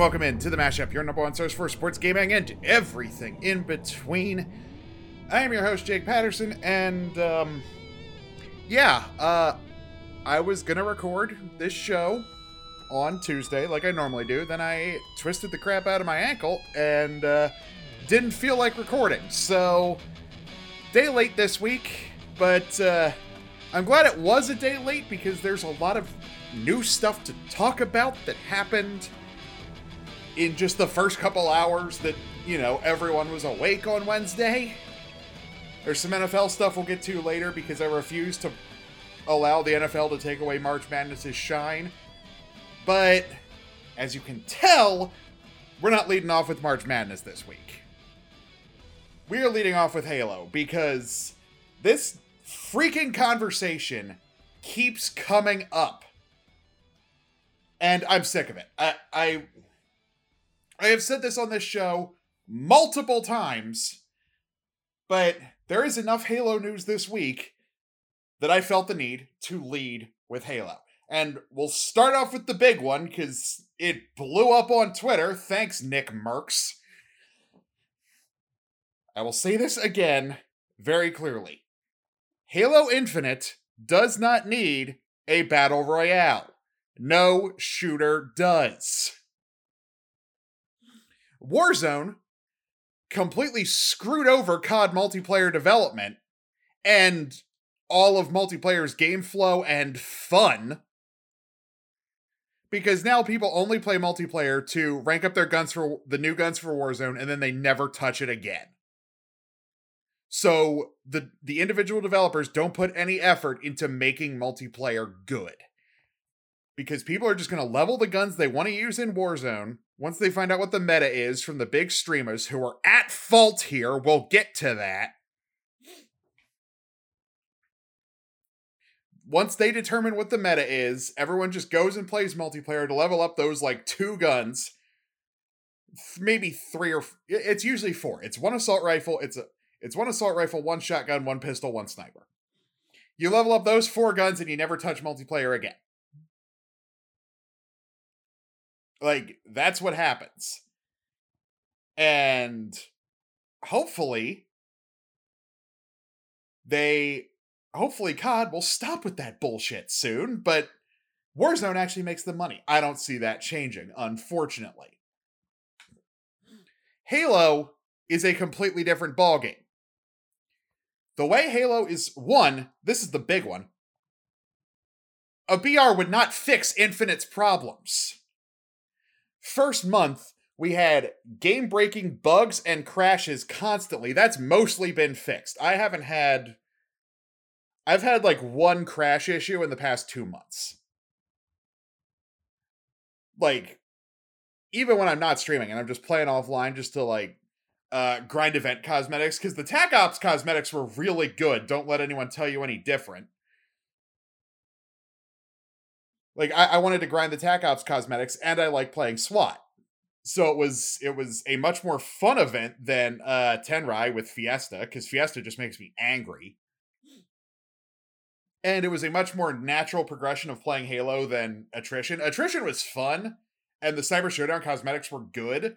welcome 0.00 0.22
in 0.22 0.38
to 0.38 0.48
the 0.48 0.56
Mashup, 0.56 0.94
your 0.94 1.02
number 1.02 1.20
one 1.20 1.34
source 1.34 1.52
for 1.52 1.68
sports 1.68 1.98
gaming 1.98 2.32
and 2.32 2.56
everything 2.64 3.36
in 3.42 3.62
between. 3.62 4.50
I 5.30 5.42
am 5.42 5.52
your 5.52 5.62
host, 5.62 5.84
Jake 5.84 6.06
Patterson, 6.06 6.58
and 6.62 7.18
um, 7.18 7.62
yeah, 8.66 9.04
uh, 9.18 9.56
I 10.24 10.40
was 10.40 10.62
gonna 10.62 10.84
record 10.84 11.36
this 11.58 11.74
show 11.74 12.24
on 12.90 13.20
Tuesday 13.20 13.66
like 13.66 13.84
I 13.84 13.90
normally 13.90 14.24
do. 14.24 14.46
Then 14.46 14.58
I 14.58 14.98
twisted 15.18 15.50
the 15.50 15.58
crap 15.58 15.86
out 15.86 16.00
of 16.00 16.06
my 16.06 16.16
ankle 16.16 16.62
and 16.74 17.22
uh, 17.22 17.50
didn't 18.06 18.30
feel 18.30 18.56
like 18.56 18.78
recording. 18.78 19.20
So, 19.28 19.98
day 20.94 21.10
late 21.10 21.36
this 21.36 21.60
week, 21.60 22.10
but 22.38 22.80
uh, 22.80 23.12
I'm 23.74 23.84
glad 23.84 24.06
it 24.06 24.16
was 24.16 24.48
a 24.48 24.54
day 24.54 24.82
late 24.82 25.10
because 25.10 25.42
there's 25.42 25.64
a 25.64 25.72
lot 25.72 25.98
of 25.98 26.10
new 26.54 26.82
stuff 26.82 27.22
to 27.24 27.34
talk 27.50 27.82
about 27.82 28.16
that 28.24 28.36
happened 28.36 29.10
in 30.40 30.56
just 30.56 30.78
the 30.78 30.86
first 30.86 31.18
couple 31.18 31.50
hours 31.50 31.98
that, 31.98 32.14
you 32.46 32.56
know, 32.56 32.80
everyone 32.82 33.30
was 33.30 33.44
awake 33.44 33.86
on 33.86 34.06
Wednesday. 34.06 34.74
There's 35.84 36.00
some 36.00 36.12
NFL 36.12 36.48
stuff 36.48 36.76
we'll 36.76 36.86
get 36.86 37.02
to 37.02 37.20
later 37.20 37.52
because 37.52 37.82
I 37.82 37.84
refuse 37.84 38.38
to 38.38 38.50
allow 39.28 39.62
the 39.62 39.72
NFL 39.72 40.08
to 40.10 40.18
take 40.18 40.40
away 40.40 40.56
March 40.56 40.88
Madness's 40.90 41.36
shine. 41.36 41.92
But 42.86 43.26
as 43.98 44.14
you 44.14 44.22
can 44.22 44.42
tell, 44.46 45.12
we're 45.82 45.90
not 45.90 46.08
leading 46.08 46.30
off 46.30 46.48
with 46.48 46.62
March 46.62 46.86
Madness 46.86 47.20
this 47.20 47.46
week. 47.46 47.82
We 49.28 49.38
are 49.42 49.50
leading 49.50 49.74
off 49.74 49.94
with 49.94 50.06
Halo 50.06 50.48
because 50.50 51.34
this 51.82 52.16
freaking 52.46 53.12
conversation 53.12 54.16
keeps 54.62 55.10
coming 55.10 55.66
up. 55.70 56.04
And 57.78 58.06
I'm 58.08 58.24
sick 58.24 58.48
of 58.48 58.56
it. 58.56 58.68
I, 58.78 58.94
I 59.12 59.42
I 60.80 60.86
have 60.88 61.02
said 61.02 61.20
this 61.20 61.36
on 61.36 61.50
this 61.50 61.62
show 61.62 62.14
multiple 62.48 63.20
times, 63.20 64.02
but 65.08 65.36
there 65.68 65.84
is 65.84 65.98
enough 65.98 66.24
Halo 66.24 66.58
news 66.58 66.86
this 66.86 67.06
week 67.06 67.52
that 68.40 68.50
I 68.50 68.62
felt 68.62 68.88
the 68.88 68.94
need 68.94 69.28
to 69.42 69.62
lead 69.62 70.08
with 70.28 70.44
Halo. 70.44 70.78
And 71.10 71.40
we'll 71.50 71.68
start 71.68 72.14
off 72.14 72.32
with 72.32 72.46
the 72.46 72.54
big 72.54 72.80
one 72.80 73.04
because 73.04 73.66
it 73.78 74.14
blew 74.16 74.52
up 74.52 74.70
on 74.70 74.94
Twitter. 74.94 75.34
Thanks, 75.34 75.82
Nick 75.82 76.12
Mercs. 76.12 76.76
I 79.14 79.20
will 79.20 79.32
say 79.32 79.56
this 79.56 79.76
again 79.76 80.38
very 80.78 81.10
clearly 81.10 81.64
Halo 82.46 82.88
Infinite 82.90 83.56
does 83.84 84.18
not 84.18 84.48
need 84.48 84.96
a 85.28 85.42
battle 85.42 85.84
royale. 85.84 86.54
No 86.98 87.52
shooter 87.58 88.32
does. 88.34 89.19
Warzone 91.42 92.16
completely 93.10 93.64
screwed 93.64 94.28
over 94.28 94.58
COD 94.58 94.92
multiplayer 94.92 95.52
development 95.52 96.16
and 96.84 97.42
all 97.88 98.18
of 98.18 98.28
multiplayer's 98.28 98.94
game 98.94 99.22
flow 99.22 99.62
and 99.64 99.98
fun. 99.98 100.80
Because 102.70 103.04
now 103.04 103.22
people 103.24 103.50
only 103.52 103.80
play 103.80 103.96
multiplayer 103.96 104.64
to 104.68 105.00
rank 105.00 105.24
up 105.24 105.34
their 105.34 105.46
guns 105.46 105.72
for 105.72 106.00
the 106.06 106.18
new 106.18 106.36
guns 106.36 106.58
for 106.58 106.72
Warzone 106.72 107.18
and 107.20 107.28
then 107.28 107.40
they 107.40 107.50
never 107.50 107.88
touch 107.88 108.22
it 108.22 108.28
again. 108.28 108.66
So 110.28 110.92
the 111.04 111.32
the 111.42 111.60
individual 111.60 112.00
developers 112.00 112.48
don't 112.48 112.72
put 112.72 112.92
any 112.94 113.20
effort 113.20 113.64
into 113.64 113.88
making 113.88 114.38
multiplayer 114.38 115.12
good. 115.26 115.56
Because 116.80 117.02
people 117.02 117.28
are 117.28 117.34
just 117.34 117.50
going 117.50 117.62
to 117.62 117.70
level 117.70 117.98
the 117.98 118.06
guns 118.06 118.36
they 118.36 118.48
want 118.48 118.66
to 118.66 118.72
use 118.72 118.98
in 118.98 119.12
Warzone 119.12 119.76
once 119.98 120.16
they 120.16 120.30
find 120.30 120.50
out 120.50 120.58
what 120.58 120.70
the 120.70 120.80
meta 120.80 121.06
is 121.06 121.42
from 121.42 121.58
the 121.58 121.66
big 121.66 121.90
streamers 121.90 122.46
who 122.46 122.64
are 122.64 122.78
at 122.86 123.10
fault 123.10 123.60
here, 123.64 123.98
we'll 123.98 124.26
get 124.30 124.54
to 124.54 124.74
that. 124.74 125.10
Once 129.28 129.56
they 129.56 129.70
determine 129.70 130.16
what 130.16 130.30
the 130.30 130.38
meta 130.38 130.66
is, 130.66 131.12
everyone 131.18 131.52
just 131.52 131.70
goes 131.70 131.98
and 131.98 132.08
plays 132.08 132.34
multiplayer 132.34 132.88
to 132.88 132.94
level 132.94 133.20
up 133.20 133.36
those 133.36 133.60
like 133.60 133.84
two 133.84 134.16
guns. 134.16 134.70
Maybe 136.18 136.48
three 136.48 136.94
or 136.94 137.04
it's 137.28 137.62
usually 137.62 137.92
four. 137.92 138.22
It's 138.22 138.38
one 138.38 138.54
assault 138.54 138.82
rifle, 138.82 139.18
it's 139.20 139.36
a 139.36 139.44
it's 139.82 139.96
one 139.96 140.08
assault 140.08 140.34
rifle, 140.34 140.62
one 140.62 140.80
shotgun, 140.80 141.26
one 141.26 141.40
pistol, 141.40 141.72
one 141.72 141.88
sniper. 141.88 142.26
You 143.18 143.28
level 143.28 143.52
up 143.52 143.66
those 143.66 143.86
four 143.86 144.14
guns 144.14 144.40
and 144.40 144.48
you 144.48 144.56
never 144.56 144.78
touch 144.78 145.04
multiplayer 145.04 145.54
again. 145.54 145.74
Like 149.00 149.38
that's 149.50 149.80
what 149.80 149.94
happens. 149.94 150.60
And 151.96 152.78
hopefully 153.64 154.46
they 156.66 157.28
hopefully 157.74 158.14
COD 158.14 158.52
will 158.52 158.62
stop 158.62 159.04
with 159.04 159.16
that 159.16 159.40
bullshit 159.40 159.90
soon, 159.90 160.36
but 160.36 160.68
Warzone 161.36 161.76
actually 161.76 162.02
makes 162.02 162.22
the 162.22 162.32
money. 162.32 162.62
I 162.66 162.80
don't 162.80 162.98
see 162.98 163.18
that 163.18 163.40
changing, 163.40 163.92
unfortunately. 163.96 164.98
Halo 167.04 167.72
is 168.08 168.24
a 168.24 168.34
completely 168.34 168.84
different 168.84 169.16
ballgame. 169.16 169.56
The 171.16 171.26
way 171.26 171.50
Halo 171.50 171.86
is 171.86 172.12
one, 172.14 172.70
this 172.82 173.02
is 173.02 173.10
the 173.10 173.18
big 173.18 173.44
one. 173.44 173.68
A 175.48 175.58
BR 175.58 175.96
would 175.96 176.10
not 176.10 176.32
fix 176.32 176.72
Infinite's 176.76 177.24
problems. 177.24 178.19
First 179.40 179.86
month, 179.86 180.32
we 180.58 180.72
had 180.72 181.12
game 181.38 181.68
breaking 181.68 182.18
bugs 182.22 182.60
and 182.66 182.84
crashes 182.84 183.44
constantly. 183.44 184.12
That's 184.12 184.38
mostly 184.38 184.92
been 184.92 185.14
fixed. 185.14 185.56
I 185.60 185.76
haven't 185.76 186.02
had. 186.02 186.56
I've 187.86 188.02
had 188.02 188.22
like 188.22 188.42
one 188.42 188.84
crash 188.84 189.28
issue 189.28 189.62
in 189.62 189.70
the 189.70 189.76
past 189.76 190.10
two 190.10 190.26
months. 190.26 190.76
Like, 193.40 193.80
even 194.72 194.98
when 194.98 195.08
I'm 195.08 195.18
not 195.18 195.40
streaming 195.40 195.70
and 195.70 195.78
I'm 195.78 195.88
just 195.88 196.02
playing 196.02 196.28
offline 196.28 196.76
just 196.76 196.92
to 196.92 197.02
like 197.02 197.38
uh, 197.90 198.20
grind 198.20 198.54
event 198.54 198.82
cosmetics, 198.82 199.38
because 199.38 199.54
the 199.54 199.64
TAC 199.64 199.94
Ops 199.94 200.18
cosmetics 200.18 200.72
were 200.72 200.84
really 200.84 201.28
good. 201.28 201.66
Don't 201.66 201.88
let 201.88 202.02
anyone 202.02 202.28
tell 202.28 202.48
you 202.48 202.62
any 202.62 202.76
different. 202.76 203.28
Like 206.40 206.52
I, 206.56 206.64
I 206.64 206.78
wanted 206.78 207.02
to 207.02 207.06
grind 207.06 207.34
the 207.34 207.36
TAC 207.36 207.64
Ops 207.64 207.82
cosmetics, 207.82 208.36
and 208.36 208.58
I 208.58 208.68
like 208.68 208.92
playing 208.92 209.18
SWAT. 209.18 209.62
So 210.22 210.50
it 210.50 210.56
was 210.56 210.98
it 211.02 211.14
was 211.14 211.42
a 211.46 211.56
much 211.56 211.84
more 211.84 211.98
fun 211.98 212.38
event 212.38 212.76
than 212.82 213.20
uh 213.22 213.58
Tenrai 213.64 214.12
with 214.14 214.30
Fiesta, 214.30 214.78
because 214.80 215.06
Fiesta 215.06 215.42
just 215.42 215.58
makes 215.58 215.78
me 215.78 215.92
angry. 215.98 216.56
And 218.64 218.86
it 218.86 218.88
was 218.88 219.04
a 219.04 219.10
much 219.10 219.34
more 219.34 219.52
natural 219.52 220.04
progression 220.04 220.50
of 220.50 220.62
playing 220.64 220.86
Halo 220.86 221.26
than 221.26 221.66
Attrition. 221.74 222.22
Attrition 222.22 222.64
was 222.64 222.82
fun, 222.82 223.36
and 223.82 223.96
the 223.96 224.02
Cyber 224.02 224.30
Showdown 224.30 224.62
cosmetics 224.62 225.12
were 225.12 225.20
good, 225.20 225.76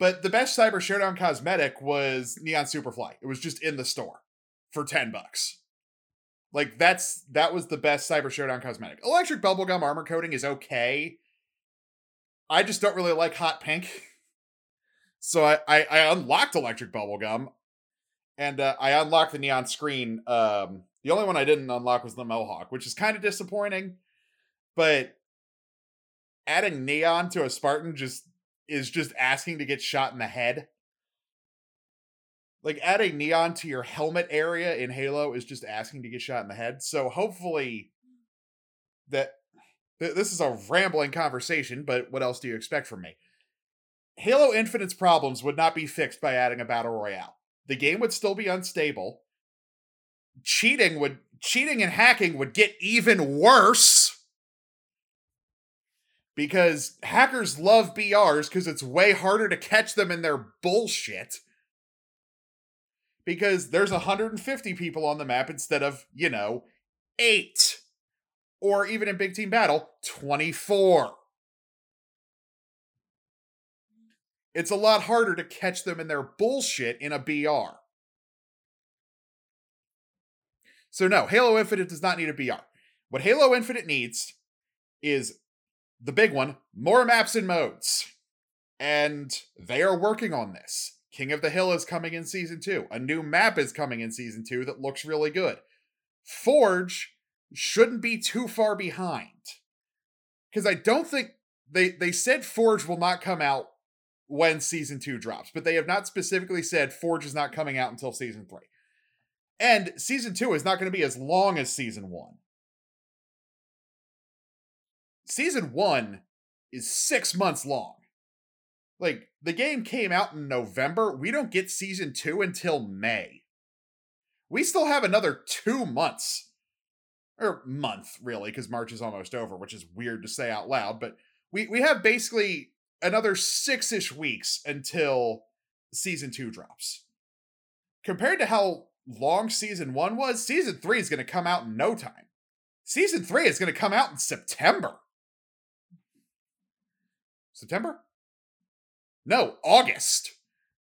but 0.00 0.22
the 0.22 0.30
best 0.30 0.58
Cyber 0.58 0.80
Showdown 0.80 1.16
cosmetic 1.16 1.80
was 1.80 2.40
Neon 2.42 2.64
Superfly. 2.64 3.14
It 3.22 3.26
was 3.26 3.38
just 3.38 3.62
in 3.62 3.76
the 3.76 3.84
store 3.84 4.22
for 4.72 4.84
10 4.84 5.12
bucks. 5.12 5.61
Like 6.52 6.78
that's 6.78 7.22
that 7.32 7.54
was 7.54 7.66
the 7.66 7.76
best 7.76 8.10
Cyber 8.10 8.30
Showdown 8.30 8.60
cosmetic. 8.60 9.00
Electric 9.04 9.40
bubblegum 9.40 9.82
armor 9.82 10.04
coating 10.04 10.32
is 10.32 10.44
okay. 10.44 11.18
I 12.50 12.62
just 12.62 12.82
don't 12.82 12.96
really 12.96 13.12
like 13.12 13.34
hot 13.34 13.60
pink. 13.60 13.88
So 15.24 15.44
I 15.44 15.60
I, 15.68 15.82
I 15.84 15.98
unlocked 16.12 16.56
electric 16.56 16.90
bubblegum 16.90 17.52
and 18.36 18.58
uh, 18.58 18.74
I 18.80 18.90
unlocked 18.90 19.30
the 19.30 19.38
neon 19.38 19.66
screen. 19.66 20.20
Um 20.26 20.82
the 21.04 21.12
only 21.12 21.26
one 21.26 21.36
I 21.36 21.44
didn't 21.44 21.70
unlock 21.70 22.02
was 22.02 22.16
the 22.16 22.24
mohawk, 22.24 22.72
which 22.72 22.88
is 22.88 22.94
kind 22.94 23.14
of 23.14 23.22
disappointing. 23.22 23.98
But 24.74 25.16
adding 26.44 26.84
neon 26.84 27.28
to 27.30 27.44
a 27.44 27.50
Spartan 27.50 27.94
just 27.94 28.24
is 28.66 28.90
just 28.90 29.12
asking 29.16 29.58
to 29.58 29.64
get 29.64 29.80
shot 29.80 30.12
in 30.12 30.18
the 30.18 30.26
head 30.26 30.66
like 32.62 32.78
adding 32.82 33.18
neon 33.18 33.54
to 33.54 33.68
your 33.68 33.82
helmet 33.82 34.28
area 34.30 34.76
in 34.76 34.90
Halo 34.90 35.32
is 35.32 35.44
just 35.44 35.64
asking 35.64 36.02
to 36.02 36.08
get 36.08 36.22
shot 36.22 36.42
in 36.42 36.48
the 36.48 36.54
head. 36.54 36.82
So 36.82 37.08
hopefully 37.08 37.90
that 39.08 39.34
th- 39.98 40.14
this 40.14 40.32
is 40.32 40.40
a 40.40 40.58
rambling 40.68 41.10
conversation, 41.10 41.82
but 41.84 42.12
what 42.12 42.22
else 42.22 42.38
do 42.38 42.48
you 42.48 42.54
expect 42.54 42.86
from 42.86 43.02
me? 43.02 43.16
Halo 44.16 44.52
Infinite's 44.52 44.94
problems 44.94 45.42
would 45.42 45.56
not 45.56 45.74
be 45.74 45.86
fixed 45.86 46.20
by 46.20 46.34
adding 46.34 46.60
a 46.60 46.64
battle 46.64 46.92
royale. 46.92 47.36
The 47.66 47.76
game 47.76 47.98
would 48.00 48.12
still 48.12 48.34
be 48.34 48.46
unstable. 48.46 49.22
Cheating 50.42 51.00
would 51.00 51.18
cheating 51.40 51.82
and 51.82 51.92
hacking 51.92 52.38
would 52.38 52.54
get 52.54 52.76
even 52.80 53.38
worse. 53.38 54.24
Because 56.34 56.96
hackers 57.02 57.58
love 57.58 57.94
BRs 57.94 58.48
because 58.48 58.66
it's 58.66 58.82
way 58.82 59.12
harder 59.12 59.48
to 59.48 59.56
catch 59.56 59.94
them 59.94 60.10
in 60.10 60.22
their 60.22 60.46
bullshit 60.62 61.40
because 63.24 63.70
there's 63.70 63.90
150 63.90 64.74
people 64.74 65.06
on 65.06 65.18
the 65.18 65.24
map 65.24 65.50
instead 65.50 65.82
of, 65.82 66.06
you 66.14 66.30
know, 66.30 66.64
8. 67.18 67.78
Or 68.60 68.86
even 68.86 69.08
in 69.08 69.16
Big 69.16 69.34
Team 69.34 69.50
Battle, 69.50 69.90
24. 70.04 71.14
it's 74.54 74.70
a 74.70 74.76
lot 74.76 75.02
harder 75.02 75.34
to 75.34 75.44
catch 75.44 75.84
them 75.84 76.00
in 76.00 76.08
their 76.08 76.22
bullshit 76.22 77.00
in 77.00 77.12
a 77.12 77.18
BR. 77.18 77.76
So, 80.90 81.08
no, 81.08 81.26
Halo 81.26 81.58
Infinite 81.58 81.88
does 81.88 82.02
not 82.02 82.18
need 82.18 82.28
a 82.28 82.34
BR. 82.34 82.62
What 83.08 83.22
Halo 83.22 83.54
Infinite 83.54 83.86
needs 83.86 84.34
is 85.02 85.38
the 86.00 86.12
big 86.12 86.32
one 86.32 86.56
more 86.76 87.04
maps 87.04 87.34
and 87.34 87.46
modes. 87.46 88.06
And 88.78 89.34
they 89.58 89.80
are 89.82 89.98
working 89.98 90.34
on 90.34 90.52
this. 90.52 90.98
King 91.12 91.30
of 91.30 91.42
the 91.42 91.50
Hill 91.50 91.72
is 91.72 91.84
coming 91.84 92.14
in 92.14 92.24
season 92.24 92.60
two. 92.60 92.86
A 92.90 92.98
new 92.98 93.22
map 93.22 93.58
is 93.58 93.72
coming 93.72 94.00
in 94.00 94.10
season 94.10 94.44
two 94.48 94.64
that 94.64 94.80
looks 94.80 95.04
really 95.04 95.30
good. 95.30 95.58
Forge 96.24 97.14
shouldn't 97.52 98.00
be 98.00 98.18
too 98.18 98.48
far 98.48 98.74
behind. 98.74 99.28
Because 100.50 100.66
I 100.66 100.74
don't 100.74 101.06
think 101.06 101.32
they 101.70 101.90
they 101.90 102.12
said 102.12 102.44
Forge 102.44 102.86
will 102.86 102.98
not 102.98 103.20
come 103.20 103.42
out 103.42 103.68
when 104.26 104.60
season 104.60 104.98
two 104.98 105.18
drops, 105.18 105.50
but 105.52 105.64
they 105.64 105.74
have 105.74 105.86
not 105.86 106.06
specifically 106.06 106.62
said 106.62 106.92
Forge 106.92 107.26
is 107.26 107.34
not 107.34 107.52
coming 107.52 107.76
out 107.76 107.90
until 107.90 108.12
season 108.12 108.46
three. 108.48 108.68
And 109.60 109.92
season 109.96 110.34
two 110.34 110.54
is 110.54 110.64
not 110.64 110.78
going 110.78 110.90
to 110.90 110.96
be 110.96 111.04
as 111.04 111.16
long 111.18 111.58
as 111.58 111.70
season 111.70 112.08
one. 112.10 112.38
Season 115.26 115.72
one 115.72 116.22
is 116.72 116.90
six 116.90 117.34
months 117.34 117.66
long. 117.66 117.96
Like, 119.02 119.30
the 119.42 119.52
game 119.52 119.82
came 119.82 120.12
out 120.12 120.32
in 120.32 120.46
November. 120.46 121.14
We 121.14 121.32
don't 121.32 121.50
get 121.50 121.72
season 121.72 122.12
two 122.12 122.40
until 122.40 122.78
May. 122.78 123.42
We 124.48 124.62
still 124.62 124.86
have 124.86 125.02
another 125.02 125.40
two 125.44 125.84
months. 125.84 126.50
Or 127.36 127.62
month, 127.66 128.16
really, 128.22 128.52
because 128.52 128.68
March 128.68 128.92
is 128.92 129.02
almost 129.02 129.34
over, 129.34 129.56
which 129.56 129.74
is 129.74 129.84
weird 129.92 130.22
to 130.22 130.28
say 130.28 130.52
out 130.52 130.68
loud, 130.68 131.00
but 131.00 131.16
we, 131.50 131.66
we 131.66 131.80
have 131.80 132.00
basically 132.00 132.70
another 133.02 133.34
six 133.34 133.90
ish 133.90 134.12
weeks 134.12 134.60
until 134.64 135.46
season 135.92 136.30
two 136.30 136.52
drops. 136.52 137.04
Compared 138.04 138.38
to 138.38 138.46
how 138.46 138.84
long 139.08 139.50
season 139.50 139.94
one 139.94 140.16
was, 140.16 140.46
season 140.46 140.76
three 140.76 141.00
is 141.00 141.08
going 141.08 141.18
to 141.18 141.24
come 141.24 141.48
out 141.48 141.64
in 141.64 141.76
no 141.76 141.96
time. 141.96 142.28
Season 142.84 143.24
three 143.24 143.48
is 143.48 143.58
going 143.58 143.72
to 143.72 143.78
come 143.78 143.92
out 143.92 144.12
in 144.12 144.18
September. 144.18 145.00
September? 147.52 147.98
No, 149.24 149.56
August. 149.64 150.32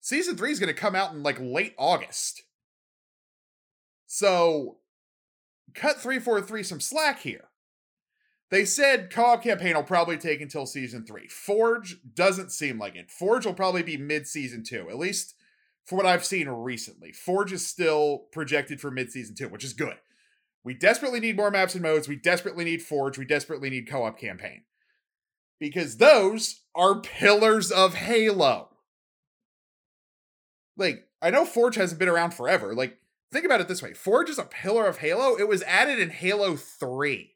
Season 0.02 0.36
three 0.36 0.52
is 0.52 0.60
going 0.60 0.74
to 0.74 0.80
come 0.80 0.96
out 0.96 1.14
in 1.14 1.24
like 1.24 1.40
late 1.40 1.74
August. 1.78 2.44
So, 4.06 4.78
cut 5.74 6.00
343 6.00 6.64
some 6.64 6.80
slack 6.80 7.20
here. 7.20 7.46
They 8.52 8.66
said 8.66 9.10
co-op 9.10 9.44
campaign 9.44 9.76
will 9.76 9.84
probably 9.84 10.18
take 10.18 10.40
until 10.40 10.66
season 10.66 11.06
three. 11.06 11.28
Forge 11.28 11.98
doesn't 12.14 12.52
seem 12.52 12.78
like 12.78 12.96
it. 12.96 13.10
Forge 13.10 13.46
will 13.46 13.54
probably 13.54 13.82
be 13.82 13.98
mid-season 13.98 14.64
two, 14.64 14.90
at 14.90 14.98
least 14.98 15.34
for 15.84 15.96
what 15.96 16.06
I've 16.06 16.24
seen 16.24 16.48
recently. 16.48 17.12
Forge 17.12 17.52
is 17.52 17.66
still 17.66 18.28
projected 18.32 18.80
for 18.80 18.92
mid-season 18.92 19.36
two, 19.36 19.50
which 19.50 19.64
is 19.64 19.74
good. 19.74 19.96
We 20.64 20.74
desperately 20.74 21.20
need 21.20 21.36
more 21.36 21.52
maps 21.52 21.74
and 21.74 21.84
modes. 21.84 22.08
We 22.08 22.16
desperately 22.16 22.66
need 22.66 22.82
Forge. 22.82 23.18
We 23.18 23.26
desperately 23.26 23.70
need 23.70 23.90
co-op 23.90 24.18
campaign. 24.20 24.64
Because 25.60 25.98
those 25.98 26.62
are 26.76 27.00
pillars 27.00 27.72
of 27.72 27.94
Halo. 27.94 28.70
Like, 30.78 31.08
I 31.22 31.30
know 31.30 31.46
Forge 31.46 31.76
hasn't 31.76 32.00
been 32.00 32.10
around 32.10 32.34
forever. 32.34 32.76
Like, 32.76 32.98
think 33.32 33.46
about 33.46 33.62
it 33.62 33.68
this 33.68 33.82
way 33.82 33.94
Forge 33.94 34.30
is 34.30 34.38
a 34.38 34.44
pillar 34.44 34.86
of 34.86 34.98
Halo. 34.98 35.38
It 35.38 35.48
was 35.48 35.64
added 35.64 36.00
in 36.00 36.10
Halo 36.10 36.56
3. 36.56 37.32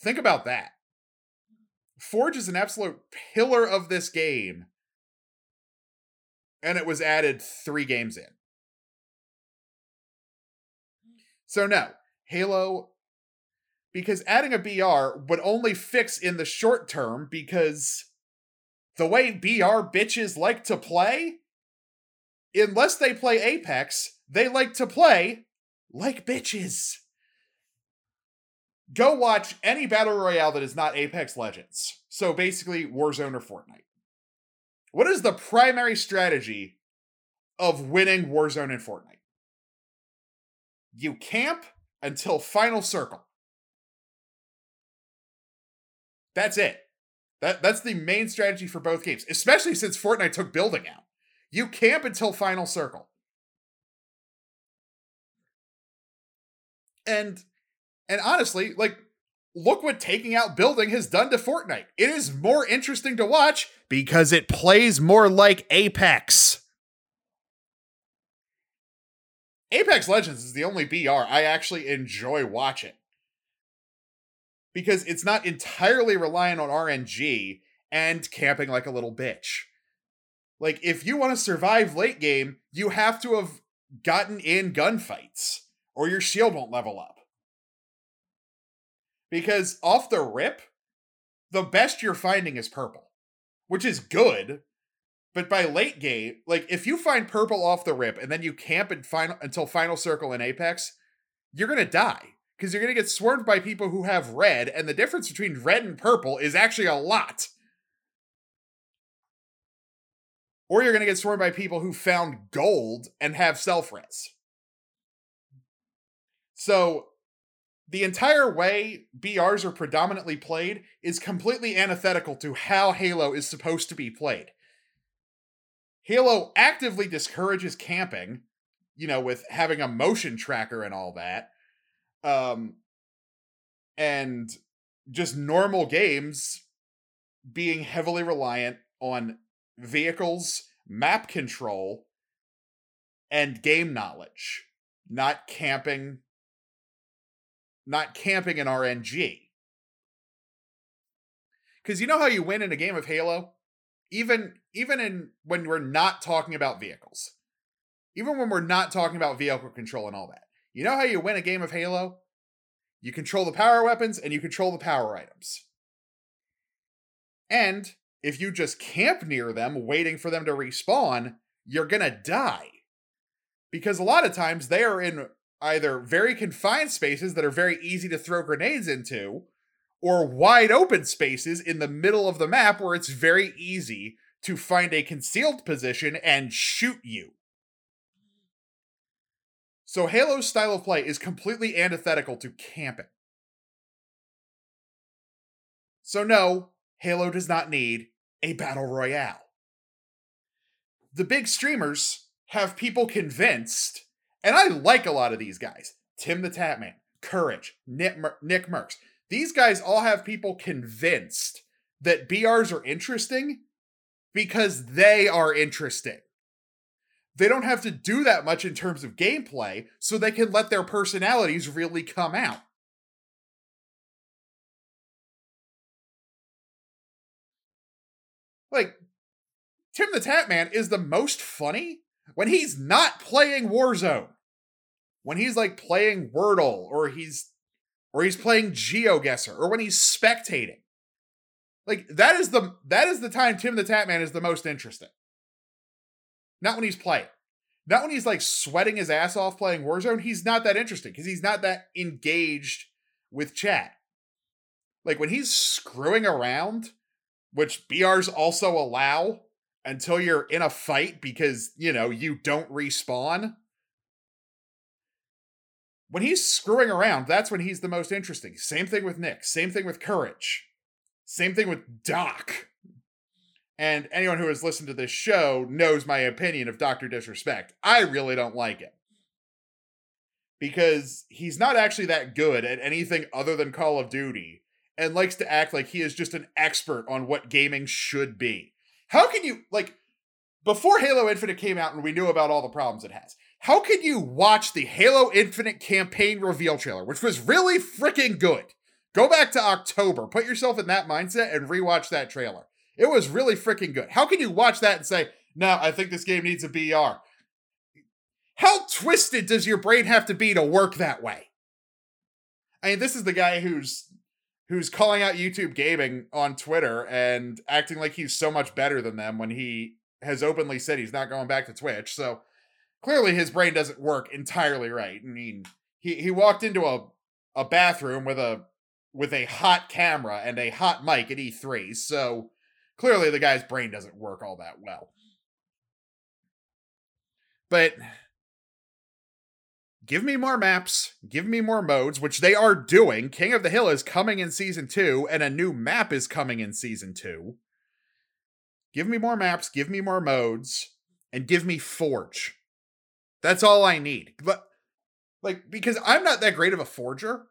Think 0.00 0.18
about 0.18 0.44
that. 0.44 0.72
Forge 1.98 2.36
is 2.36 2.48
an 2.48 2.56
absolute 2.56 3.00
pillar 3.34 3.66
of 3.66 3.88
this 3.88 4.08
game. 4.08 4.66
And 6.62 6.78
it 6.78 6.86
was 6.86 7.00
added 7.00 7.40
three 7.40 7.84
games 7.84 8.16
in. 8.16 8.26
So, 11.46 11.66
no, 11.66 11.88
Halo, 12.24 12.90
because 13.92 14.22
adding 14.26 14.52
a 14.52 14.58
BR 14.58 15.18
would 15.28 15.40
only 15.42 15.74
fix 15.74 16.18
in 16.18 16.36
the 16.36 16.44
short 16.44 16.88
term 16.88 17.28
because 17.30 18.04
the 18.96 19.06
way 19.06 19.30
BR 19.30 19.88
bitches 19.92 20.36
like 20.36 20.64
to 20.64 20.76
play, 20.76 21.36
unless 22.54 22.96
they 22.96 23.14
play 23.14 23.40
Apex, 23.42 24.18
they 24.28 24.48
like 24.48 24.74
to 24.74 24.86
play 24.86 25.46
like 25.92 26.26
bitches 26.26 26.98
go 28.92 29.14
watch 29.14 29.56
any 29.62 29.86
battle 29.86 30.16
royale 30.16 30.52
that 30.52 30.62
is 30.62 30.76
not 30.76 30.96
Apex 30.96 31.36
Legends. 31.36 32.00
So 32.08 32.32
basically, 32.32 32.86
Warzone 32.86 33.34
or 33.34 33.40
Fortnite. 33.40 33.84
What 34.92 35.06
is 35.06 35.22
the 35.22 35.32
primary 35.32 35.94
strategy 35.94 36.78
of 37.58 37.88
winning 37.88 38.26
Warzone 38.26 38.72
and 38.72 38.80
Fortnite? 38.80 39.20
You 40.96 41.14
camp 41.14 41.64
until 42.02 42.38
final 42.38 42.82
circle. 42.82 43.24
That's 46.34 46.58
it. 46.58 46.80
That, 47.40 47.62
that's 47.62 47.80
the 47.80 47.94
main 47.94 48.28
strategy 48.28 48.66
for 48.66 48.80
both 48.80 49.04
games, 49.04 49.24
especially 49.30 49.74
since 49.74 49.96
Fortnite 49.96 50.32
took 50.32 50.52
building 50.52 50.88
out. 50.88 51.04
You 51.50 51.66
camp 51.68 52.04
until 52.04 52.32
final 52.32 52.66
circle. 52.66 53.08
And 57.06 57.42
and 58.08 58.20
honestly, 58.22 58.74
like, 58.74 58.98
look 59.54 59.82
what 59.82 60.00
taking 60.00 60.34
out 60.34 60.56
building 60.56 60.90
has 60.90 61.06
done 61.06 61.30
to 61.30 61.38
Fortnite. 61.38 61.86
It 61.96 62.10
is 62.10 62.34
more 62.34 62.66
interesting 62.66 63.16
to 63.16 63.26
watch 63.26 63.68
because 63.88 64.32
it 64.32 64.48
plays 64.48 65.00
more 65.00 65.28
like 65.28 65.66
Apex. 65.70 66.62
Apex 69.70 70.08
Legends 70.08 70.44
is 70.44 70.54
the 70.54 70.64
only 70.64 70.84
BR 70.84 71.10
I 71.10 71.42
actually 71.42 71.88
enjoy 71.88 72.46
watching 72.46 72.92
because 74.78 75.02
it's 75.06 75.24
not 75.24 75.44
entirely 75.44 76.16
reliant 76.16 76.60
on 76.60 76.68
RNG 76.68 77.62
and 77.90 78.30
camping 78.30 78.68
like 78.68 78.86
a 78.86 78.92
little 78.92 79.12
bitch. 79.12 79.62
Like, 80.60 80.78
if 80.84 81.04
you 81.04 81.16
want 81.16 81.32
to 81.32 81.36
survive 81.36 81.96
late 81.96 82.20
game, 82.20 82.58
you 82.70 82.90
have 82.90 83.20
to 83.22 83.34
have 83.34 83.60
gotten 84.04 84.38
in 84.38 84.72
gunfights 84.72 85.62
or 85.96 86.08
your 86.08 86.20
shield 86.20 86.54
won't 86.54 86.70
level 86.70 87.00
up. 87.00 87.16
Because 89.32 89.80
off 89.82 90.10
the 90.10 90.20
rip, 90.20 90.62
the 91.50 91.64
best 91.64 92.00
you're 92.00 92.14
finding 92.14 92.56
is 92.56 92.68
purple, 92.68 93.10
which 93.66 93.84
is 93.84 93.98
good. 93.98 94.60
But 95.34 95.48
by 95.48 95.64
late 95.64 95.98
game, 95.98 96.36
like 96.46 96.66
if 96.70 96.86
you 96.86 96.98
find 96.98 97.26
purple 97.26 97.66
off 97.66 97.84
the 97.84 97.94
rip 97.94 98.16
and 98.16 98.30
then 98.30 98.44
you 98.44 98.52
camp 98.52 98.92
and 98.92 99.04
final 99.04 99.38
until 99.42 99.66
final 99.66 99.96
circle 99.96 100.32
in 100.32 100.40
Apex, 100.40 100.92
you're 101.52 101.66
gonna 101.66 101.84
die 101.84 102.34
because 102.58 102.74
you're 102.74 102.82
gonna 102.82 102.94
get 102.94 103.08
swarmed 103.08 103.46
by 103.46 103.60
people 103.60 103.90
who 103.90 104.02
have 104.02 104.30
red, 104.30 104.68
and 104.68 104.88
the 104.88 104.94
difference 104.94 105.28
between 105.28 105.62
red 105.62 105.84
and 105.84 105.96
purple 105.96 106.38
is 106.38 106.56
actually 106.56 106.88
a 106.88 106.94
lot. 106.94 107.48
Or 110.68 110.82
you're 110.82 110.92
gonna 110.92 111.04
get 111.04 111.18
swarmed 111.18 111.38
by 111.38 111.52
people 111.52 111.80
who 111.80 111.92
found 111.92 112.50
gold 112.50 113.08
and 113.20 113.36
have 113.36 113.58
self 113.58 113.92
res. 113.92 114.30
So 116.54 117.10
the 117.88 118.02
entire 118.02 118.52
way 118.52 119.06
BRs 119.18 119.64
are 119.64 119.70
predominantly 119.70 120.36
played 120.36 120.82
is 121.02 121.20
completely 121.20 121.76
antithetical 121.76 122.34
to 122.36 122.54
how 122.54 122.92
Halo 122.92 123.32
is 123.32 123.46
supposed 123.46 123.88
to 123.88 123.94
be 123.94 124.10
played. 124.10 124.50
Halo 126.02 126.52
actively 126.56 127.06
discourages 127.06 127.76
camping, 127.76 128.40
you 128.96 129.06
know, 129.06 129.20
with 129.20 129.44
having 129.48 129.80
a 129.80 129.88
motion 129.88 130.36
tracker 130.36 130.82
and 130.82 130.92
all 130.92 131.12
that. 131.12 131.50
Um 132.24 132.74
and 133.96 134.50
just 135.10 135.36
normal 135.36 135.86
games 135.86 136.62
being 137.50 137.82
heavily 137.82 138.22
reliant 138.22 138.76
on 139.00 139.38
vehicles, 139.78 140.64
map 140.86 141.28
control, 141.28 142.06
and 143.30 143.62
game 143.62 143.92
knowledge, 143.92 144.64
not 145.08 145.46
camping 145.46 146.18
not 147.86 148.12
camping 148.12 148.58
in 148.58 148.66
RNG. 148.66 149.40
Because 151.82 152.02
you 152.02 152.06
know 152.06 152.18
how 152.18 152.26
you 152.26 152.42
win 152.42 152.60
in 152.60 152.70
a 152.70 152.76
game 152.76 152.94
of 152.94 153.06
Halo? 153.06 153.52
Even 154.10 154.54
even 154.74 155.00
in 155.00 155.30
when 155.44 155.66
we're 155.66 155.78
not 155.78 156.20
talking 156.20 156.54
about 156.54 156.80
vehicles. 156.80 157.32
Even 158.14 158.38
when 158.38 158.50
we're 158.50 158.60
not 158.60 158.92
talking 158.92 159.16
about 159.16 159.38
vehicle 159.38 159.70
control 159.70 160.06
and 160.06 160.14
all 160.14 160.28
that. 160.28 160.47
You 160.72 160.84
know 160.84 160.96
how 160.96 161.04
you 161.04 161.20
win 161.20 161.36
a 161.36 161.40
game 161.40 161.62
of 161.62 161.72
Halo? 161.72 162.18
You 163.00 163.12
control 163.12 163.44
the 163.44 163.52
power 163.52 163.84
weapons 163.84 164.18
and 164.18 164.32
you 164.32 164.40
control 164.40 164.72
the 164.72 164.78
power 164.78 165.16
items. 165.16 165.64
And 167.50 167.92
if 168.22 168.40
you 168.40 168.50
just 168.50 168.78
camp 168.78 169.22
near 169.22 169.52
them 169.52 169.86
waiting 169.86 170.18
for 170.18 170.30
them 170.30 170.44
to 170.44 170.52
respawn, 170.52 171.36
you're 171.64 171.86
gonna 171.86 172.10
die. 172.10 172.68
Because 173.70 173.98
a 173.98 174.04
lot 174.04 174.26
of 174.26 174.32
times 174.32 174.68
they 174.68 174.82
are 174.82 175.00
in 175.00 175.28
either 175.60 175.98
very 175.98 176.34
confined 176.34 176.90
spaces 176.90 177.34
that 177.34 177.44
are 177.44 177.50
very 177.50 177.78
easy 177.82 178.08
to 178.08 178.18
throw 178.18 178.42
grenades 178.42 178.88
into, 178.88 179.42
or 180.00 180.26
wide 180.26 180.70
open 180.70 181.04
spaces 181.04 181.60
in 181.60 181.78
the 181.78 181.88
middle 181.88 182.28
of 182.28 182.38
the 182.38 182.46
map 182.46 182.80
where 182.80 182.94
it's 182.94 183.08
very 183.08 183.52
easy 183.56 184.16
to 184.42 184.56
find 184.56 184.94
a 184.94 185.02
concealed 185.02 185.64
position 185.64 186.16
and 186.16 186.52
shoot 186.52 186.98
you. 187.02 187.32
So 189.88 190.06
Halo's 190.06 190.46
style 190.46 190.74
of 190.74 190.84
play 190.84 191.00
is 191.00 191.16
completely 191.16 191.74
antithetical 191.78 192.36
to 192.36 192.50
camping. 192.50 193.06
So, 196.02 196.22
no, 196.22 196.72
Halo 196.98 197.30
does 197.30 197.48
not 197.48 197.70
need 197.70 198.08
a 198.42 198.52
battle 198.52 198.84
royale. 198.84 199.40
The 201.14 201.24
big 201.24 201.48
streamers 201.48 202.26
have 202.48 202.76
people 202.76 203.06
convinced, 203.06 204.04
and 204.44 204.54
I 204.54 204.68
like 204.68 205.06
a 205.06 205.10
lot 205.10 205.32
of 205.32 205.38
these 205.38 205.56
guys 205.56 205.94
Tim 206.18 206.42
the 206.42 206.50
Tatman, 206.50 206.96
Courage, 207.22 207.78
Nick, 207.86 208.18
Mer- 208.18 208.36
Nick 208.42 208.68
Mercs. 208.68 208.96
These 209.30 209.52
guys 209.52 209.80
all 209.80 210.02
have 210.02 210.22
people 210.22 210.54
convinced 210.54 211.62
that 211.98 212.28
BRs 212.28 212.74
are 212.74 212.84
interesting 212.84 213.60
because 214.34 214.84
they 214.84 215.28
are 215.28 215.54
interesting. 215.54 216.18
They 217.38 217.48
don't 217.48 217.62
have 217.62 217.82
to 217.82 217.90
do 217.90 218.24
that 218.24 218.44
much 218.44 218.64
in 218.64 218.74
terms 218.74 219.04
of 219.04 219.16
gameplay, 219.16 219.86
so 220.00 220.18
they 220.18 220.32
can 220.32 220.50
let 220.50 220.70
their 220.70 220.82
personalities 220.82 221.68
really 221.68 222.02
come 222.02 222.34
out. 222.34 222.58
Like, 228.72 228.94
Tim 229.94 230.08
the 230.12 230.20
Tatman 230.20 230.72
is 230.72 230.88
the 230.88 230.98
most 230.98 231.40
funny 231.40 232.00
when 232.34 232.48
he's 232.48 232.78
not 232.78 233.20
playing 233.20 233.68
Warzone. 233.68 234.28
When 235.22 235.36
he's 235.36 235.56
like 235.56 235.76
playing 235.76 236.30
Wordle 236.30 236.88
or 236.90 237.08
he's 237.08 237.50
or 238.12 238.22
he's 238.22 238.36
playing 238.36 238.72
GeoGuessr 238.72 239.58
or 239.58 239.70
when 239.70 239.80
he's 239.80 239.98
spectating. 239.98 240.78
Like 241.86 242.08
that 242.08 242.36
is 242.36 242.50
the 242.50 242.76
that 242.86 243.08
is 243.08 243.20
the 243.20 243.28
time 243.28 243.56
Tim 243.56 243.76
the 243.76 243.84
Tatman 243.84 244.20
is 244.20 244.32
the 244.32 244.40
most 244.40 244.66
interesting. 244.66 245.08
Not 246.60 246.76
when 246.76 246.84
he's 246.84 246.96
playing. 246.96 247.26
Not 247.86 248.02
when 248.02 248.10
he's 248.10 248.26
like 248.26 248.42
sweating 248.42 248.96
his 248.96 249.10
ass 249.10 249.36
off 249.36 249.58
playing 249.58 249.82
Warzone. 249.82 250.20
He's 250.20 250.44
not 250.44 250.64
that 250.64 250.76
interesting 250.76 251.12
because 251.12 251.26
he's 251.26 251.42
not 251.42 251.62
that 251.62 251.88
engaged 251.96 252.86
with 253.30 253.54
chat. 253.54 253.92
Like 255.04 255.18
when 255.18 255.30
he's 255.30 255.54
screwing 255.54 256.26
around 256.26 256.90
which 257.52 257.88
BRs 257.88 258.32
also 258.32 258.70
allow 258.76 259.40
until 259.84 260.20
you're 260.20 260.42
in 260.42 260.62
a 260.62 260.70
fight 260.70 261.20
because, 261.20 261.72
you 261.76 261.92
know, 261.92 262.10
you 262.10 262.34
don't 262.34 262.70
respawn. 262.70 263.56
When 266.10 266.22
he's 266.22 266.46
screwing 266.46 266.90
around, 266.90 267.26
that's 267.26 267.50
when 267.50 267.60
he's 267.60 267.80
the 267.80 267.88
most 267.88 268.12
interesting. 268.12 268.56
Same 268.56 268.86
thing 268.86 269.04
with 269.04 269.18
Nick. 269.18 269.44
Same 269.44 269.70
thing 269.70 269.84
with 269.84 270.00
Courage. 270.00 270.66
Same 271.24 271.54
thing 271.54 271.68
with 271.68 272.02
Doc. 272.02 272.67
And 273.78 274.08
anyone 274.10 274.38
who 274.38 274.48
has 274.48 274.64
listened 274.64 274.88
to 274.88 274.94
this 274.94 275.10
show 275.10 275.64
knows 275.68 276.04
my 276.04 276.18
opinion 276.18 276.68
of 276.68 276.78
Dr. 276.78 277.08
Disrespect. 277.08 277.74
I 277.82 278.00
really 278.00 278.34
don't 278.34 278.56
like 278.56 278.80
it. 278.80 278.94
Because 280.58 281.24
he's 281.28 281.60
not 281.60 281.76
actually 281.76 282.06
that 282.06 282.34
good 282.34 282.64
at 282.64 282.80
anything 282.82 283.26
other 283.32 283.54
than 283.54 283.70
Call 283.70 284.00
of 284.00 284.10
Duty 284.10 284.62
and 284.96 285.14
likes 285.14 285.36
to 285.36 285.50
act 285.50 285.72
like 285.72 285.88
he 285.88 286.02
is 286.02 286.14
just 286.14 286.34
an 286.34 286.48
expert 286.56 287.06
on 287.08 287.28
what 287.28 287.48
gaming 287.48 287.86
should 287.86 288.36
be. 288.36 288.72
How 289.08 289.28
can 289.28 289.44
you 289.44 289.60
like 289.70 289.94
before 290.64 290.98
Halo 290.98 291.30
Infinite 291.30 291.56
came 291.56 291.78
out 291.78 291.94
and 291.94 292.02
we 292.02 292.10
knew 292.10 292.26
about 292.26 292.50
all 292.50 292.62
the 292.62 292.68
problems 292.68 293.04
it 293.04 293.12
has? 293.12 293.36
How 293.60 293.78
can 293.78 294.02
you 294.02 294.18
watch 294.18 294.72
the 294.72 294.86
Halo 294.86 295.30
Infinite 295.32 295.78
campaign 295.78 296.40
reveal 296.40 296.78
trailer, 296.78 297.04
which 297.04 297.22
was 297.22 297.40
really 297.40 297.78
freaking 297.78 298.40
good? 298.40 298.64
Go 299.14 299.28
back 299.28 299.52
to 299.52 299.62
October, 299.62 300.26
put 300.26 300.44
yourself 300.44 300.80
in 300.80 300.88
that 300.88 301.08
mindset 301.08 301.54
and 301.54 301.68
rewatch 301.68 302.08
that 302.08 302.28
trailer. 302.28 302.66
It 302.98 303.08
was 303.08 303.28
really 303.28 303.54
freaking 303.54 303.94
good. 303.94 304.10
How 304.10 304.26
can 304.26 304.40
you 304.40 304.50
watch 304.50 304.80
that 304.80 304.96
and 304.98 305.06
say, 305.06 305.30
"No, 305.54 305.78
I 305.80 305.92
think 305.92 306.10
this 306.10 306.24
game 306.24 306.44
needs 306.44 306.64
a 306.64 306.68
BR"? 306.68 307.22
How 308.56 308.86
twisted 308.86 309.46
does 309.46 309.66
your 309.66 309.78
brain 309.78 310.04
have 310.06 310.26
to 310.26 310.34
be 310.34 310.52
to 310.52 310.62
work 310.62 310.96
that 310.96 311.22
way? 311.22 311.50
I 312.82 312.90
mean, 312.90 312.98
this 312.98 313.14
is 313.14 313.24
the 313.24 313.32
guy 313.32 313.60
who's 313.60 314.10
who's 314.68 314.90
calling 314.90 315.22
out 315.22 315.34
YouTube 315.34 315.74
gaming 315.74 316.26
on 316.32 316.56
Twitter 316.56 317.06
and 317.06 317.60
acting 317.68 317.98
like 317.98 318.14
he's 318.14 318.34
so 318.34 318.50
much 318.50 318.74
better 318.74 319.00
than 319.00 319.16
them 319.16 319.38
when 319.38 319.50
he 319.50 319.94
has 320.20 320.42
openly 320.42 320.78
said 320.78 320.98
he's 320.98 321.12
not 321.12 321.30
going 321.30 321.46
back 321.46 321.66
to 321.66 321.72
Twitch. 321.72 322.14
So 322.14 322.42
clearly 323.02 323.34
his 323.34 323.50
brain 323.50 323.72
doesn't 323.72 324.00
work 324.00 324.32
entirely 324.32 324.90
right. 324.90 325.20
I 325.22 325.26
mean, 325.26 325.64
he 326.00 326.16
he 326.16 326.30
walked 326.30 326.62
into 326.62 326.84
a 326.84 327.06
a 327.54 327.64
bathroom 327.64 328.24
with 328.24 328.38
a 328.38 328.62
with 329.12 329.32
a 329.32 329.46
hot 329.46 329.88
camera 329.88 330.42
and 330.44 330.58
a 330.58 330.70
hot 330.70 331.04
mic 331.04 331.30
at 331.30 331.38
E3. 331.38 331.94
So 331.96 332.50
clearly 332.98 333.30
the 333.30 333.38
guy's 333.38 333.62
brain 333.62 333.90
doesn't 333.90 334.16
work 334.16 334.42
all 334.42 334.56
that 334.56 334.80
well. 334.80 335.08
But 337.70 337.94
give 340.04 340.22
me 340.22 340.36
more 340.36 340.58
maps, 340.58 341.14
give 341.26 341.46
me 341.46 341.60
more 341.60 341.82
modes, 341.82 342.20
which 342.20 342.40
they 342.40 342.54
are 342.54 342.74
doing. 342.74 343.30
King 343.30 343.54
of 343.54 343.62
the 343.62 343.70
Hill 343.70 343.88
is 343.88 344.02
coming 344.02 344.38
in 344.38 344.50
season 344.50 344.88
two, 344.88 345.26
and 345.30 345.42
a 345.42 345.50
new 345.50 345.72
map 345.72 346.12
is 346.12 346.26
coming 346.26 346.60
in 346.60 346.72
season 346.72 347.14
two. 347.14 347.56
Give 348.92 349.06
me 349.06 349.18
more 349.18 349.36
maps, 349.36 349.68
give 349.68 349.88
me 349.88 350.00
more 350.00 350.20
modes, 350.20 350.90
and 351.32 351.46
give 351.46 351.64
me 351.64 351.78
Forge. 351.78 352.56
That's 353.42 353.62
all 353.62 353.84
I 353.84 353.98
need. 353.98 354.34
But 354.42 354.68
like 355.42 355.70
because 355.70 355.98
I'm 356.04 356.24
not 356.24 356.40
that 356.40 356.56
great 356.56 356.72
of 356.72 356.80
a 356.80 356.84
forger, 356.84 357.46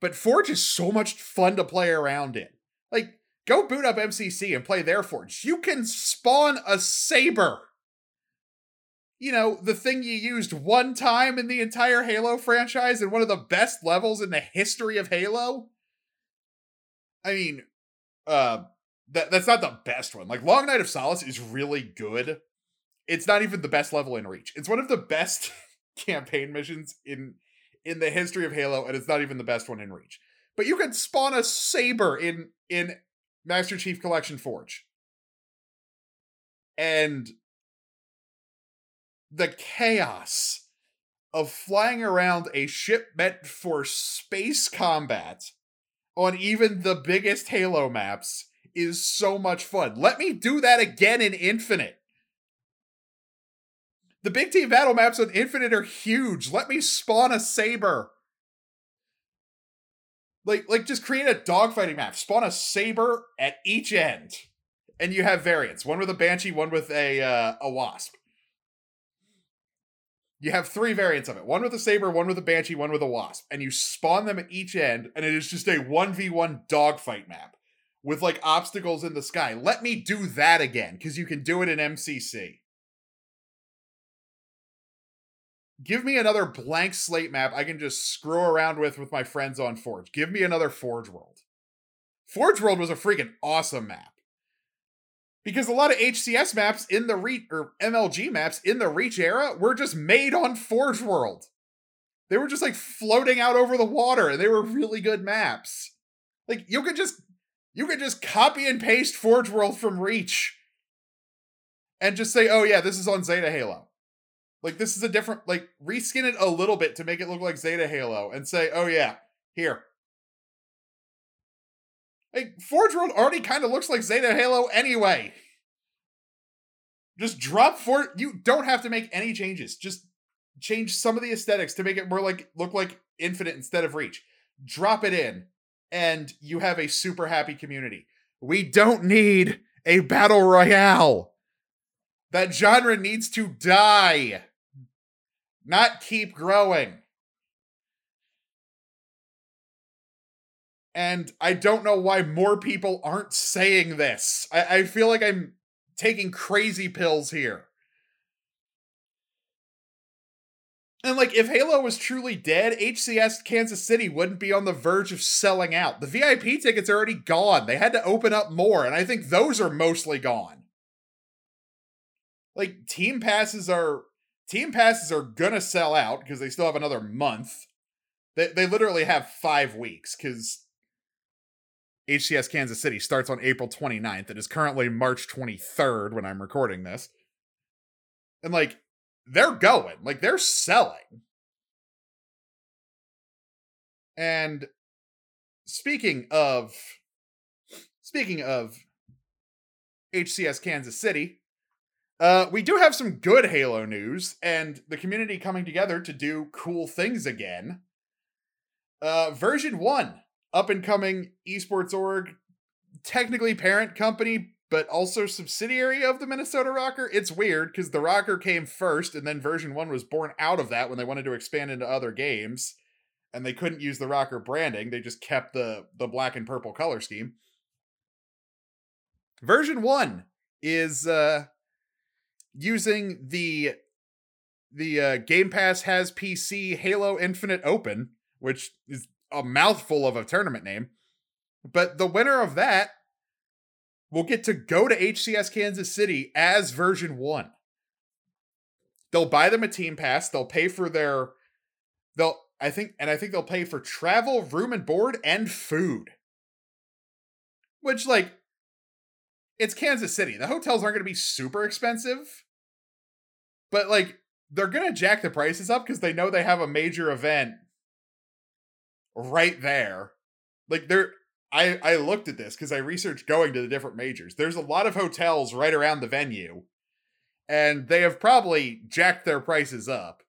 but 0.00 0.14
Forge 0.14 0.50
is 0.50 0.64
so 0.64 0.90
much 0.90 1.14
fun 1.14 1.56
to 1.56 1.64
play 1.64 1.90
around 1.90 2.36
in. 2.36 2.48
Like 2.90 3.19
go 3.50 3.66
boot 3.66 3.84
up 3.84 3.96
MCC 3.96 4.54
and 4.54 4.64
play 4.64 4.82
their 4.82 5.02
Forge. 5.02 5.44
You 5.44 5.58
can 5.58 5.84
spawn 5.84 6.58
a 6.66 6.78
saber 6.78 7.60
you 9.20 9.32
know, 9.32 9.58
the 9.62 9.74
thing 9.74 10.02
you 10.02 10.14
used 10.14 10.54
one 10.54 10.94
time 10.94 11.38
in 11.38 11.46
the 11.46 11.60
entire 11.60 12.02
Halo 12.02 12.38
franchise 12.38 13.02
and 13.02 13.12
one 13.12 13.20
of 13.20 13.28
the 13.28 13.36
best 13.36 13.84
levels 13.84 14.22
in 14.22 14.30
the 14.30 14.40
history 14.40 14.96
of 14.96 15.08
Halo. 15.08 15.68
I 17.24 17.34
mean, 17.34 17.62
uh 18.26 18.62
that 19.12 19.30
that's 19.30 19.46
not 19.46 19.60
the 19.60 19.78
best 19.84 20.14
one. 20.14 20.26
Like 20.26 20.42
Long 20.42 20.66
Night 20.66 20.80
of 20.80 20.88
Solace 20.88 21.22
is 21.22 21.38
really 21.38 21.82
good. 21.82 22.38
It's 23.06 23.26
not 23.26 23.42
even 23.42 23.60
the 23.60 23.68
best 23.68 23.92
level 23.92 24.16
in 24.16 24.26
Reach. 24.26 24.54
It's 24.56 24.68
one 24.68 24.78
of 24.78 24.88
the 24.88 24.96
best 24.96 25.52
campaign 25.96 26.52
missions 26.52 26.96
in 27.04 27.34
in 27.84 27.98
the 27.98 28.10
history 28.10 28.46
of 28.46 28.52
Halo 28.52 28.86
and 28.86 28.96
it's 28.96 29.08
not 29.08 29.20
even 29.20 29.36
the 29.36 29.44
best 29.44 29.68
one 29.68 29.80
in 29.80 29.92
Reach. 29.92 30.18
But 30.56 30.64
you 30.64 30.76
can 30.76 30.94
spawn 30.94 31.34
a 31.34 31.44
saber 31.44 32.16
in 32.16 32.50
in 32.70 32.94
Master 33.44 33.76
Chief 33.76 34.00
Collection 34.00 34.38
Forge. 34.38 34.86
And 36.76 37.28
the 39.30 39.48
chaos 39.48 40.66
of 41.32 41.50
flying 41.50 42.02
around 42.02 42.48
a 42.54 42.66
ship 42.66 43.08
meant 43.16 43.46
for 43.46 43.84
space 43.84 44.68
combat 44.68 45.44
on 46.16 46.36
even 46.36 46.82
the 46.82 46.94
biggest 46.94 47.48
Halo 47.48 47.88
maps 47.88 48.46
is 48.74 49.04
so 49.04 49.38
much 49.38 49.64
fun. 49.64 49.94
Let 49.96 50.18
me 50.18 50.32
do 50.32 50.60
that 50.60 50.80
again 50.80 51.20
in 51.20 51.34
Infinite. 51.34 51.98
The 54.22 54.30
big 54.30 54.50
team 54.50 54.68
battle 54.68 54.94
maps 54.94 55.18
on 55.18 55.30
Infinite 55.30 55.72
are 55.72 55.82
huge. 55.82 56.50
Let 56.50 56.68
me 56.68 56.80
spawn 56.80 57.32
a 57.32 57.40
saber. 57.40 58.10
Like, 60.50 60.68
like 60.68 60.84
just 60.84 61.04
create 61.04 61.28
a 61.28 61.34
dogfighting 61.34 61.96
map. 61.96 62.16
Spawn 62.16 62.42
a 62.42 62.50
saber 62.50 63.26
at 63.38 63.58
each 63.64 63.92
end, 63.92 64.34
and 64.98 65.14
you 65.14 65.22
have 65.22 65.42
variants. 65.42 65.86
One 65.86 66.00
with 66.00 66.10
a 66.10 66.14
banshee, 66.14 66.50
one 66.50 66.70
with 66.70 66.90
a 66.90 67.22
uh, 67.22 67.54
a 67.60 67.70
wasp. 67.70 68.16
You 70.40 70.50
have 70.50 70.66
three 70.66 70.92
variants 70.92 71.28
of 71.28 71.36
it 71.36 71.44
one 71.44 71.62
with 71.62 71.72
a 71.72 71.78
saber, 71.78 72.10
one 72.10 72.26
with 72.26 72.36
a 72.36 72.42
banshee, 72.42 72.74
one 72.74 72.90
with 72.90 73.00
a 73.00 73.06
wasp. 73.06 73.44
And 73.48 73.62
you 73.62 73.70
spawn 73.70 74.24
them 74.24 74.40
at 74.40 74.50
each 74.50 74.74
end, 74.74 75.10
and 75.14 75.24
it 75.24 75.32
is 75.32 75.48
just 75.48 75.68
a 75.68 75.84
1v1 75.84 76.66
dogfight 76.66 77.28
map 77.28 77.56
with 78.02 78.20
like 78.20 78.40
obstacles 78.42 79.04
in 79.04 79.14
the 79.14 79.22
sky. 79.22 79.54
Let 79.54 79.84
me 79.84 79.94
do 79.94 80.26
that 80.26 80.60
again, 80.60 80.94
because 80.94 81.16
you 81.16 81.26
can 81.26 81.44
do 81.44 81.62
it 81.62 81.68
in 81.68 81.78
MCC. 81.78 82.59
Give 85.82 86.04
me 86.04 86.18
another 86.18 86.44
blank 86.44 86.94
slate 86.94 87.32
map 87.32 87.52
I 87.54 87.64
can 87.64 87.78
just 87.78 88.06
screw 88.06 88.40
around 88.40 88.78
with 88.78 88.98
with 88.98 89.12
my 89.12 89.24
friends 89.24 89.58
on 89.58 89.76
Forge. 89.76 90.12
Give 90.12 90.30
me 90.30 90.42
another 90.42 90.68
Forge 90.68 91.08
World. 91.08 91.40
Forge 92.26 92.60
World 92.60 92.78
was 92.78 92.90
a 92.90 92.96
freaking 92.96 93.32
awesome 93.42 93.86
map 93.86 94.12
because 95.44 95.68
a 95.68 95.72
lot 95.72 95.90
of 95.90 95.98
HCS 95.98 96.54
maps 96.54 96.86
in 96.86 97.06
the 97.06 97.16
Reach 97.16 97.44
or 97.50 97.72
MLG 97.82 98.30
maps 98.30 98.60
in 98.60 98.78
the 98.78 98.88
Reach 98.88 99.18
era 99.18 99.56
were 99.58 99.74
just 99.74 99.96
made 99.96 100.34
on 100.34 100.54
Forge 100.54 101.00
World. 101.00 101.46
They 102.28 102.36
were 102.36 102.46
just 102.46 102.62
like 102.62 102.74
floating 102.74 103.40
out 103.40 103.56
over 103.56 103.76
the 103.76 103.84
water 103.84 104.28
and 104.28 104.40
they 104.40 104.48
were 104.48 104.62
really 104.62 105.00
good 105.00 105.22
maps. 105.22 105.92
Like 106.46 106.66
you 106.68 106.82
could 106.82 106.96
just 106.96 107.20
you 107.74 107.86
could 107.86 107.98
just 107.98 108.22
copy 108.22 108.66
and 108.66 108.80
paste 108.80 109.16
Forge 109.16 109.48
World 109.48 109.78
from 109.78 109.98
Reach 109.98 110.56
and 112.00 112.16
just 112.16 112.32
say, 112.32 112.48
"Oh 112.48 112.64
yeah, 112.64 112.80
this 112.80 112.98
is 112.98 113.08
on 113.08 113.24
Zeta 113.24 113.50
Halo." 113.50 113.89
Like 114.62 114.78
this 114.78 114.96
is 114.96 115.02
a 115.02 115.08
different 115.08 115.46
like 115.46 115.68
reskin 115.84 116.24
it 116.24 116.34
a 116.38 116.48
little 116.48 116.76
bit 116.76 116.96
to 116.96 117.04
make 117.04 117.20
it 117.20 117.28
look 117.28 117.40
like 117.40 117.56
Zeta 117.56 117.88
Halo 117.88 118.30
and 118.30 118.46
say, 118.46 118.70
"Oh 118.72 118.86
yeah, 118.86 119.16
here. 119.54 119.84
Like 122.34 122.60
Forge 122.60 122.94
World 122.94 123.10
already 123.12 123.40
kind 123.40 123.64
of 123.64 123.70
looks 123.70 123.88
like 123.88 124.02
Zeta 124.02 124.34
Halo 124.34 124.66
anyway. 124.66 125.32
Just 127.18 127.38
drop 127.38 127.78
for 127.78 128.08
you 128.16 128.32
don't 128.32 128.64
have 128.64 128.82
to 128.82 128.90
make 128.90 129.08
any 129.12 129.32
changes. 129.32 129.76
Just 129.76 130.06
change 130.60 130.94
some 130.94 131.16
of 131.16 131.22
the 131.22 131.32
aesthetics 131.32 131.74
to 131.74 131.84
make 131.84 131.96
it 131.96 132.08
more 132.08 132.20
like 132.20 132.50
look 132.54 132.74
like 132.74 133.00
Infinite 133.18 133.56
instead 133.56 133.84
of 133.84 133.94
Reach. 133.94 134.22
Drop 134.64 135.04
it 135.04 135.12
in 135.12 135.46
and 135.90 136.32
you 136.40 136.60
have 136.60 136.78
a 136.78 136.86
super 136.86 137.26
happy 137.26 137.54
community. 137.54 138.06
We 138.40 138.62
don't 138.62 139.04
need 139.04 139.60
a 139.84 140.00
battle 140.00 140.42
royale. 140.42 141.32
That 142.30 142.54
genre 142.54 142.96
needs 142.96 143.28
to 143.30 143.48
die, 143.48 144.44
not 145.64 146.00
keep 146.00 146.34
growing. 146.34 146.98
And 150.94 151.32
I 151.40 151.52
don't 151.52 151.84
know 151.84 151.98
why 151.98 152.22
more 152.22 152.58
people 152.58 153.00
aren't 153.04 153.32
saying 153.32 153.96
this. 153.96 154.48
I, 154.52 154.78
I 154.78 154.84
feel 154.84 155.08
like 155.08 155.22
I'm 155.22 155.54
taking 155.96 156.30
crazy 156.30 156.88
pills 156.88 157.30
here. 157.30 157.66
And 161.02 161.16
like, 161.16 161.34
if 161.34 161.48
Halo 161.48 161.80
was 161.80 161.96
truly 161.96 162.36
dead, 162.36 162.78
HCS 162.78 163.44
Kansas 163.44 163.82
City 163.82 164.08
wouldn't 164.08 164.38
be 164.38 164.52
on 164.52 164.66
the 164.66 164.72
verge 164.72 165.12
of 165.12 165.22
selling 165.22 165.74
out. 165.74 166.00
The 166.00 166.06
VIP 166.06 166.60
tickets 166.60 166.90
are 166.90 166.96
already 166.96 167.14
gone. 167.14 167.66
They 167.66 167.76
had 167.76 167.92
to 167.92 168.04
open 168.04 168.34
up 168.34 168.50
more, 168.50 168.84
and 168.84 168.94
I 168.94 169.04
think 169.04 169.28
those 169.28 169.60
are 169.60 169.70
mostly 169.70 170.18
gone. 170.18 170.64
Like, 172.54 172.86
team 172.86 173.20
passes 173.20 173.70
are 173.70 174.02
team 174.50 174.72
passes 174.72 175.12
are 175.12 175.22
gonna 175.22 175.60
sell 175.60 175.94
out 175.94 176.20
because 176.20 176.40
they 176.40 176.50
still 176.50 176.66
have 176.66 176.76
another 176.76 177.00
month. 177.00 177.66
They 178.36 178.48
they 178.48 178.66
literally 178.66 179.04
have 179.04 179.30
five 179.30 179.76
weeks 179.76 180.16
because 180.16 180.64
HCS 182.08 182.50
Kansas 182.50 182.80
City 182.80 182.98
starts 182.98 183.30
on 183.30 183.38
April 183.40 183.68
29th. 183.68 184.30
It 184.30 184.38
is 184.38 184.48
currently 184.48 184.88
March 184.88 185.28
23rd 185.28 186.12
when 186.12 186.24
I'm 186.24 186.42
recording 186.42 186.82
this. 186.82 187.08
And 188.42 188.52
like 188.52 188.78
they're 189.26 189.52
going, 189.52 189.96
like 190.02 190.20
they're 190.20 190.38
selling. 190.38 191.22
And 194.16 194.66
speaking 195.66 196.26
of 196.30 196.74
speaking 198.02 198.42
of 198.42 198.76
HCS 200.12 200.60
Kansas 200.60 201.00
City, 201.00 201.39
uh, 202.20 202.46
we 202.52 202.60
do 202.60 202.76
have 202.76 202.94
some 202.94 203.12
good 203.12 203.46
Halo 203.46 203.86
news 203.86 204.36
and 204.42 204.82
the 204.88 204.98
community 204.98 205.38
coming 205.38 205.64
together 205.64 206.00
to 206.00 206.12
do 206.12 206.48
cool 206.52 206.86
things 206.86 207.24
again. 207.24 207.80
Uh, 209.00 209.30
version 209.30 209.78
1, 209.78 210.20
up 210.52 210.68
and 210.68 210.84
coming 210.84 211.32
esports 211.48 211.94
org, 211.94 212.34
technically 213.02 213.54
parent 213.54 213.94
company, 213.94 214.50
but 214.70 214.86
also 214.88 215.24
subsidiary 215.24 216.04
of 216.04 216.20
the 216.20 216.26
Minnesota 216.26 216.68
Røkkr. 216.68 217.08
It's 217.10 217.32
weird 217.32 217.72
because 217.72 217.90
the 217.90 217.98
Røkkr 217.98 218.40
came 218.40 218.66
first, 218.66 219.14
and 219.14 219.26
then 219.26 219.40
version 219.40 219.74
one 219.74 219.88
was 219.88 220.04
born 220.04 220.32
out 220.38 220.60
of 220.60 220.68
that 220.68 220.90
when 220.90 220.98
they 220.98 221.04
wanted 221.04 221.24
to 221.24 221.32
expand 221.32 221.70
into 221.70 221.86
other 221.86 222.12
games, 222.12 222.76
and 223.32 223.44
they 223.44 223.54
couldn't 223.54 223.80
use 223.80 223.98
the 223.98 224.06
Røkkr 224.06 224.44
branding. 224.44 224.90
They 224.90 225.00
just 225.00 225.20
kept 225.20 225.54
the 225.54 225.86
the 225.96 226.06
black 226.06 226.36
and 226.36 226.46
purple 226.46 226.72
color 226.72 227.00
scheme. 227.00 227.32
Version 229.42 229.82
one 229.82 230.24
is 230.62 231.06
uh, 231.06 231.46
using 232.62 233.18
the 233.28 233.74
the 234.72 235.00
uh, 235.00 235.16
Game 235.16 235.50
Pass 235.50 235.82
has 235.82 236.12
PC 236.12 236.76
Halo 236.76 237.18
Infinite 237.18 237.60
Open, 237.64 238.10
which 238.38 238.72
is 238.86 239.08
a 239.32 239.42
mouthful 239.42 240.06
of 240.06 240.16
a 240.16 240.24
tournament 240.24 240.64
name. 240.64 240.90
But 241.64 241.98
the 241.98 242.06
winner 242.06 242.40
of 242.40 242.54
that 242.54 242.90
will 244.10 244.22
get 244.22 244.44
to 244.44 244.54
go 244.54 244.88
to 244.88 244.96
HCS 244.96 245.52
Kansas 245.52 245.92
City 245.92 246.30
as 246.34 246.70
version 246.70 247.16
1. 247.16 247.50
They'll 249.12 249.26
buy 249.26 249.48
them 249.48 249.64
a 249.64 249.68
team 249.68 249.96
pass, 249.96 250.28
they'll 250.28 250.44
pay 250.44 250.68
for 250.68 250.88
their 250.88 251.30
they'll 252.16 252.38
I 252.60 252.70
think 252.70 252.92
and 253.00 253.10
I 253.10 253.16
think 253.16 253.32
they'll 253.32 253.42
pay 253.42 253.64
for 253.64 253.80
travel, 253.80 254.42
room 254.42 254.72
and 254.72 254.86
board 254.86 255.18
and 255.24 255.50
food. 255.50 256.10
Which 257.80 258.06
like 258.06 258.32
it's 259.58 259.74
Kansas 259.74 260.14
City. 260.14 260.36
The 260.36 260.46
hotels 260.46 260.82
aren't 260.82 260.94
going 260.94 261.04
to 261.04 261.10
be 261.10 261.14
super 261.14 261.64
expensive. 261.64 262.44
But 263.70 263.88
like 263.88 264.18
they're 264.50 264.66
to 264.68 264.92
jack 264.92 265.22
the 265.22 265.30
prices 265.30 265.70
up 265.70 265.86
because 265.86 266.00
they 266.00 266.12
know 266.12 266.30
they 266.30 266.42
have 266.42 266.60
a 266.60 266.66
major 266.66 267.10
event 267.10 267.54
right 269.14 269.60
there. 269.60 270.12
Like 270.68 270.88
they're 270.88 271.12
I 271.52 271.78
I 271.82 271.96
looked 271.96 272.28
at 272.28 272.36
this 272.36 272.54
because 272.54 272.72
I 272.72 272.78
researched 272.78 273.26
going 273.26 273.52
to 273.52 273.62
the 273.62 273.68
different 273.68 273.96
majors. 273.96 274.34
There's 274.34 274.56
a 274.56 274.60
lot 274.60 274.86
of 274.86 274.94
hotels 274.94 275.54
right 275.54 275.74
around 275.74 276.00
the 276.00 276.06
venue, 276.06 276.62
and 277.48 277.88
they 277.88 278.02
have 278.02 278.20
probably 278.20 278.82
jacked 278.88 279.24
their 279.24 279.40
prices 279.40 279.88
up. 279.88 280.22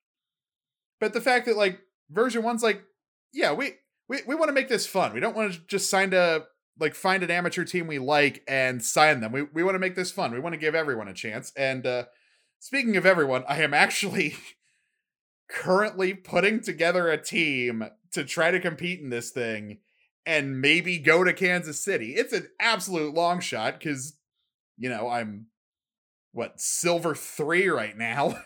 But 1.00 1.14
the 1.14 1.22
fact 1.22 1.46
that 1.46 1.58
like 1.58 1.80
version 2.10 2.44
one's 2.44 2.64
like, 2.64 2.84
yeah, 3.34 3.54
we 3.54 3.74
we, 4.08 4.20
we 4.28 4.36
want 4.36 4.50
to 4.50 4.54
make 4.54 4.68
this 4.68 4.88
fun. 4.88 5.14
We 5.14 5.20
don't 5.20 5.36
want 5.36 5.54
to 5.54 5.60
just 5.68 5.90
sign 5.90 6.12
to 6.12 6.46
like 6.80 6.96
find 6.96 7.24
an 7.24 7.32
amateur 7.32 7.64
team 7.64 7.88
we 7.88 8.00
like 8.00 8.44
and 8.48 8.84
sign 8.84 9.22
them. 9.22 9.32
We 9.32 9.44
we 9.44 9.64
want 9.64 9.76
to 9.76 9.80
make 9.80 9.96
this 9.96 10.12
fun. 10.12 10.32
We 10.32 10.40
want 10.40 10.54
to 10.54 10.60
give 10.60 10.76
everyone 10.76 11.08
a 11.08 11.14
chance. 11.14 11.52
And 11.56 11.86
uh 11.86 12.06
speaking 12.62 12.96
of 12.96 13.08
everyone, 13.08 13.44
I 13.50 13.62
am 13.64 13.74
actually 13.74 14.36
currently 15.50 16.14
putting 16.14 16.62
together 16.62 17.10
a 17.10 17.22
team 17.22 17.84
to 18.14 18.24
try 18.24 18.52
to 18.52 18.60
compete 18.60 19.02
in 19.02 19.10
this 19.10 19.32
thing 19.32 19.80
and 20.26 20.62
maybe 20.62 21.00
go 21.00 21.24
to 21.24 21.34
Kansas 21.34 21.84
City. 21.84 22.14
It's 22.14 22.34
an 22.34 22.48
absolute 22.60 23.16
long 23.16 23.40
shot 23.40 23.80
because, 23.80 24.16
you 24.78 24.90
know, 24.90 25.10
I'm 25.10 25.48
what 26.34 26.62
silver 26.62 27.16
three 27.16 27.68
right 27.68 27.98
now. 27.98 28.38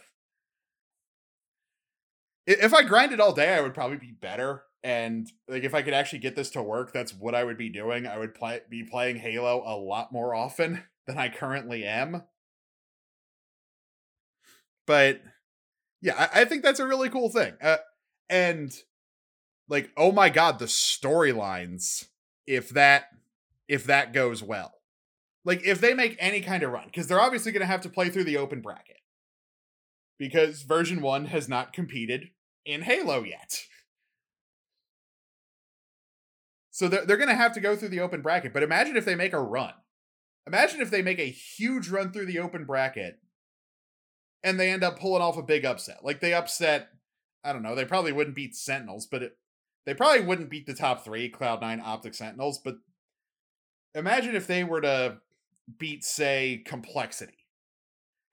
if 2.47 2.73
I 2.73 2.83
grinded 2.83 3.19
all 3.19 3.33
day, 3.33 3.53
I 3.53 3.61
would 3.61 3.73
probably 3.73 3.97
be 3.97 4.13
better. 4.13 4.63
And 4.81 5.29
like, 5.49 5.63
if 5.63 5.75
I 5.75 5.81
could 5.81 5.93
actually 5.93 6.19
get 6.19 6.37
this 6.37 6.51
to 6.51 6.63
work, 6.63 6.93
that's 6.93 7.13
what 7.13 7.35
I 7.35 7.43
would 7.43 7.57
be 7.57 7.69
doing. 7.69 8.07
I 8.07 8.17
would 8.17 8.33
play 8.33 8.61
be 8.69 8.83
playing 8.83 9.17
Halo 9.17 9.61
a 9.65 9.75
lot 9.75 10.13
more 10.13 10.33
often 10.33 10.83
than 11.05 11.17
I 11.17 11.27
currently 11.27 11.83
am. 11.83 12.23
But 14.85 15.21
yeah, 16.01 16.29
I, 16.33 16.41
I 16.41 16.45
think 16.45 16.63
that's 16.63 16.79
a 16.79 16.87
really 16.87 17.09
cool 17.09 17.29
thing. 17.29 17.53
Uh, 17.61 17.77
and 18.29 18.71
like 19.67 19.89
oh 19.97 20.11
my 20.11 20.29
god 20.29 20.59
the 20.59 20.65
storylines 20.65 22.05
if 22.47 22.69
that 22.69 23.05
if 23.67 23.85
that 23.85 24.13
goes 24.13 24.43
well. 24.43 24.73
Like 25.43 25.63
if 25.65 25.79
they 25.79 25.93
make 25.93 26.15
any 26.19 26.41
kind 26.41 26.63
of 26.63 26.71
run 26.71 26.85
because 26.85 27.07
they're 27.07 27.21
obviously 27.21 27.51
going 27.51 27.61
to 27.61 27.67
have 27.67 27.81
to 27.81 27.89
play 27.89 28.09
through 28.09 28.25
the 28.25 28.37
open 28.37 28.61
bracket. 28.61 28.97
Because 30.17 30.61
version 30.61 31.01
1 31.01 31.25
has 31.25 31.49
not 31.49 31.73
competed 31.73 32.29
in 32.65 32.83
halo 32.83 33.23
yet. 33.23 33.65
So 36.71 36.87
they're, 36.87 37.05
they're 37.05 37.17
going 37.17 37.29
to 37.29 37.35
have 37.35 37.53
to 37.53 37.59
go 37.59 37.75
through 37.75 37.89
the 37.89 37.99
open 37.99 38.21
bracket 38.21 38.53
but 38.53 38.63
imagine 38.63 38.97
if 38.97 39.05
they 39.05 39.15
make 39.15 39.33
a 39.33 39.39
run. 39.39 39.73
Imagine 40.47 40.81
if 40.81 40.91
they 40.91 41.01
make 41.01 41.19
a 41.19 41.23
huge 41.23 41.89
run 41.89 42.11
through 42.11 42.27
the 42.27 42.39
open 42.39 42.65
bracket 42.65 43.19
and 44.45 44.57
they 44.57 44.71
end 44.71 44.83
up 44.83 44.97
pulling 44.97 45.21
off 45.21 45.37
a 45.37 45.43
big 45.43 45.65
upset 45.65 46.05
like 46.05 46.21
they 46.21 46.33
upset 46.33 46.89
I 47.45 47.53
don't 47.53 47.61
know. 47.61 47.75
They 47.75 47.85
probably 47.85 48.11
wouldn't 48.11 48.35
beat 48.35 48.55
Sentinels, 48.55 49.05
but 49.05 49.21
it, 49.21 49.37
they 49.85 49.93
probably 49.93 50.25
wouldn't 50.25 50.49
beat 50.49 50.65
the 50.65 50.73
top 50.73 51.05
three 51.05 51.31
Cloud9 51.31 51.79
Optic 51.79 52.15
Sentinels, 52.15 52.57
but 52.57 52.77
imagine 53.93 54.35
if 54.35 54.47
they 54.47 54.63
were 54.63 54.81
to 54.81 55.19
beat, 55.77 56.03
say, 56.03 56.63
Complexity. 56.65 57.45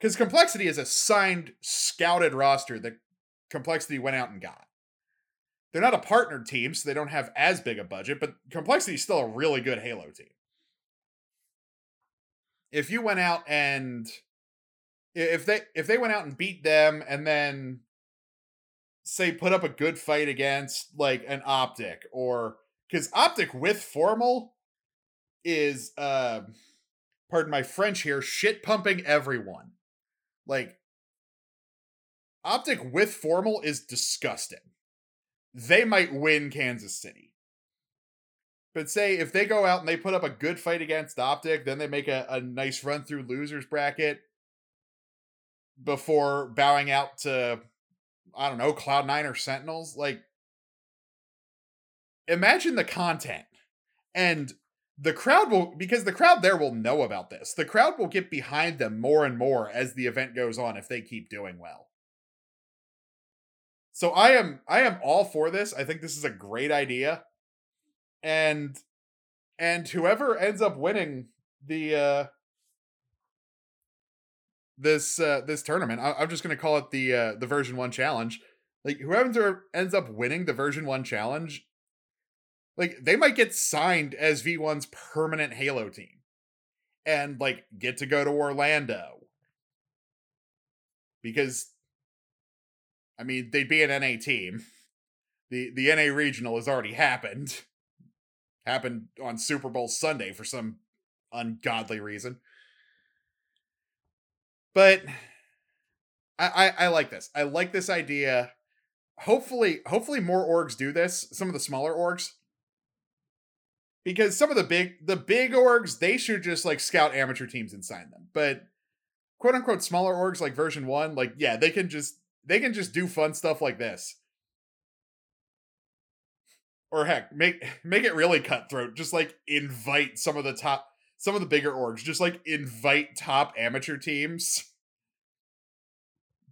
Because 0.00 0.16
Complexity 0.16 0.66
is 0.66 0.78
a 0.78 0.86
signed, 0.86 1.52
scouted 1.60 2.32
roster 2.32 2.78
that 2.78 2.94
Complexity 3.50 3.98
went 3.98 4.16
out 4.16 4.30
and 4.30 4.40
got. 4.40 4.64
They're 5.72 5.82
not 5.82 5.94
a 5.94 5.98
partnered 5.98 6.46
team, 6.46 6.74
so 6.74 6.88
they 6.88 6.94
don't 6.94 7.08
have 7.08 7.30
as 7.36 7.60
big 7.60 7.78
a 7.78 7.84
budget, 7.84 8.18
but 8.18 8.34
Complexity 8.50 8.94
is 8.94 9.02
still 9.02 9.18
a 9.18 9.28
really 9.28 9.60
good 9.60 9.80
Halo 9.80 10.06
team. 10.10 10.28
If 12.72 12.90
you 12.90 13.02
went 13.02 13.20
out 13.20 13.42
and 13.46 14.10
if 15.14 15.44
they 15.44 15.60
if 15.74 15.86
they 15.86 15.98
went 15.98 16.12
out 16.12 16.24
and 16.24 16.36
beat 16.36 16.62
them 16.62 17.02
and 17.06 17.26
then 17.26 17.80
say 19.04 19.32
put 19.32 19.52
up 19.52 19.64
a 19.64 19.68
good 19.68 19.98
fight 19.98 20.28
against 20.28 20.88
like 20.96 21.24
an 21.26 21.42
optic 21.44 22.06
or 22.12 22.56
because 22.88 23.10
optic 23.12 23.52
with 23.52 23.82
formal 23.82 24.54
is 25.44 25.92
uh 25.98 26.40
pardon 27.30 27.50
my 27.50 27.62
french 27.62 28.02
here 28.02 28.22
shit 28.22 28.62
pumping 28.62 29.04
everyone. 29.04 29.72
Like 30.46 30.78
optic 32.44 32.92
with 32.92 33.12
formal 33.12 33.60
is 33.62 33.80
disgusting. 33.80 34.58
They 35.54 35.84
might 35.84 36.14
win 36.14 36.50
kansas 36.50 36.94
city. 36.94 37.32
But 38.74 38.88
say 38.88 39.18
if 39.18 39.32
they 39.32 39.44
go 39.44 39.66
out 39.66 39.80
and 39.80 39.88
they 39.88 39.98
put 39.98 40.14
up 40.14 40.22
a 40.22 40.30
good 40.30 40.58
fight 40.58 40.80
against 40.80 41.18
optic 41.18 41.66
then 41.66 41.78
they 41.78 41.88
make 41.88 42.08
a, 42.08 42.24
a 42.30 42.40
nice 42.40 42.82
run 42.82 43.04
through 43.04 43.24
losers 43.24 43.66
bracket 43.66 44.22
before 45.82 46.48
bowing 46.48 46.90
out 46.90 47.18
to 47.18 47.60
I 48.34 48.48
don't 48.48 48.58
know, 48.58 48.72
Cloud9 48.72 49.30
or 49.30 49.34
Sentinels. 49.34 49.96
Like, 49.96 50.22
imagine 52.26 52.76
the 52.76 52.84
content 52.84 53.44
and 54.14 54.54
the 54.98 55.12
crowd 55.12 55.50
will 55.50 55.74
because 55.76 56.04
the 56.04 56.12
crowd 56.12 56.42
there 56.42 56.56
will 56.56 56.74
know 56.74 57.02
about 57.02 57.30
this. 57.30 57.54
The 57.54 57.64
crowd 57.64 57.94
will 57.98 58.06
get 58.06 58.30
behind 58.30 58.78
them 58.78 59.00
more 59.00 59.24
and 59.24 59.36
more 59.36 59.70
as 59.70 59.94
the 59.94 60.06
event 60.06 60.34
goes 60.34 60.58
on 60.58 60.76
if 60.76 60.88
they 60.88 61.00
keep 61.00 61.28
doing 61.28 61.58
well. 61.58 61.88
So 63.92 64.10
I 64.10 64.30
am 64.30 64.60
I 64.68 64.80
am 64.80 64.98
all 65.02 65.24
for 65.24 65.50
this. 65.50 65.74
I 65.74 65.84
think 65.84 66.00
this 66.00 66.16
is 66.16 66.24
a 66.24 66.30
great 66.30 66.70
idea. 66.70 67.24
And 68.22 68.76
and 69.58 69.88
whoever 69.88 70.38
ends 70.38 70.62
up 70.62 70.76
winning 70.76 71.28
the 71.66 71.94
uh 71.94 72.24
this 74.82 75.18
uh 75.18 75.42
this 75.46 75.62
tournament, 75.62 76.00
I, 76.00 76.22
am 76.22 76.28
just 76.28 76.42
gonna 76.42 76.56
call 76.56 76.76
it 76.78 76.90
the 76.90 77.14
uh 77.14 77.32
the 77.38 77.46
version 77.46 77.76
one 77.76 77.90
challenge. 77.90 78.40
Like 78.84 78.98
whoever 78.98 79.66
ends 79.72 79.94
up 79.94 80.10
winning 80.10 80.44
the 80.44 80.52
version 80.52 80.86
one 80.86 81.04
challenge 81.04 81.66
like 82.76 82.98
they 83.02 83.16
might 83.16 83.36
get 83.36 83.54
signed 83.54 84.14
as 84.14 84.42
V1's 84.42 84.86
permanent 84.86 85.54
Halo 85.54 85.88
team 85.88 86.20
and 87.04 87.40
like 87.40 87.64
get 87.78 87.98
to 87.98 88.06
go 88.06 88.24
to 88.24 88.30
Orlando. 88.30 89.26
Because 91.22 91.70
I 93.18 93.24
mean, 93.24 93.50
they'd 93.52 93.68
be 93.68 93.82
an 93.82 94.00
NA 94.00 94.18
team. 94.20 94.64
The 95.50 95.70
the 95.74 95.94
NA 95.94 96.14
regional 96.14 96.56
has 96.56 96.68
already 96.68 96.94
happened. 96.94 97.62
Happened 98.64 99.08
on 99.22 99.38
Super 99.38 99.68
Bowl 99.68 99.88
Sunday 99.88 100.32
for 100.32 100.44
some 100.44 100.76
ungodly 101.32 102.00
reason. 102.00 102.38
But 104.74 105.02
I, 106.38 106.48
I, 106.48 106.68
I 106.84 106.88
like 106.88 107.10
this. 107.10 107.30
I 107.34 107.42
like 107.42 107.72
this 107.72 107.90
idea. 107.90 108.52
Hopefully, 109.18 109.80
hopefully 109.86 110.20
more 110.20 110.46
orgs 110.46 110.76
do 110.76 110.92
this. 110.92 111.28
Some 111.32 111.48
of 111.48 111.54
the 111.54 111.60
smaller 111.60 111.92
orgs 111.92 112.30
because 114.04 114.36
some 114.36 114.50
of 114.50 114.56
the 114.56 114.64
big 114.64 115.06
the 115.06 115.16
big 115.16 115.52
orgs 115.52 115.98
they 115.98 116.16
should 116.16 116.42
just 116.42 116.64
like 116.64 116.80
scout 116.80 117.14
amateur 117.14 117.46
teams 117.46 117.72
and 117.72 117.84
sign 117.84 118.10
them 118.10 118.28
but 118.32 118.66
quote 119.38 119.54
unquote 119.54 119.82
smaller 119.82 120.14
orgs 120.14 120.40
like 120.40 120.54
version 120.54 120.86
1 120.86 121.14
like 121.14 121.34
yeah 121.36 121.56
they 121.56 121.70
can 121.70 121.88
just 121.88 122.16
they 122.44 122.60
can 122.60 122.72
just 122.72 122.92
do 122.92 123.06
fun 123.06 123.34
stuff 123.34 123.60
like 123.60 123.78
this 123.78 124.16
or 126.90 127.06
heck 127.06 127.32
make 127.34 127.64
make 127.84 128.04
it 128.04 128.14
really 128.14 128.40
cutthroat 128.40 128.94
just 128.94 129.12
like 129.12 129.34
invite 129.46 130.18
some 130.18 130.36
of 130.36 130.44
the 130.44 130.54
top 130.54 130.88
some 131.22 131.34
of 131.34 131.40
the 131.40 131.46
bigger 131.46 131.70
orgs 131.70 131.98
just 131.98 132.20
like 132.20 132.40
invite 132.46 133.16
top 133.16 133.54
amateur 133.56 133.96
teams 133.96 134.64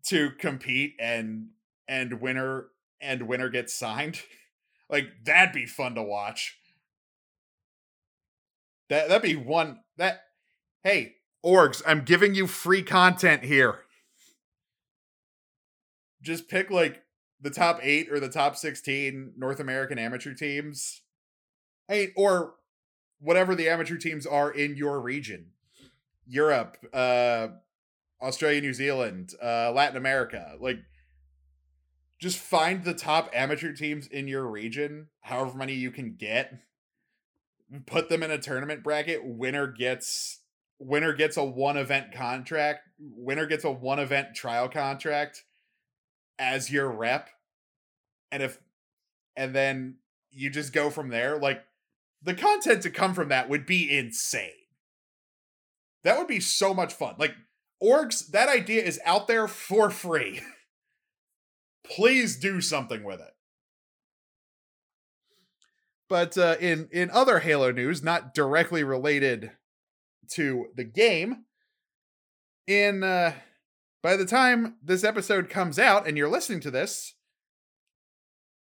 to 0.04 0.30
compete 0.38 0.94
and 1.00 1.48
and 1.88 2.20
winner 2.20 2.66
and 3.00 3.22
winner 3.28 3.48
gets 3.48 3.74
signed 3.74 4.20
like 4.88 5.06
that'd 5.24 5.52
be 5.52 5.66
fun 5.66 5.94
to 5.94 6.02
watch 6.02 6.56
that 8.88 9.08
that'd 9.08 9.22
be 9.22 9.36
one 9.36 9.80
that 9.96 10.22
hey, 10.82 11.16
orgs, 11.44 11.82
I'm 11.86 12.02
giving 12.02 12.34
you 12.34 12.46
free 12.46 12.82
content 12.82 13.44
here. 13.44 13.80
Just 16.22 16.48
pick 16.48 16.70
like 16.70 17.02
the 17.40 17.50
top 17.50 17.80
8 17.82 18.10
or 18.10 18.20
the 18.20 18.28
top 18.28 18.56
16 18.56 19.34
North 19.36 19.60
American 19.60 19.98
amateur 19.98 20.34
teams. 20.34 21.00
Hey, 21.88 22.12
or 22.16 22.54
whatever 23.20 23.54
the 23.54 23.68
amateur 23.68 23.96
teams 23.96 24.26
are 24.26 24.50
in 24.50 24.76
your 24.76 25.00
region. 25.00 25.52
Europe, 26.26 26.76
uh 26.92 27.48
Australia, 28.22 28.60
New 28.60 28.74
Zealand, 28.74 29.34
uh 29.42 29.72
Latin 29.72 29.96
America. 29.96 30.56
Like 30.60 30.78
just 32.18 32.38
find 32.38 32.84
the 32.84 32.94
top 32.94 33.30
amateur 33.32 33.72
teams 33.72 34.06
in 34.06 34.28
your 34.28 34.46
region, 34.46 35.08
however 35.22 35.56
many 35.56 35.74
you 35.74 35.90
can 35.90 36.16
get 36.18 36.60
put 37.86 38.08
them 38.08 38.22
in 38.22 38.30
a 38.30 38.38
tournament 38.38 38.82
bracket. 38.82 39.20
Winner 39.24 39.66
gets 39.66 40.40
winner 40.78 41.12
gets 41.12 41.36
a 41.36 41.44
one 41.44 41.76
event 41.76 42.12
contract. 42.12 42.80
Winner 42.98 43.46
gets 43.46 43.64
a 43.64 43.70
one 43.70 43.98
event 43.98 44.34
trial 44.34 44.68
contract 44.68 45.44
as 46.38 46.70
your 46.70 46.90
rep. 46.90 47.30
And 48.32 48.42
if 48.42 48.58
and 49.36 49.54
then 49.54 49.96
you 50.30 50.50
just 50.50 50.72
go 50.72 50.90
from 50.90 51.08
there. 51.08 51.38
Like 51.38 51.62
the 52.22 52.34
content 52.34 52.82
to 52.82 52.90
come 52.90 53.14
from 53.14 53.28
that 53.28 53.48
would 53.48 53.66
be 53.66 53.96
insane. 53.96 54.50
That 56.04 56.18
would 56.18 56.28
be 56.28 56.40
so 56.40 56.74
much 56.74 56.92
fun. 56.92 57.14
Like 57.18 57.34
orgs, 57.82 58.30
that 58.30 58.48
idea 58.48 58.82
is 58.82 59.00
out 59.04 59.28
there 59.28 59.48
for 59.48 59.90
free. 59.90 60.40
Please 61.84 62.38
do 62.38 62.60
something 62.60 63.02
with 63.02 63.20
it. 63.20 63.34
But 66.08 66.36
uh, 66.36 66.56
in 66.60 66.88
in 66.92 67.10
other 67.10 67.38
Halo 67.38 67.70
news, 67.70 68.02
not 68.02 68.34
directly 68.34 68.82
related 68.82 69.52
to 70.32 70.66
the 70.74 70.84
game, 70.84 71.44
in 72.66 73.04
uh, 73.04 73.32
by 74.02 74.16
the 74.16 74.26
time 74.26 74.76
this 74.82 75.04
episode 75.04 75.48
comes 75.48 75.78
out 75.78 76.08
and 76.08 76.16
you're 76.16 76.28
listening 76.28 76.60
to 76.60 76.70
this, 76.70 77.14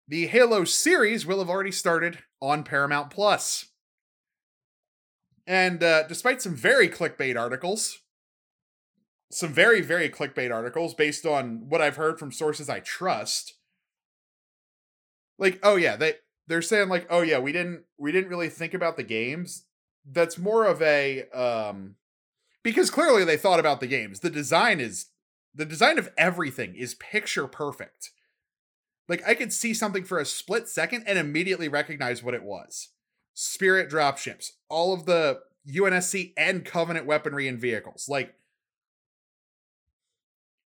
the 0.08 0.28
Halo 0.28 0.64
series 0.64 1.26
will 1.26 1.40
have 1.40 1.50
already 1.50 1.72
started 1.72 2.20
on 2.42 2.64
Paramount 2.64 3.10
Plus. 3.10 3.66
And 5.46 5.82
uh, 5.84 6.04
despite 6.08 6.42
some 6.42 6.56
very 6.56 6.88
clickbait 6.90 7.38
articles, 7.40 8.00
some 9.32 9.54
very, 9.54 9.82
very 9.82 10.10
clickbait 10.10 10.54
articles 10.54 10.94
based 10.94 11.26
on 11.26 11.70
what 11.70 11.82
I've 11.82 11.96
heard 11.98 12.20
from 12.20 12.32
sources 12.32 12.70
I 12.70 12.80
trust, 12.80 13.54
like, 15.38 15.60
oh 15.64 15.76
yeah, 15.76 15.96
they 15.96 16.16
they're 16.48 16.62
saying 16.62 16.90
like, 16.90 17.08
oh 17.10 17.22
yeah, 17.22 17.40
we 17.40 17.52
didn't 17.52 17.84
we 17.98 18.12
didn't 18.12 18.30
really 18.30 18.50
think 18.50 18.74
about 18.74 18.98
the 18.98 19.04
games. 19.04 19.66
That's 20.10 20.38
more 20.38 20.66
of 20.66 20.82
a 20.82 21.30
um 21.32 21.96
because 22.64 22.90
clearly 22.90 23.24
they 23.24 23.38
thought 23.38 23.60
about 23.60 23.80
the 23.80 23.88
games. 23.88 24.22
The 24.22 24.30
design 24.30 24.80
is 24.80 25.08
the 25.54 25.66
design 25.66 25.98
of 25.98 26.10
everything 26.18 26.76
is 26.76 26.96
picture 26.96 27.48
perfect. 27.48 28.12
Like 29.08 29.28
I 29.28 29.34
could 29.34 29.54
see 29.54 29.74
something 29.74 30.04
for 30.04 30.20
a 30.20 30.26
split 30.26 30.68
second 30.68 31.04
and 31.08 31.18
immediately 31.18 31.68
recognize 31.68 32.22
what 32.22 32.34
it 32.34 32.44
was. 32.44 32.90
Spirit 33.34 33.90
dropships, 33.90 34.52
all 34.70 34.94
of 34.94 35.06
the 35.06 35.40
UNSC 35.70 36.34
and 36.38 36.66
Covenant 36.66 37.06
weaponry 37.06 37.48
and 37.48 37.60
vehicles. 37.60 38.08
Like 38.10 38.36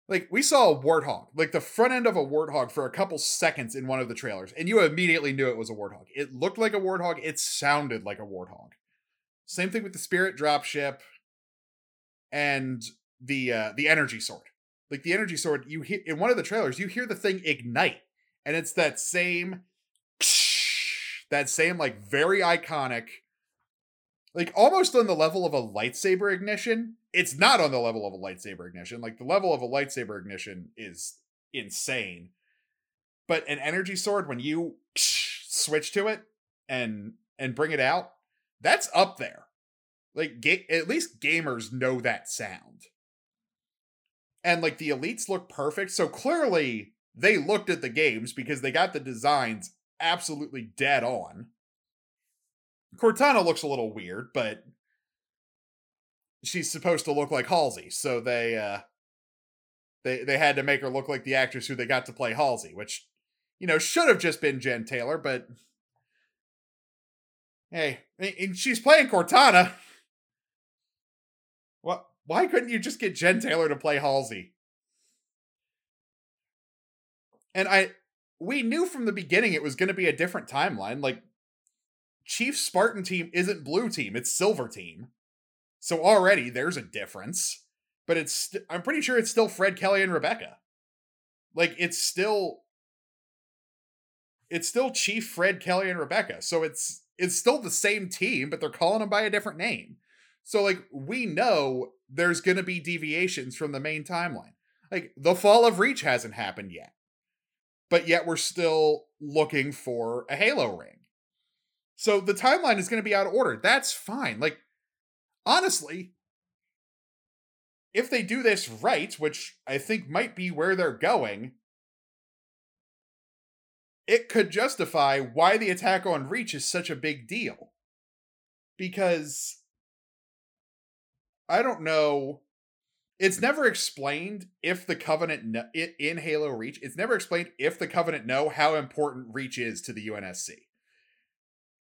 like 0.09 0.27
we 0.31 0.41
saw 0.41 0.71
a 0.71 0.79
warthog, 0.79 1.27
like 1.35 1.51
the 1.51 1.61
front 1.61 1.93
end 1.93 2.07
of 2.07 2.17
a 2.17 2.25
warthog 2.25 2.71
for 2.71 2.85
a 2.85 2.91
couple 2.91 3.19
seconds 3.19 3.75
in 3.75 3.85
one 3.85 3.99
of 3.99 4.09
the 4.09 4.15
trailers, 4.15 4.51
and 4.53 4.67
you 4.67 4.81
immediately 4.81 5.31
knew 5.31 5.47
it 5.47 5.57
was 5.57 5.69
a 5.69 5.73
warthog. 5.73 6.05
It 6.15 6.33
looked 6.33 6.57
like 6.57 6.73
a 6.73 6.79
warthog, 6.79 7.19
it 7.21 7.39
sounded 7.39 8.03
like 8.03 8.17
a 8.17 8.23
warthog. 8.23 8.69
Same 9.45 9.69
thing 9.69 9.83
with 9.83 9.93
the 9.93 9.99
spirit 9.99 10.35
dropship 10.35 10.99
and 12.31 12.83
the 13.21 13.53
uh 13.53 13.71
the 13.75 13.87
energy 13.87 14.19
sword. 14.19 14.43
Like 14.89 15.03
the 15.03 15.13
energy 15.13 15.37
sword, 15.37 15.65
you 15.67 15.81
hear 15.81 15.99
in 16.05 16.17
one 16.17 16.31
of 16.31 16.37
the 16.37 16.43
trailers, 16.43 16.79
you 16.79 16.87
hear 16.87 17.05
the 17.05 17.15
thing 17.15 17.41
ignite, 17.45 18.01
and 18.45 18.55
it's 18.55 18.73
that 18.73 18.99
same 18.99 19.61
that 21.31 21.49
same 21.49 21.77
like 21.77 22.01
very 22.01 22.39
iconic 22.39 23.07
like 24.33 24.51
almost 24.55 24.95
on 24.95 25.07
the 25.07 25.15
level 25.15 25.45
of 25.45 25.53
a 25.53 25.61
lightsaber 25.61 26.33
ignition. 26.33 26.95
It's 27.13 27.37
not 27.37 27.59
on 27.59 27.71
the 27.71 27.79
level 27.79 28.05
of 28.05 28.13
a 28.13 28.17
lightsaber 28.17 28.67
ignition. 28.67 29.01
Like 29.01 29.17
the 29.17 29.23
level 29.23 29.53
of 29.53 29.61
a 29.61 29.67
lightsaber 29.67 30.19
ignition 30.19 30.69
is 30.77 31.17
insane. 31.53 32.29
But 33.27 33.43
an 33.47 33.59
energy 33.59 33.95
sword, 33.95 34.27
when 34.27 34.39
you 34.39 34.75
switch 34.95 35.91
to 35.93 36.07
it 36.07 36.21
and 36.67 37.13
and 37.37 37.55
bring 37.55 37.71
it 37.71 37.79
out, 37.79 38.13
that's 38.61 38.89
up 38.93 39.17
there. 39.17 39.45
Like 40.13 40.41
ga- 40.41 40.67
at 40.69 40.87
least 40.87 41.19
gamers 41.19 41.71
know 41.71 41.99
that 42.01 42.29
sound. 42.29 42.85
And 44.43 44.61
like 44.61 44.77
the 44.77 44.89
elites 44.89 45.27
look 45.27 45.49
perfect, 45.49 45.91
so 45.91 46.07
clearly 46.07 46.93
they 47.15 47.37
looked 47.37 47.69
at 47.69 47.81
the 47.81 47.89
games 47.89 48.33
because 48.33 48.61
they 48.61 48.71
got 48.71 48.93
the 48.93 48.99
designs 48.99 49.73
absolutely 49.99 50.61
dead 50.61 51.03
on. 51.03 51.47
Cortana 52.95 53.43
looks 53.43 53.63
a 53.63 53.67
little 53.67 53.93
weird, 53.93 54.29
but 54.33 54.63
she's 56.43 56.71
supposed 56.71 57.05
to 57.05 57.11
look 57.11 57.31
like 57.31 57.47
Halsey, 57.47 57.89
so 57.89 58.19
they 58.19 58.57
uh 58.57 58.79
they 60.03 60.23
they 60.23 60.37
had 60.37 60.55
to 60.55 60.63
make 60.63 60.81
her 60.81 60.89
look 60.89 61.07
like 61.07 61.23
the 61.23 61.35
actress 61.35 61.67
who 61.67 61.75
they 61.75 61.85
got 61.85 62.05
to 62.07 62.13
play 62.13 62.33
Halsey, 62.33 62.73
which 62.73 63.07
you 63.59 63.67
know 63.67 63.77
should 63.77 64.07
have 64.07 64.19
just 64.19 64.41
been 64.41 64.59
Jen 64.59 64.85
Taylor, 64.85 65.17
but 65.17 65.47
hey, 67.71 67.99
and 68.17 68.57
she's 68.57 68.79
playing 68.79 69.09
Cortana. 69.09 69.73
What? 71.81 72.05
Why 72.25 72.47
couldn't 72.47 72.69
you 72.69 72.79
just 72.79 72.99
get 72.99 73.15
Jen 73.15 73.39
Taylor 73.39 73.69
to 73.69 73.75
play 73.75 73.97
Halsey? 73.97 74.53
And 77.59 77.67
I, 77.67 77.91
we 78.39 78.63
knew 78.63 78.85
from 78.85 79.03
the 79.03 79.11
beginning 79.11 79.51
it 79.51 79.61
was 79.61 79.75
going 79.75 79.89
to 79.89 79.93
be 79.93 80.07
a 80.07 80.15
different 80.15 80.47
timeline. 80.47 81.03
Like 81.03 81.23
Chief 82.23 82.57
Spartan 82.57 83.03
team 83.03 83.29
isn't 83.33 83.65
blue 83.65 83.89
team, 83.89 84.15
it's 84.15 84.31
silver 84.31 84.69
team. 84.69 85.07
So 85.81 86.01
already 86.01 86.49
there's 86.49 86.77
a 86.77 86.81
difference. 86.81 87.65
But 88.07 88.15
it's 88.15 88.31
st- 88.31 88.63
I'm 88.69 88.81
pretty 88.81 89.01
sure 89.01 89.17
it's 89.17 89.29
still 89.29 89.49
Fred 89.49 89.75
Kelly 89.75 90.01
and 90.01 90.13
Rebecca. 90.13 90.55
Like 91.53 91.75
it's 91.77 92.01
still 92.01 92.61
it's 94.49 94.69
still 94.69 94.89
Chief 94.91 95.27
Fred 95.27 95.59
Kelly 95.59 95.89
and 95.89 95.99
Rebecca. 95.99 96.41
So 96.41 96.63
it's 96.63 97.01
it's 97.17 97.35
still 97.35 97.59
the 97.59 97.69
same 97.69 98.07
team, 98.07 98.49
but 98.49 98.61
they're 98.61 98.69
calling 98.69 99.01
them 99.01 99.09
by 99.09 99.23
a 99.23 99.29
different 99.29 99.57
name. 99.57 99.97
So 100.45 100.63
like 100.63 100.85
we 100.93 101.25
know 101.25 101.91
there's 102.09 102.39
going 102.39 102.55
to 102.55 102.63
be 102.63 102.79
deviations 102.79 103.57
from 103.57 103.73
the 103.73 103.81
main 103.81 104.05
timeline. 104.05 104.53
Like 104.89 105.11
the 105.17 105.35
fall 105.35 105.65
of 105.65 105.79
Reach 105.79 106.01
hasn't 106.01 106.35
happened 106.35 106.71
yet. 106.71 106.93
But 107.89 108.07
yet 108.07 108.25
we're 108.25 108.37
still 108.37 109.05
looking 109.19 109.71
for 109.71 110.25
a 110.29 110.35
Halo 110.35 110.77
ring. 110.77 110.99
So 111.95 112.21
the 112.21 112.33
timeline 112.33 112.77
is 112.77 112.87
going 112.87 113.01
to 113.01 113.09
be 113.09 113.15
out 113.15 113.27
of 113.27 113.33
order. 113.33 113.59
That's 113.61 113.91
fine. 113.91 114.39
Like 114.39 114.59
honestly, 115.45 116.13
if 117.93 118.09
they 118.09 118.21
do 118.21 118.43
this 118.43 118.69
right, 118.69 119.13
which 119.15 119.57
I 119.67 119.79
think 119.79 120.09
might 120.09 120.35
be 120.35 120.51
where 120.51 120.75
they're 120.75 120.93
going, 120.93 121.53
it 124.07 124.29
could 124.29 124.49
justify 124.49 125.19
why 125.19 125.57
the 125.57 125.69
attack 125.69 126.05
on 126.05 126.29
Reach 126.29 126.53
is 126.53 126.65
such 126.65 126.89
a 126.89 126.95
big 126.95 127.27
deal. 127.27 127.71
Because 128.77 129.57
I 131.49 131.61
don't 131.61 131.81
know. 131.81 132.41
It's 133.19 133.41
never 133.41 133.65
explained 133.65 134.47
if 134.63 134.87
the 134.87 134.95
Covenant 134.95 135.57
in 135.73 136.17
Halo 136.17 136.47
Reach. 136.49 136.79
It's 136.81 136.95
never 136.95 137.15
explained 137.15 137.51
if 137.59 137.77
the 137.77 137.87
Covenant 137.87 138.25
know 138.25 138.47
how 138.47 138.75
important 138.75 139.27
Reach 139.33 139.57
is 139.57 139.81
to 139.83 139.93
the 139.93 140.07
UNSC. 140.07 140.51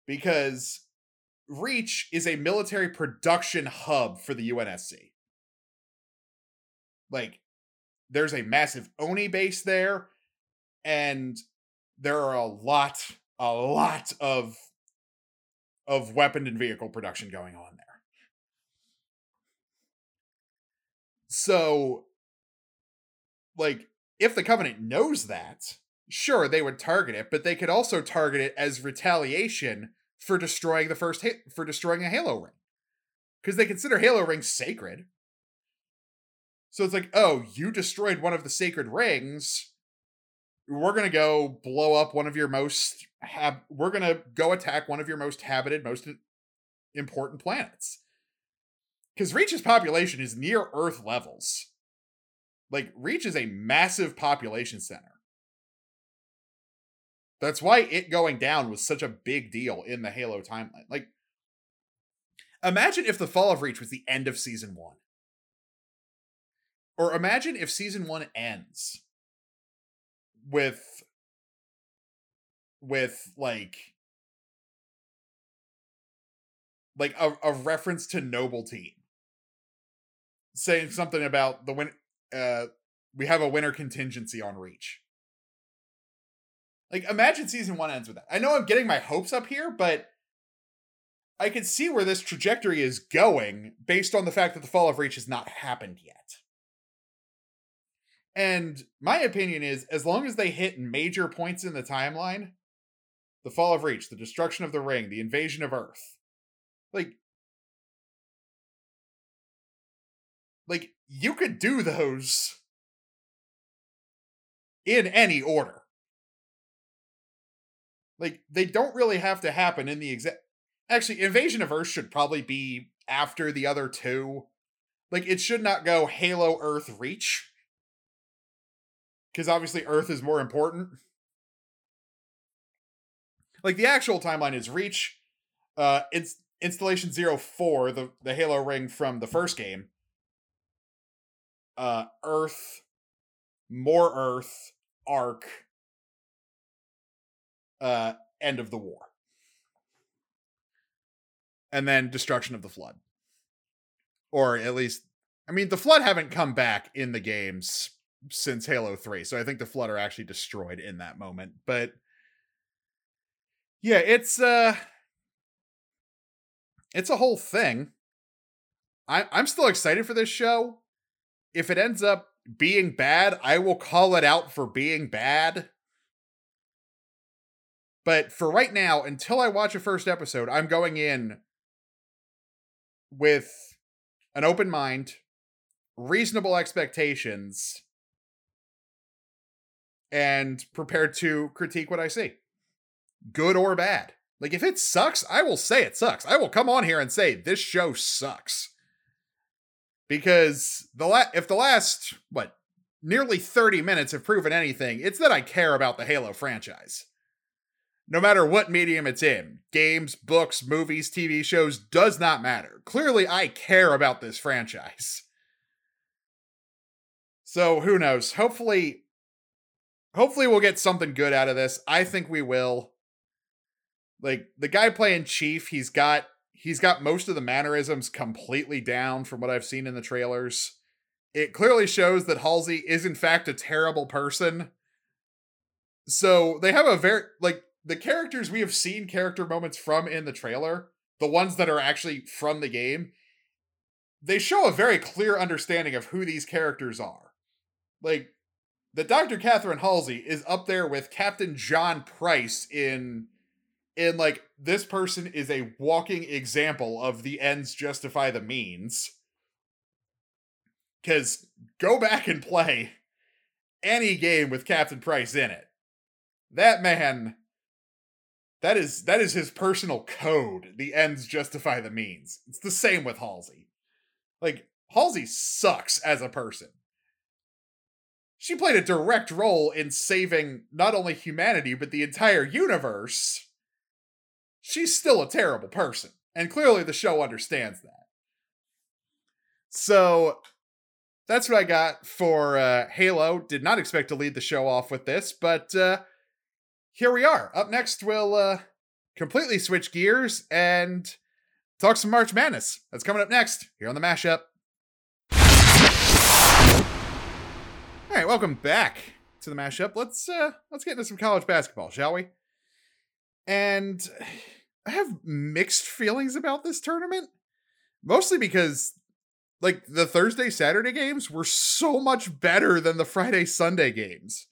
Because 0.07 0.81
Reach 1.49 2.09
is 2.13 2.27
a 2.27 2.37
military 2.37 2.89
production 2.89 3.67
hub 3.67 4.21
for 4.21 4.33
the 4.33 4.51
UNSC. 4.51 5.11
Like, 7.11 7.41
there's 8.09 8.35
a 8.35 8.43
massive 8.43 8.91
ONI 9.01 9.29
base 9.29 9.63
there, 9.63 10.09
and 10.85 11.37
there 11.99 12.21
are 12.21 12.35
a 12.35 12.47
lot, 12.47 13.05
a 13.39 13.53
lot 13.53 14.13
of 14.21 14.57
of 15.87 16.15
weapon 16.15 16.47
and 16.47 16.59
vehicle 16.59 16.89
production 16.89 17.29
going 17.29 17.55
on 17.55 17.77
there. 17.77 17.84
So, 21.35 22.05
like, 23.59 23.89
if 24.21 24.37
the 24.37 24.45
Covenant 24.45 24.81
knows 24.81 25.27
that, 25.27 25.79
sure, 26.09 26.47
they 26.47 26.63
would 26.63 26.79
target 26.79 27.17
it, 27.17 27.29
but 27.29 27.43
they 27.43 27.57
could 27.57 27.69
also 27.69 28.01
target 28.01 28.41
it 28.41 28.55
as 28.57 28.85
retaliation 28.85 29.91
for 30.21 30.39
destroying 30.39 30.89
the 30.89 30.95
first 30.95 31.23
ha- 31.23 31.43
for 31.53 31.65
destroying 31.65 32.05
a 32.05 32.09
Halo 32.09 32.41
ring, 32.41 32.53
because 33.43 33.57
they 33.57 33.67
consider 33.67 33.99
Halo 33.99 34.25
rings 34.25 34.49
sacred. 34.49 35.07
So 36.71 36.85
it's 36.85 36.95
like, 36.95 37.11
oh, 37.13 37.45
you 37.53 37.73
destroyed 37.73 38.21
one 38.21 38.33
of 38.33 38.45
the 38.45 38.51
sacred 38.51 38.87
rings. 38.87 39.73
We're 40.69 40.95
gonna 40.95 41.11
go 41.11 41.61
blow 41.65 41.95
up 41.95 42.15
one 42.15 42.29
of 42.29 42.37
your 42.37 42.49
most 42.49 43.09
hab- 43.23 43.65
we're 43.69 43.91
gonna 43.91 44.23
go 44.35 44.53
attack 44.53 44.89
one 44.89 45.01
of 45.01 45.09
your 45.09 45.17
most 45.17 45.43
habited, 45.43 45.83
most 45.83 46.07
important 46.95 47.43
planets. 47.43 48.04
Because 49.15 49.35
Reach's 49.35 49.63
population 49.63 50.21
is 50.21 50.37
near 50.37 50.69
Earth 50.73 51.03
levels. 51.05 51.67
Like, 52.71 52.93
Reach 52.97 53.25
is 53.27 53.37
a 53.37 53.47
massive 53.47 54.17
population 54.17 54.81
center. 54.81 55.21
That's 57.41 57.63
why 57.63 57.81
it 57.81 58.11
going 58.11 58.39
down 58.39 58.71
was 58.71 58.85
such 58.85 59.03
a 59.03 59.09
big 59.09 59.53
deal 59.53 59.83
in 59.87 60.03
the 60.03 60.11
Halo 60.11 60.41
timeline. 60.41 60.89
Like, 60.91 61.09
imagine 62.65 63.05
if 63.05 63.19
the 63.19 63.27
fall 63.27 63.53
of 63.53 63.63
Reach 63.63 63.81
was 63.81 63.91
the 63.91 64.03
end 64.09 64.27
of 64.27 64.39
season 64.39 64.75
one. 64.75 64.97
Or 66.97 67.13
imagine 67.13 67.57
if 67.57 67.71
season 67.71 68.07
one 68.07 68.27
ends 68.35 69.03
with 70.49 71.03
with 72.81 73.33
like 73.37 73.77
like 76.97 77.15
a, 77.19 77.33
a 77.43 77.53
reference 77.53 78.07
to 78.09 78.21
team 78.21 78.94
saying 80.55 80.91
something 80.91 81.23
about 81.25 81.67
the 81.67 81.73
win 81.73 81.91
uh 82.35 82.67
we 83.17 83.27
have 83.27 83.41
a 83.41 83.49
winter 83.49 83.71
contingency 83.71 84.43
on 84.43 84.57
reach. 84.57 85.01
Like 86.91 87.05
imagine 87.05 87.49
season 87.49 87.77
one 87.77 87.91
ends 87.91 88.09
with 88.09 88.17
that. 88.17 88.27
I 88.31 88.39
know 88.39 88.57
i'm 88.57 88.67
getting 88.67 88.87
my 88.87 88.99
hopes 88.99 89.33
up 89.33 89.47
here 89.47 89.71
but 89.71 90.11
i 91.41 91.49
can 91.49 91.65
see 91.65 91.89
where 91.89 92.05
this 92.05 92.21
trajectory 92.21 92.81
is 92.81 92.99
going 92.99 93.75
based 93.85 94.15
on 94.15 94.25
the 94.25 94.33
fact 94.33 94.55
that 94.55 94.61
the 94.61 94.69
fall 94.69 94.89
of 94.89 94.99
reach 94.99 95.17
has 95.17 95.29
not 95.29 95.49
happened 95.49 95.99
yet. 96.05 96.15
And 98.37 98.83
my 99.01 99.19
opinion 99.19 99.63
is 99.63 99.85
as 99.91 100.05
long 100.05 100.27
as 100.27 100.37
they 100.37 100.51
hit 100.51 100.79
major 100.79 101.29
points 101.29 101.65
in 101.65 101.73
the 101.73 101.83
timeline, 101.83 102.53
the 103.45 103.51
fall 103.51 103.75
of 103.75 103.85
Reach, 103.85 104.09
the 104.09 104.17
destruction 104.17 104.65
of 104.65 104.73
the 104.73 104.81
ring, 104.81 105.09
the 105.09 105.21
invasion 105.21 105.63
of 105.63 105.73
Earth, 105.73 106.17
like 106.93 107.17
like 110.69 110.91
you 111.09 111.35
could 111.35 111.59
do 111.59 111.83
those 111.83 112.57
in 114.85 115.07
any 115.07 115.41
order. 115.41 115.83
Like 118.19 118.41
they 118.51 118.65
don't 118.65 118.95
really 118.95 119.19
have 119.19 119.41
to 119.43 119.51
happen 119.51 119.89
in 119.89 119.99
the 119.99 120.11
exact 120.11 120.39
Actually, 120.89 121.23
Invasion 121.23 121.63
of 121.63 121.73
Earth 121.73 121.89
should 121.89 122.11
probably 122.11 122.43
be 122.43 122.91
after 123.09 123.51
the 123.51 123.67
other 123.67 123.89
two. 123.89 124.45
Like 125.11 125.27
it 125.27 125.41
should 125.41 125.63
not 125.63 125.85
go 125.85 126.07
Halo 126.07 126.59
Earth 126.61 126.95
Reach 126.99 127.51
because 129.33 129.49
obviously 129.49 129.85
Earth 129.87 130.11
is 130.11 130.23
more 130.23 130.41
important. 130.41 130.89
Like 133.63 133.77
the 133.77 133.87
actual 133.87 134.21
timeline 134.21 134.55
is 134.55 134.69
Reach, 134.69 135.19
uh, 135.77 136.03
it's 136.13 136.37
installation 136.61 137.13
zero 137.13 137.39
four, 137.39 137.91
the 137.93 138.11
the 138.23 138.35
Halo 138.35 138.63
ring 138.63 138.89
from 138.89 139.21
the 139.21 139.27
first 139.27 139.57
game. 139.57 139.87
Uh, 141.77 142.05
Earth, 142.23 142.83
more 143.71 144.13
Earth, 144.15 144.73
Arc, 145.07 145.47
uh, 147.81 148.15
end 148.41 148.61
of 148.61 148.71
the 148.71 148.79
war, 148.79 149.01
and 151.73 151.87
then 151.87 152.11
destruction 152.11 152.55
of 152.55 152.63
the 152.63 152.69
flood, 152.69 152.97
or 154.31 154.57
at 154.57 154.75
least, 154.75 155.03
I 155.49 155.53
mean, 155.53 155.69
the 155.69 155.77
flood 155.77 156.03
haven't 156.03 156.31
come 156.31 156.55
back 156.55 156.91
in 156.95 157.13
the 157.13 157.21
games 157.21 157.91
since 158.31 158.67
Halo 158.67 158.97
3. 158.97 159.25
So 159.25 159.39
I 159.39 159.45
think 159.45 159.59
the 159.59 159.67
Flood 159.67 159.91
are 159.91 159.99
actually 159.99 160.25
destroyed 160.25 160.81
in 160.81 160.99
that 160.99 161.19
moment. 161.19 161.53
But 161.67 161.93
yeah, 163.83 163.99
it's 163.99 164.41
uh 164.41 164.75
it's 166.95 167.11
a 167.11 167.17
whole 167.17 167.37
thing. 167.37 167.93
I 169.09 169.27
I'm 169.31 169.47
still 169.47 169.67
excited 169.67 170.07
for 170.07 170.15
this 170.15 170.29
show. 170.29 170.79
If 171.55 171.71
it 171.71 171.79
ends 171.79 172.03
up 172.03 172.29
being 172.59 172.95
bad, 172.97 173.39
I 173.43 173.59
will 173.59 173.77
call 173.77 174.17
it 174.17 174.25
out 174.25 174.53
for 174.53 174.67
being 174.67 175.09
bad. 175.09 175.71
But 178.05 178.33
for 178.33 178.51
right 178.51 178.73
now, 178.73 179.03
until 179.03 179.41
I 179.41 179.49
watch 179.49 179.75
a 179.75 179.81
first 179.81 180.07
episode, 180.07 180.49
I'm 180.49 180.67
going 180.67 180.97
in 180.99 181.39
with 183.11 183.51
an 184.35 184.45
open 184.45 184.69
mind, 184.69 185.15
reasonable 185.97 186.57
expectations, 186.57 187.83
and 190.13 190.65
prepared 190.75 191.15
to 191.15 191.51
critique 191.55 191.91
what 191.91 192.01
I 192.01 192.09
see, 192.09 192.35
good 193.33 193.57
or 193.57 193.75
bad. 193.75 194.13
Like 194.41 194.53
if 194.53 194.63
it 194.63 194.79
sucks, 194.79 195.25
I 195.31 195.43
will 195.43 195.57
say 195.57 195.83
it 195.83 195.97
sucks. 195.97 196.27
I 196.27 196.37
will 196.37 196.51
come 196.51 196.69
on 196.69 196.85
here 196.85 197.01
and 197.01 197.11
say 197.11 197.35
this 197.35 197.61
show 197.61 197.95
sucks. 197.95 198.74
Because 200.09 200.89
the 200.95 201.07
la- 201.07 201.31
if 201.33 201.49
the 201.49 201.55
last 201.55 202.15
what 202.31 202.57
nearly 203.03 203.39
30 203.39 203.83
minutes 203.83 204.13
have 204.13 204.25
proven 204.25 204.53
anything, 204.53 205.01
it's 205.01 205.19
that 205.19 205.33
I 205.33 205.41
care 205.41 205.75
about 205.75 205.99
the 205.99 206.05
Halo 206.05 206.33
franchise. 206.33 207.07
No 208.09 208.21
matter 208.21 208.45
what 208.45 208.71
medium 208.71 209.07
it's 209.07 209.23
in, 209.23 209.61
games, 209.73 210.15
books, 210.15 210.67
movies, 210.67 211.11
TV 211.11 211.43
shows, 211.45 211.79
does 211.79 212.21
not 212.21 212.43
matter. 212.43 212.83
Clearly, 212.85 213.27
I 213.27 213.49
care 213.49 213.95
about 213.95 214.21
this 214.21 214.37
franchise. 214.37 215.23
So 217.45 217.81
who 217.81 217.99
knows? 217.99 218.35
Hopefully, 218.35 219.05
hopefully 220.15 220.47
we'll 220.47 220.61
get 220.61 220.79
something 220.79 221.15
good 221.15 221.33
out 221.33 221.49
of 221.49 221.57
this. 221.57 221.81
I 221.89 222.05
think 222.05 222.29
we 222.29 222.43
will. 222.43 222.93
Like 224.21 224.49
the 224.59 224.69
guy 224.69 224.91
playing 224.91 225.25
Chief, 225.25 225.69
he's 225.69 225.89
got 225.89 226.27
he's 226.65 226.81
got 226.81 227.03
most 227.03 227.29
of 227.29 227.35
the 227.35 227.43
mannerisms 227.43 228.09
completely 228.09 228.81
down 228.81 229.23
from 229.25 229.39
what 229.39 229.51
I've 229.51 229.67
seen 229.67 229.87
in 229.87 229.95
the 229.95 230.01
trailers. 230.01 230.79
It 231.35 231.53
clearly 231.53 231.87
shows 231.87 232.25
that 232.25 232.39
Halsey 232.39 232.83
is 232.89 233.05
in 233.05 233.15
fact 233.15 233.49
a 233.49 233.53
terrible 233.53 234.07
person. 234.07 234.71
So 236.09 236.59
they 236.63 236.73
have 236.73 236.87
a 236.87 236.97
very 236.97 237.25
like 237.39 237.65
the 237.85 237.97
characters 237.97 238.51
we 238.51 238.61
have 238.61 238.73
seen 238.73 239.07
character 239.07 239.47
moments 239.47 239.77
from 239.77 240.09
in 240.09 240.25
the 240.25 240.33
trailer, 240.33 240.89
the 241.21 241.29
ones 241.29 241.57
that 241.57 241.69
are 241.69 241.81
actually 241.81 242.21
from 242.21 242.63
the 242.63 242.69
game, 242.69 243.13
they 244.23 244.39
show 244.39 244.67
a 244.67 244.73
very 244.73 244.99
clear 244.99 245.39
understanding 245.39 245.95
of 245.95 246.07
who 246.07 246.25
these 246.25 246.47
characters 246.47 246.99
are. 246.99 247.33
Like 248.03 248.31
that 248.95 249.09
Dr. 249.09 249.37
Catherine 249.37 249.81
Halsey 249.81 250.25
is 250.27 250.43
up 250.49 250.65
there 250.65 250.87
with 250.87 251.11
Captain 251.11 251.57
John 251.57 252.05
Price 252.05 252.67
in 252.71 253.27
in 253.97 254.17
like 254.17 254.43
this 254.59 254.85
person 254.85 255.27
is 255.27 255.51
a 255.51 255.73
walking 255.79 256.25
example 256.25 257.03
of 257.03 257.23
the 257.23 257.41
ends 257.41 257.75
justify 257.75 258.31
the 258.31 258.41
means. 258.41 259.11
Cause 261.05 261.47
go 261.79 262.01
back 262.01 262.27
and 262.29 262.43
play 262.43 262.93
any 263.83 264.17
game 264.17 264.51
with 264.51 264.65
Captain 264.65 265.01
Price 265.01 265.35
in 265.35 265.51
it. 265.51 265.67
That 266.51 266.83
man 266.83 267.37
that 268.65 268.79
is 268.79 269.05
that 269.05 269.21
is 269.21 269.35
his 269.35 269.51
personal 269.51 270.05
code. 270.05 270.73
The 270.77 270.95
ends 270.95 271.27
justify 271.27 271.81
the 271.81 271.91
means. 271.91 272.41
It's 272.49 272.61
the 272.61 272.71
same 272.71 273.05
with 273.05 273.19
Halsey. 273.19 273.69
Like 274.41 274.69
Halsey 274.89 275.27
sucks 275.27 275.99
as 275.99 276.23
a 276.23 276.31
person. 276.31 276.69
She 278.39 278.55
played 278.55 278.77
a 278.77 278.81
direct 278.81 279.31
role 279.31 279.71
in 279.71 279.91
saving 279.91 280.63
not 280.73 280.95
only 280.95 281.13
humanity 281.13 281.75
but 281.75 281.91
the 281.91 282.03
entire 282.03 282.43
universe. 282.43 283.47
She's 284.67 284.99
still 284.99 285.21
a 285.21 285.29
terrible 285.29 285.69
person, 285.69 286.13
and 286.35 286.51
clearly 286.51 286.83
the 286.85 286.95
show 286.95 287.23
understands 287.23 287.83
that. 287.83 288.07
So 289.69 290.39
that's 291.29 291.51
what 291.51 291.59
I 291.59 291.65
got 291.65 292.07
for 292.07 292.57
uh, 292.57 292.89
Halo. 292.89 293.41
Did 293.41 293.63
not 293.63 293.79
expect 293.79 294.09
to 294.09 294.15
lead 294.15 294.35
the 294.35 294.41
show 294.41 294.67
off 294.67 294.91
with 294.91 295.05
this, 295.05 295.35
but 295.35 295.75
uh, 295.75 295.99
here 296.95 297.13
we 297.13 297.27
are. 297.27 297.53
Up 297.55 297.69
next, 297.71 298.03
we'll 298.03 298.35
uh, 298.35 298.61
completely 299.17 299.59
switch 299.59 299.93
gears 299.93 300.45
and 300.51 301.15
talk 301.79 301.99
some 301.99 302.11
March 302.11 302.33
Madness. 302.33 302.81
That's 302.91 303.05
coming 303.05 303.21
up 303.21 303.29
next 303.29 303.69
here 303.79 303.91
on 303.91 303.95
the 303.95 304.01
mashup. 304.01 304.41
All 308.09 308.17
right, 308.17 308.27
welcome 308.27 308.55
back 308.55 308.97
to 309.43 309.51
the 309.51 309.57
mashup. 309.57 309.93
Let's 309.95 310.27
uh, 310.27 310.53
let's 310.73 310.85
get 310.85 310.93
into 310.93 311.05
some 311.05 311.19
college 311.19 311.47
basketball, 311.47 311.91
shall 311.91 312.15
we? 312.15 312.29
And 313.47 314.01
I 314.87 314.91
have 314.91 315.25
mixed 315.25 315.85
feelings 315.85 316.37
about 316.37 316.63
this 316.63 316.79
tournament, 316.79 317.31
mostly 318.05 318.37
because 318.37 318.93
like 319.63 319.83
the 319.89 320.05
Thursday 320.05 320.51
Saturday 320.51 320.93
games 320.93 321.31
were 321.31 321.45
so 321.45 321.99
much 321.99 322.39
better 322.39 322.81
than 322.81 322.99
the 322.99 323.07
Friday 323.07 323.47
Sunday 323.47 323.93
games. 323.93 324.47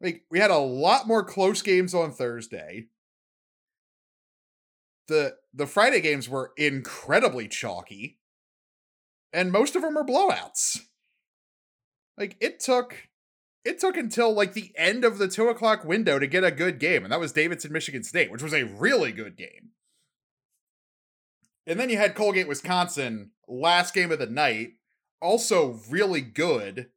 Like 0.00 0.24
we 0.30 0.40
had 0.40 0.50
a 0.50 0.58
lot 0.58 1.06
more 1.06 1.24
close 1.24 1.62
games 1.62 1.94
on 1.94 2.12
Thursday. 2.12 2.86
The 5.06 5.36
the 5.54 5.66
Friday 5.66 6.00
games 6.00 6.28
were 6.28 6.52
incredibly 6.56 7.48
chalky. 7.48 8.18
And 9.32 9.52
most 9.52 9.76
of 9.76 9.82
them 9.82 9.96
are 9.96 10.04
blowouts. 10.04 10.80
Like 12.16 12.36
it 12.40 12.60
took 12.60 13.07
it 13.68 13.78
took 13.78 13.98
until 13.98 14.32
like 14.32 14.54
the 14.54 14.72
end 14.76 15.04
of 15.04 15.18
the 15.18 15.28
two 15.28 15.48
o'clock 15.48 15.84
window 15.84 16.18
to 16.18 16.26
get 16.26 16.42
a 16.42 16.50
good 16.50 16.78
game, 16.78 17.04
and 17.04 17.12
that 17.12 17.20
was 17.20 17.32
Davidson, 17.32 17.70
Michigan 17.70 18.02
State, 18.02 18.32
which 18.32 18.42
was 18.42 18.54
a 18.54 18.64
really 18.64 19.12
good 19.12 19.36
game. 19.36 19.70
And 21.66 21.78
then 21.78 21.90
you 21.90 21.98
had 21.98 22.14
Colgate, 22.14 22.48
Wisconsin, 22.48 23.32
last 23.46 23.92
game 23.92 24.10
of 24.10 24.18
the 24.18 24.26
night, 24.26 24.70
also 25.20 25.80
really 25.90 26.22
good, 26.22 26.88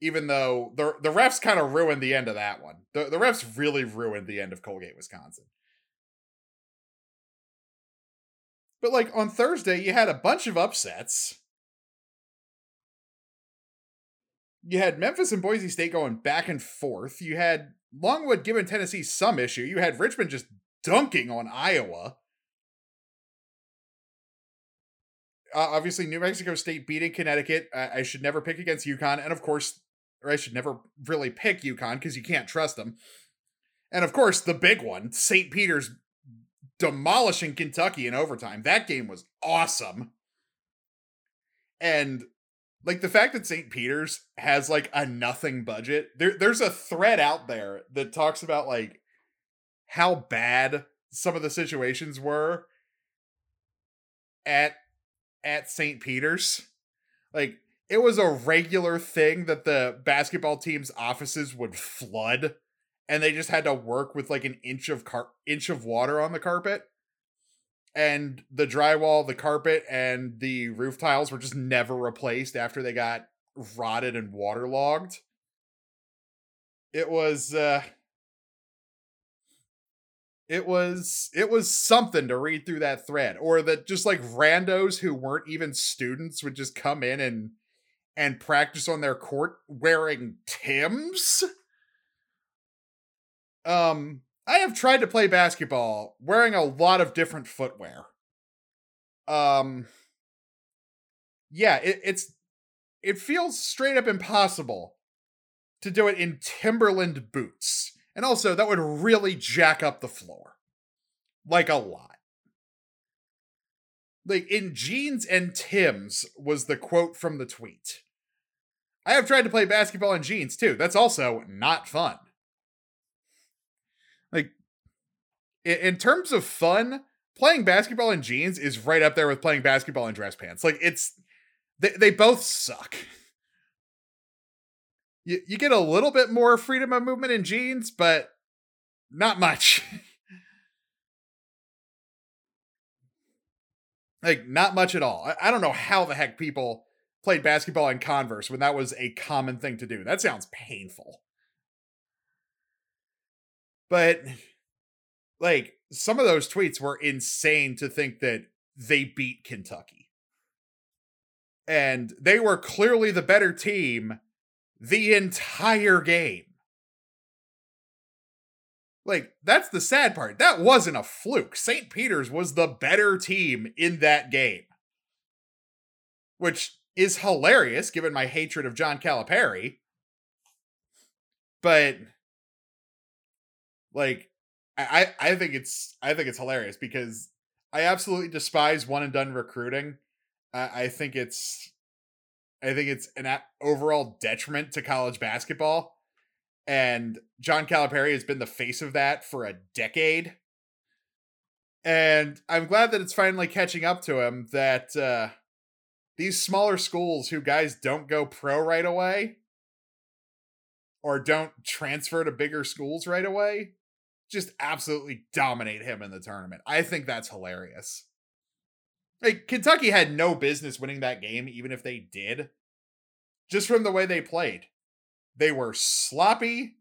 even 0.00 0.28
though 0.28 0.72
the 0.76 0.94
the 1.02 1.08
refs 1.08 1.42
kind 1.42 1.58
of 1.58 1.74
ruined 1.74 2.00
the 2.00 2.14
end 2.14 2.28
of 2.28 2.36
that 2.36 2.62
one. 2.62 2.76
The 2.92 3.04
the 3.04 3.18
refs 3.18 3.58
really 3.58 3.82
ruined 3.82 4.28
the 4.28 4.40
end 4.40 4.52
of 4.52 4.62
Colgate, 4.62 4.96
Wisconsin. 4.96 5.46
But 8.80 8.92
like 8.92 9.10
on 9.14 9.30
Thursday, 9.30 9.82
you 9.82 9.92
had 9.92 10.08
a 10.08 10.14
bunch 10.14 10.46
of 10.46 10.56
upsets. 10.56 11.40
You 14.66 14.78
had 14.78 14.98
Memphis 14.98 15.32
and 15.32 15.42
Boise 15.42 15.68
State 15.68 15.92
going 15.92 16.16
back 16.16 16.48
and 16.48 16.62
forth. 16.62 17.20
You 17.20 17.36
had 17.36 17.74
Longwood 17.98 18.44
giving 18.44 18.64
Tennessee 18.64 19.02
some 19.02 19.38
issue. 19.38 19.62
You 19.62 19.78
had 19.78 20.00
Richmond 20.00 20.30
just 20.30 20.46
dunking 20.82 21.30
on 21.30 21.48
Iowa. 21.52 22.16
uh, 25.54 25.68
obviously 25.70 26.06
New 26.06 26.20
Mexico 26.20 26.54
State 26.54 26.86
beating 26.86 27.12
Connecticut. 27.12 27.70
I, 27.72 28.02
should 28.02 28.22
never 28.22 28.40
pick 28.40 28.58
against 28.58 28.86
UConn, 28.86 29.22
and 29.22 29.32
of 29.32 29.40
course, 29.40 29.80
or 30.22 30.30
I 30.30 30.36
should 30.36 30.54
never 30.54 30.80
really 31.06 31.30
pick 31.30 31.62
UConn 31.62 31.94
because 31.94 32.16
you 32.16 32.22
can't 32.22 32.48
trust 32.48 32.76
them. 32.76 32.96
And 33.92 34.04
of 34.04 34.12
course, 34.12 34.40
the 34.40 34.54
big 34.54 34.82
one, 34.82 35.12
St. 35.12 35.50
Peter's 35.50 35.90
demolishing 36.78 37.54
Kentucky 37.54 38.06
in 38.06 38.14
overtime. 38.14 38.62
That 38.62 38.88
game 38.88 39.06
was 39.06 39.26
awesome. 39.42 40.10
And 41.80 42.24
like 42.84 43.00
the 43.00 43.08
fact 43.08 43.32
that 43.32 43.46
St. 43.46 43.70
Peter's 43.70 44.24
has 44.38 44.68
like 44.68 44.90
a 44.92 45.06
nothing 45.06 45.64
budget. 45.64 46.10
There 46.18 46.36
there's 46.36 46.60
a 46.60 46.70
thread 46.70 47.20
out 47.20 47.48
there 47.48 47.82
that 47.92 48.12
talks 48.12 48.42
about 48.42 48.66
like 48.66 49.00
how 49.88 50.14
bad 50.14 50.84
some 51.10 51.36
of 51.36 51.42
the 51.42 51.50
situations 51.50 52.20
were 52.20 52.66
at 54.44 54.76
at 55.42 55.70
St. 55.70 56.00
Peter's. 56.00 56.68
Like 57.32 57.58
it 57.88 57.98
was 57.98 58.18
a 58.18 58.28
regular 58.28 58.98
thing 58.98 59.46
that 59.46 59.64
the 59.64 59.98
basketball 60.04 60.56
team's 60.56 60.90
offices 60.96 61.54
would 61.54 61.76
flood 61.76 62.54
and 63.08 63.22
they 63.22 63.32
just 63.32 63.50
had 63.50 63.64
to 63.64 63.74
work 63.74 64.14
with 64.14 64.30
like 64.30 64.44
an 64.44 64.58
inch 64.62 64.88
of 64.88 65.04
car- 65.04 65.28
inch 65.46 65.68
of 65.68 65.84
water 65.84 66.20
on 66.20 66.32
the 66.32 66.40
carpet. 66.40 66.88
And 67.94 68.42
the 68.50 68.66
drywall, 68.66 69.26
the 69.26 69.34
carpet, 69.34 69.84
and 69.88 70.40
the 70.40 70.68
roof 70.70 70.98
tiles 70.98 71.30
were 71.30 71.38
just 71.38 71.54
never 71.54 71.96
replaced 71.96 72.56
after 72.56 72.82
they 72.82 72.92
got 72.92 73.28
rotted 73.76 74.16
and 74.16 74.32
waterlogged. 74.32 75.20
It 76.92 77.10
was 77.10 77.54
uh 77.54 77.82
it 80.48 80.66
was 80.66 81.30
it 81.34 81.50
was 81.50 81.72
something 81.72 82.28
to 82.28 82.36
read 82.36 82.66
through 82.66 82.80
that 82.80 83.06
thread 83.06 83.36
or 83.40 83.62
that 83.62 83.86
just 83.86 84.04
like 84.04 84.20
randos 84.22 84.98
who 84.98 85.14
weren't 85.14 85.48
even 85.48 85.72
students 85.72 86.44
would 86.44 86.54
just 86.54 86.74
come 86.74 87.02
in 87.02 87.20
and 87.20 87.50
and 88.16 88.40
practice 88.40 88.88
on 88.88 89.00
their 89.00 89.14
court 89.14 89.56
wearing 89.68 90.36
tims 90.46 91.44
um 93.64 94.20
i 94.46 94.58
have 94.58 94.74
tried 94.74 95.00
to 95.00 95.06
play 95.06 95.26
basketball 95.26 96.16
wearing 96.20 96.54
a 96.54 96.64
lot 96.64 97.00
of 97.00 97.14
different 97.14 97.46
footwear 97.46 98.06
um 99.28 99.86
yeah 101.50 101.76
it, 101.76 102.00
it's 102.04 102.32
it 103.02 103.18
feels 103.18 103.58
straight 103.58 103.96
up 103.96 104.06
impossible 104.06 104.94
to 105.82 105.90
do 105.90 106.08
it 106.08 106.18
in 106.18 106.38
timberland 106.40 107.30
boots 107.32 107.94
and 108.14 108.24
also, 108.24 108.54
that 108.54 108.68
would 108.68 108.78
really 108.78 109.34
jack 109.34 109.82
up 109.82 110.00
the 110.00 110.08
floor. 110.08 110.56
Like 111.46 111.68
a 111.68 111.74
lot. 111.74 112.16
Like 114.26 114.50
in 114.50 114.74
jeans 114.74 115.26
and 115.26 115.54
Tim's 115.54 116.24
was 116.38 116.64
the 116.64 116.76
quote 116.76 117.16
from 117.16 117.38
the 117.38 117.44
tweet. 117.44 118.02
I 119.04 119.12
have 119.12 119.26
tried 119.26 119.42
to 119.42 119.50
play 119.50 119.66
basketball 119.66 120.14
in 120.14 120.22
jeans 120.22 120.56
too. 120.56 120.74
That's 120.74 120.96
also 120.96 121.44
not 121.46 121.86
fun. 121.88 122.16
Like, 124.32 124.52
in 125.64 125.96
terms 125.96 126.32
of 126.32 126.44
fun, 126.44 127.02
playing 127.36 127.64
basketball 127.64 128.10
in 128.10 128.22
jeans 128.22 128.58
is 128.58 128.78
right 128.78 129.02
up 129.02 129.14
there 129.14 129.28
with 129.28 129.42
playing 129.42 129.62
basketball 129.62 130.06
in 130.06 130.14
dress 130.14 130.36
pants. 130.36 130.62
Like, 130.62 130.78
it's, 130.80 131.14
they, 131.78 131.90
they 131.90 132.10
both 132.10 132.42
suck 132.42 132.94
you, 135.24 135.40
you 135.46 135.56
get 135.56 135.72
a 135.72 135.78
little 135.78 136.10
bit 136.10 136.30
more 136.30 136.56
freedom 136.58 136.92
of 136.92 137.02
movement 137.02 137.32
in 137.32 137.44
jeans, 137.44 137.90
but 137.90 138.30
not 139.10 139.40
much. 139.40 139.82
like, 144.22 144.46
not 144.46 144.74
much 144.74 144.94
at 144.94 145.02
all. 145.02 145.24
I, 145.26 145.48
I 145.48 145.50
don't 145.50 145.62
know 145.62 145.72
how 145.72 146.04
the 146.04 146.14
heck 146.14 146.38
people 146.38 146.84
played 147.22 147.42
basketball 147.42 147.88
in 147.88 147.98
Converse 147.98 148.50
when 148.50 148.60
that 148.60 148.74
was 148.74 148.94
a 148.98 149.10
common 149.10 149.56
thing 149.58 149.78
to 149.78 149.86
do. 149.86 150.04
That 150.04 150.20
sounds 150.20 150.46
painful. 150.52 151.22
But, 153.88 154.22
like, 155.40 155.74
some 155.92 156.18
of 156.18 156.26
those 156.26 156.48
tweets 156.48 156.80
were 156.80 156.96
insane 156.96 157.76
to 157.76 157.88
think 157.88 158.20
that 158.20 158.46
they 158.76 159.04
beat 159.04 159.44
Kentucky. 159.44 160.08
And 161.66 162.12
they 162.20 162.40
were 162.40 162.56
clearly 162.56 163.10
the 163.10 163.22
better 163.22 163.52
team 163.52 164.20
the 164.80 165.14
entire 165.14 166.00
game. 166.00 166.44
Like, 169.06 169.32
that's 169.42 169.68
the 169.68 169.80
sad 169.80 170.14
part. 170.14 170.38
That 170.38 170.60
wasn't 170.60 170.96
a 170.96 171.02
fluke. 171.02 171.56
St. 171.56 171.90
Peter's 171.90 172.30
was 172.30 172.54
the 172.54 172.66
better 172.66 173.18
team 173.18 173.72
in 173.76 174.00
that 174.00 174.30
game. 174.30 174.64
Which 176.38 176.78
is 176.96 177.18
hilarious 177.18 177.90
given 177.90 178.12
my 178.12 178.26
hatred 178.26 178.66
of 178.66 178.74
John 178.74 178.98
Calipari. 178.98 179.78
But 181.62 181.98
like 183.94 184.30
I 184.76 185.14
I 185.20 185.34
think 185.36 185.54
it's 185.54 185.96
I 186.02 186.14
think 186.14 186.28
it's 186.28 186.38
hilarious 186.38 186.76
because 186.76 187.28
I 187.72 187.82
absolutely 187.82 188.28
despise 188.28 188.86
one 188.86 189.02
and 189.02 189.12
done 189.12 189.32
recruiting. 189.32 189.98
I, 190.52 190.84
I 190.84 190.88
think 190.88 191.16
it's 191.16 191.70
I 192.62 192.72
think 192.74 192.88
it's 192.88 193.08
an 193.16 193.26
overall 193.60 194.16
detriment 194.20 194.72
to 194.72 194.82
college 194.82 195.20
basketball. 195.20 195.98
And 196.66 197.18
John 197.40 197.66
Calipari 197.66 198.12
has 198.12 198.24
been 198.24 198.38
the 198.38 198.46
face 198.46 198.80
of 198.80 198.94
that 198.94 199.22
for 199.22 199.44
a 199.44 199.58
decade. 199.74 200.36
And 201.84 202.40
I'm 202.48 202.66
glad 202.66 202.90
that 202.92 203.02
it's 203.02 203.12
finally 203.12 203.46
catching 203.46 203.84
up 203.84 204.00
to 204.02 204.20
him 204.26 204.46
that 204.52 204.96
uh, 204.96 205.28
these 206.16 206.40
smaller 206.40 206.78
schools 206.78 207.28
who 207.28 207.42
guys 207.42 207.74
don't 207.74 208.08
go 208.08 208.24
pro 208.24 208.58
right 208.58 208.86
away 208.86 209.36
or 211.02 211.18
don't 211.18 211.52
transfer 211.62 212.24
to 212.24 212.30
bigger 212.30 212.64
schools 212.64 213.06
right 213.06 213.26
away 213.26 213.72
just 214.30 214.50
absolutely 214.58 215.24
dominate 215.32 215.82
him 215.82 216.02
in 216.02 216.10
the 216.10 216.20
tournament. 216.20 216.62
I 216.66 216.82
think 216.82 217.06
that's 217.06 217.28
hilarious. 217.28 218.04
Like 219.22 219.46
Kentucky 219.46 219.90
had 219.90 220.12
no 220.12 220.34
business 220.34 220.78
winning 220.78 221.00
that 221.00 221.22
game 221.22 221.48
even 221.48 221.72
if 221.72 221.82
they 221.82 221.98
did. 221.98 222.50
Just 223.50 223.68
from 223.68 223.84
the 223.84 223.92
way 223.92 224.06
they 224.06 224.20
played. 224.20 224.66
They 225.36 225.52
were 225.52 225.74
sloppy, 225.74 226.76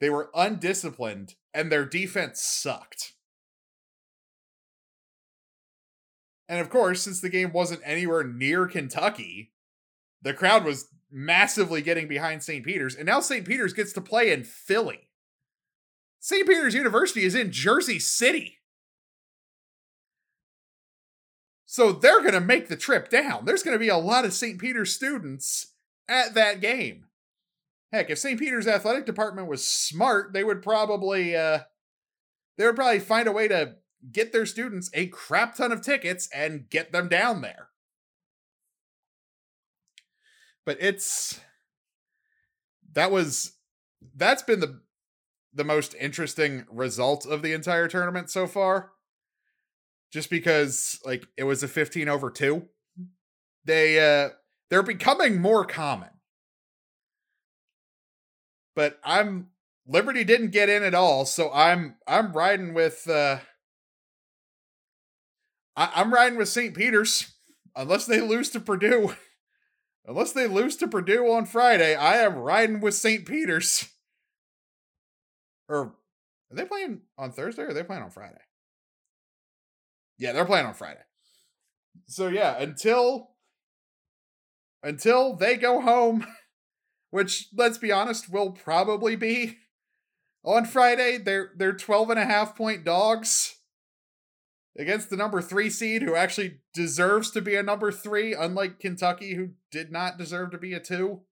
they 0.00 0.10
were 0.10 0.30
undisciplined, 0.34 1.34
and 1.52 1.70
their 1.70 1.84
defense 1.84 2.40
sucked. 2.40 3.14
And 6.48 6.60
of 6.60 6.70
course, 6.70 7.02
since 7.02 7.20
the 7.20 7.28
game 7.28 7.52
wasn't 7.52 7.82
anywhere 7.84 8.24
near 8.24 8.66
Kentucky, 8.66 9.52
the 10.22 10.32
crowd 10.32 10.64
was 10.64 10.88
massively 11.10 11.82
getting 11.82 12.08
behind 12.08 12.42
St. 12.42 12.64
Peter's, 12.64 12.94
and 12.94 13.06
now 13.06 13.20
St. 13.20 13.46
Peter's 13.46 13.74
gets 13.74 13.92
to 13.92 14.00
play 14.00 14.32
in 14.32 14.44
Philly. 14.44 15.07
St. 16.20 16.46
Peter's 16.46 16.74
University 16.74 17.24
is 17.24 17.34
in 17.34 17.52
Jersey 17.52 17.98
City. 17.98 18.58
So 21.70 21.92
they're 21.92 22.22
going 22.22 22.32
to 22.32 22.40
make 22.40 22.68
the 22.68 22.76
trip 22.76 23.10
down. 23.10 23.44
There's 23.44 23.62
going 23.62 23.74
to 23.74 23.78
be 23.78 23.88
a 23.88 23.96
lot 23.96 24.24
of 24.24 24.32
St. 24.32 24.58
Peter's 24.58 24.94
students 24.94 25.74
at 26.08 26.34
that 26.34 26.60
game. 26.60 27.04
Heck, 27.92 28.10
if 28.10 28.18
St. 28.18 28.38
Peter's 28.38 28.66
athletic 28.66 29.06
department 29.06 29.48
was 29.48 29.66
smart, 29.66 30.32
they 30.32 30.44
would 30.44 30.62
probably 30.62 31.34
uh 31.36 31.60
they 32.56 32.66
would 32.66 32.76
probably 32.76 32.98
find 32.98 33.28
a 33.28 33.32
way 33.32 33.48
to 33.48 33.76
get 34.12 34.32
their 34.32 34.46
students 34.46 34.90
a 34.94 35.06
crap 35.06 35.56
ton 35.56 35.72
of 35.72 35.80
tickets 35.80 36.28
and 36.34 36.68
get 36.68 36.92
them 36.92 37.08
down 37.08 37.40
there. 37.40 37.68
But 40.66 40.76
it's 40.80 41.40
that 42.92 43.10
was 43.10 43.52
that's 44.14 44.42
been 44.42 44.60
the 44.60 44.80
the 45.52 45.64
most 45.64 45.94
interesting 45.98 46.64
result 46.70 47.26
of 47.26 47.42
the 47.42 47.52
entire 47.52 47.88
tournament 47.88 48.30
so 48.30 48.46
far. 48.46 48.92
Just 50.12 50.30
because 50.30 50.98
like 51.04 51.26
it 51.36 51.44
was 51.44 51.62
a 51.62 51.68
15 51.68 52.08
over 52.08 52.30
2. 52.30 52.66
They 53.64 53.98
uh 53.98 54.30
they're 54.70 54.82
becoming 54.82 55.40
more 55.40 55.64
common. 55.64 56.10
But 58.74 58.98
I'm 59.04 59.48
Liberty 59.86 60.24
didn't 60.24 60.50
get 60.50 60.68
in 60.68 60.82
at 60.82 60.94
all, 60.94 61.24
so 61.24 61.50
I'm 61.52 61.96
I'm 62.06 62.32
riding 62.32 62.74
with 62.74 63.08
uh 63.08 63.38
I, 65.76 65.90
I'm 65.94 66.12
riding 66.12 66.38
with 66.38 66.48
St. 66.48 66.74
Peter's 66.74 67.34
unless 67.76 68.06
they 68.06 68.20
lose 68.20 68.50
to 68.50 68.60
Purdue. 68.60 69.14
unless 70.06 70.32
they 70.32 70.46
lose 70.46 70.76
to 70.76 70.88
Purdue 70.88 71.30
on 71.30 71.44
Friday, 71.44 71.94
I 71.94 72.16
am 72.18 72.36
riding 72.36 72.80
with 72.80 72.94
St. 72.94 73.26
Peter's. 73.26 73.88
Or 75.68 75.94
are 76.50 76.56
they 76.56 76.64
playing 76.64 77.02
on 77.16 77.32
Thursday 77.32 77.62
or 77.62 77.68
are 77.68 77.74
they 77.74 77.82
playing 77.82 78.02
on 78.02 78.10
Friday? 78.10 78.40
Yeah, 80.18 80.32
they're 80.32 80.44
playing 80.44 80.66
on 80.66 80.74
Friday. 80.74 81.00
So 82.06 82.28
yeah, 82.28 82.58
until 82.58 83.30
until 84.82 85.36
they 85.36 85.56
go 85.56 85.80
home, 85.80 86.26
which 87.10 87.48
let's 87.54 87.78
be 87.78 87.92
honest 87.92 88.32
will 88.32 88.52
probably 88.52 89.16
be 89.16 89.58
on 90.44 90.64
Friday, 90.64 91.18
they're 91.18 91.50
they're 91.56 91.72
12 91.72 92.10
and 92.10 92.18
a 92.18 92.24
half 92.24 92.56
point 92.56 92.84
dogs 92.84 93.56
against 94.78 95.10
the 95.10 95.16
number 95.16 95.42
three 95.42 95.68
seed 95.68 96.02
who 96.02 96.14
actually 96.14 96.60
deserves 96.72 97.30
to 97.32 97.42
be 97.42 97.56
a 97.56 97.62
number 97.62 97.90
three, 97.90 98.32
unlike 98.32 98.78
Kentucky, 98.78 99.34
who 99.34 99.50
did 99.72 99.90
not 99.90 100.16
deserve 100.16 100.52
to 100.52 100.58
be 100.58 100.72
a 100.72 100.80
two. 100.80 101.22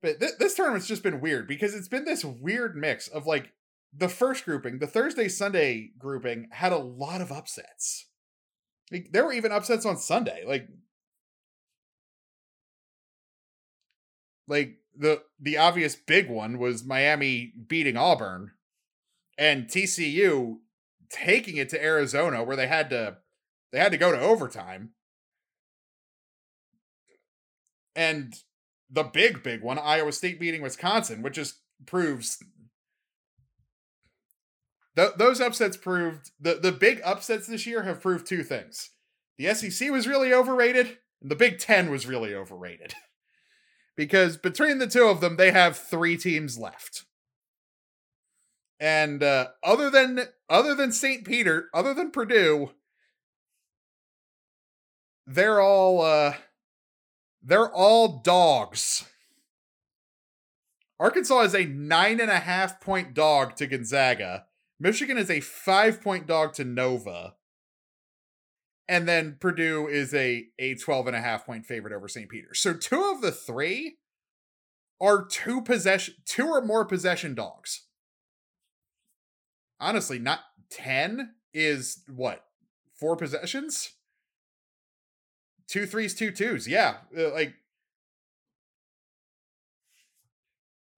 But 0.00 0.20
th- 0.20 0.38
this 0.38 0.54
tournament's 0.54 0.86
just 0.86 1.02
been 1.02 1.20
weird 1.20 1.48
because 1.48 1.74
it's 1.74 1.88
been 1.88 2.04
this 2.04 2.24
weird 2.24 2.76
mix 2.76 3.08
of 3.08 3.26
like 3.26 3.52
the 3.92 4.08
first 4.08 4.44
grouping, 4.44 4.78
the 4.78 4.86
Thursday 4.86 5.28
Sunday 5.28 5.90
grouping 5.98 6.48
had 6.52 6.72
a 6.72 6.78
lot 6.78 7.20
of 7.20 7.32
upsets. 7.32 8.06
Like, 8.92 9.08
there 9.12 9.24
were 9.24 9.32
even 9.32 9.52
upsets 9.52 9.84
on 9.84 9.98
Sunday. 9.98 10.44
Like 10.46 10.68
like 14.46 14.78
the 14.96 15.22
the 15.38 15.58
obvious 15.58 15.94
big 15.94 16.30
one 16.30 16.58
was 16.58 16.84
Miami 16.84 17.52
beating 17.68 17.96
Auburn 17.96 18.52
and 19.36 19.66
TCU 19.66 20.56
taking 21.10 21.56
it 21.56 21.68
to 21.70 21.82
Arizona 21.82 22.42
where 22.42 22.56
they 22.56 22.66
had 22.66 22.90
to 22.90 23.18
they 23.72 23.78
had 23.78 23.92
to 23.92 23.98
go 23.98 24.10
to 24.10 24.18
overtime. 24.18 24.90
And 27.94 28.34
the 28.90 29.04
big 29.04 29.42
big 29.42 29.62
one, 29.62 29.78
Iowa 29.78 30.12
State 30.12 30.40
beating 30.40 30.62
Wisconsin, 30.62 31.22
which 31.22 31.34
just 31.34 31.60
proves 31.86 32.42
th- 34.96 35.14
those 35.16 35.40
upsets 35.40 35.76
proved 35.76 36.30
the 36.40 36.54
the 36.54 36.72
big 36.72 37.00
upsets 37.04 37.46
this 37.46 37.66
year 37.66 37.82
have 37.82 38.00
proved 38.00 38.26
two 38.26 38.42
things. 38.42 38.90
The 39.38 39.54
SEC 39.54 39.90
was 39.90 40.08
really 40.08 40.34
overrated, 40.34 40.98
and 41.22 41.30
the 41.30 41.36
Big 41.36 41.58
10 41.58 41.90
was 41.90 42.06
really 42.06 42.34
overrated. 42.34 42.94
because 43.96 44.36
between 44.36 44.78
the 44.78 44.86
two 44.86 45.04
of 45.04 45.20
them, 45.20 45.36
they 45.36 45.52
have 45.52 45.76
three 45.76 46.16
teams 46.16 46.58
left. 46.58 47.04
And 48.80 49.22
uh, 49.22 49.48
other 49.62 49.90
than 49.90 50.26
other 50.48 50.74
than 50.74 50.92
St. 50.92 51.24
Peter, 51.24 51.68
other 51.74 51.94
than 51.94 52.12
Purdue, 52.12 52.72
they're 55.26 55.60
all 55.60 56.00
uh, 56.00 56.34
they're 57.42 57.72
all 57.72 58.20
dogs. 58.20 59.04
Arkansas 61.00 61.40
is 61.40 61.54
a 61.54 61.64
nine 61.64 62.20
and 62.20 62.30
a 62.30 62.40
half 62.40 62.80
point 62.80 63.14
dog 63.14 63.56
to 63.56 63.66
Gonzaga. 63.66 64.46
Michigan 64.80 65.18
is 65.18 65.30
a 65.30 65.40
five 65.40 66.02
point 66.02 66.26
dog 66.26 66.54
to 66.54 66.64
Nova 66.64 67.34
and 68.88 69.06
then 69.06 69.36
Purdue 69.38 69.86
is 69.86 70.14
a 70.14 70.46
a 70.58 70.74
12 70.74 71.08
and 71.08 71.16
a 71.16 71.20
half 71.20 71.44
point 71.44 71.66
favorite 71.66 71.92
over 71.92 72.08
St. 72.08 72.28
Peter's. 72.28 72.60
So 72.60 72.72
two 72.72 73.12
of 73.14 73.20
the 73.20 73.30
three 73.30 73.98
are 75.00 75.24
two 75.24 75.60
possession 75.60 76.14
two 76.24 76.48
or 76.48 76.64
more 76.64 76.84
possession 76.84 77.34
dogs. 77.34 77.86
Honestly, 79.78 80.18
not 80.18 80.40
10 80.70 81.34
is 81.54 82.02
what? 82.08 82.44
Four 82.98 83.16
possessions? 83.16 83.92
Two 85.68 85.86
threes, 85.86 86.14
two 86.14 86.30
twos. 86.30 86.66
Yeah, 86.66 86.96
uh, 87.16 87.32
like 87.32 87.54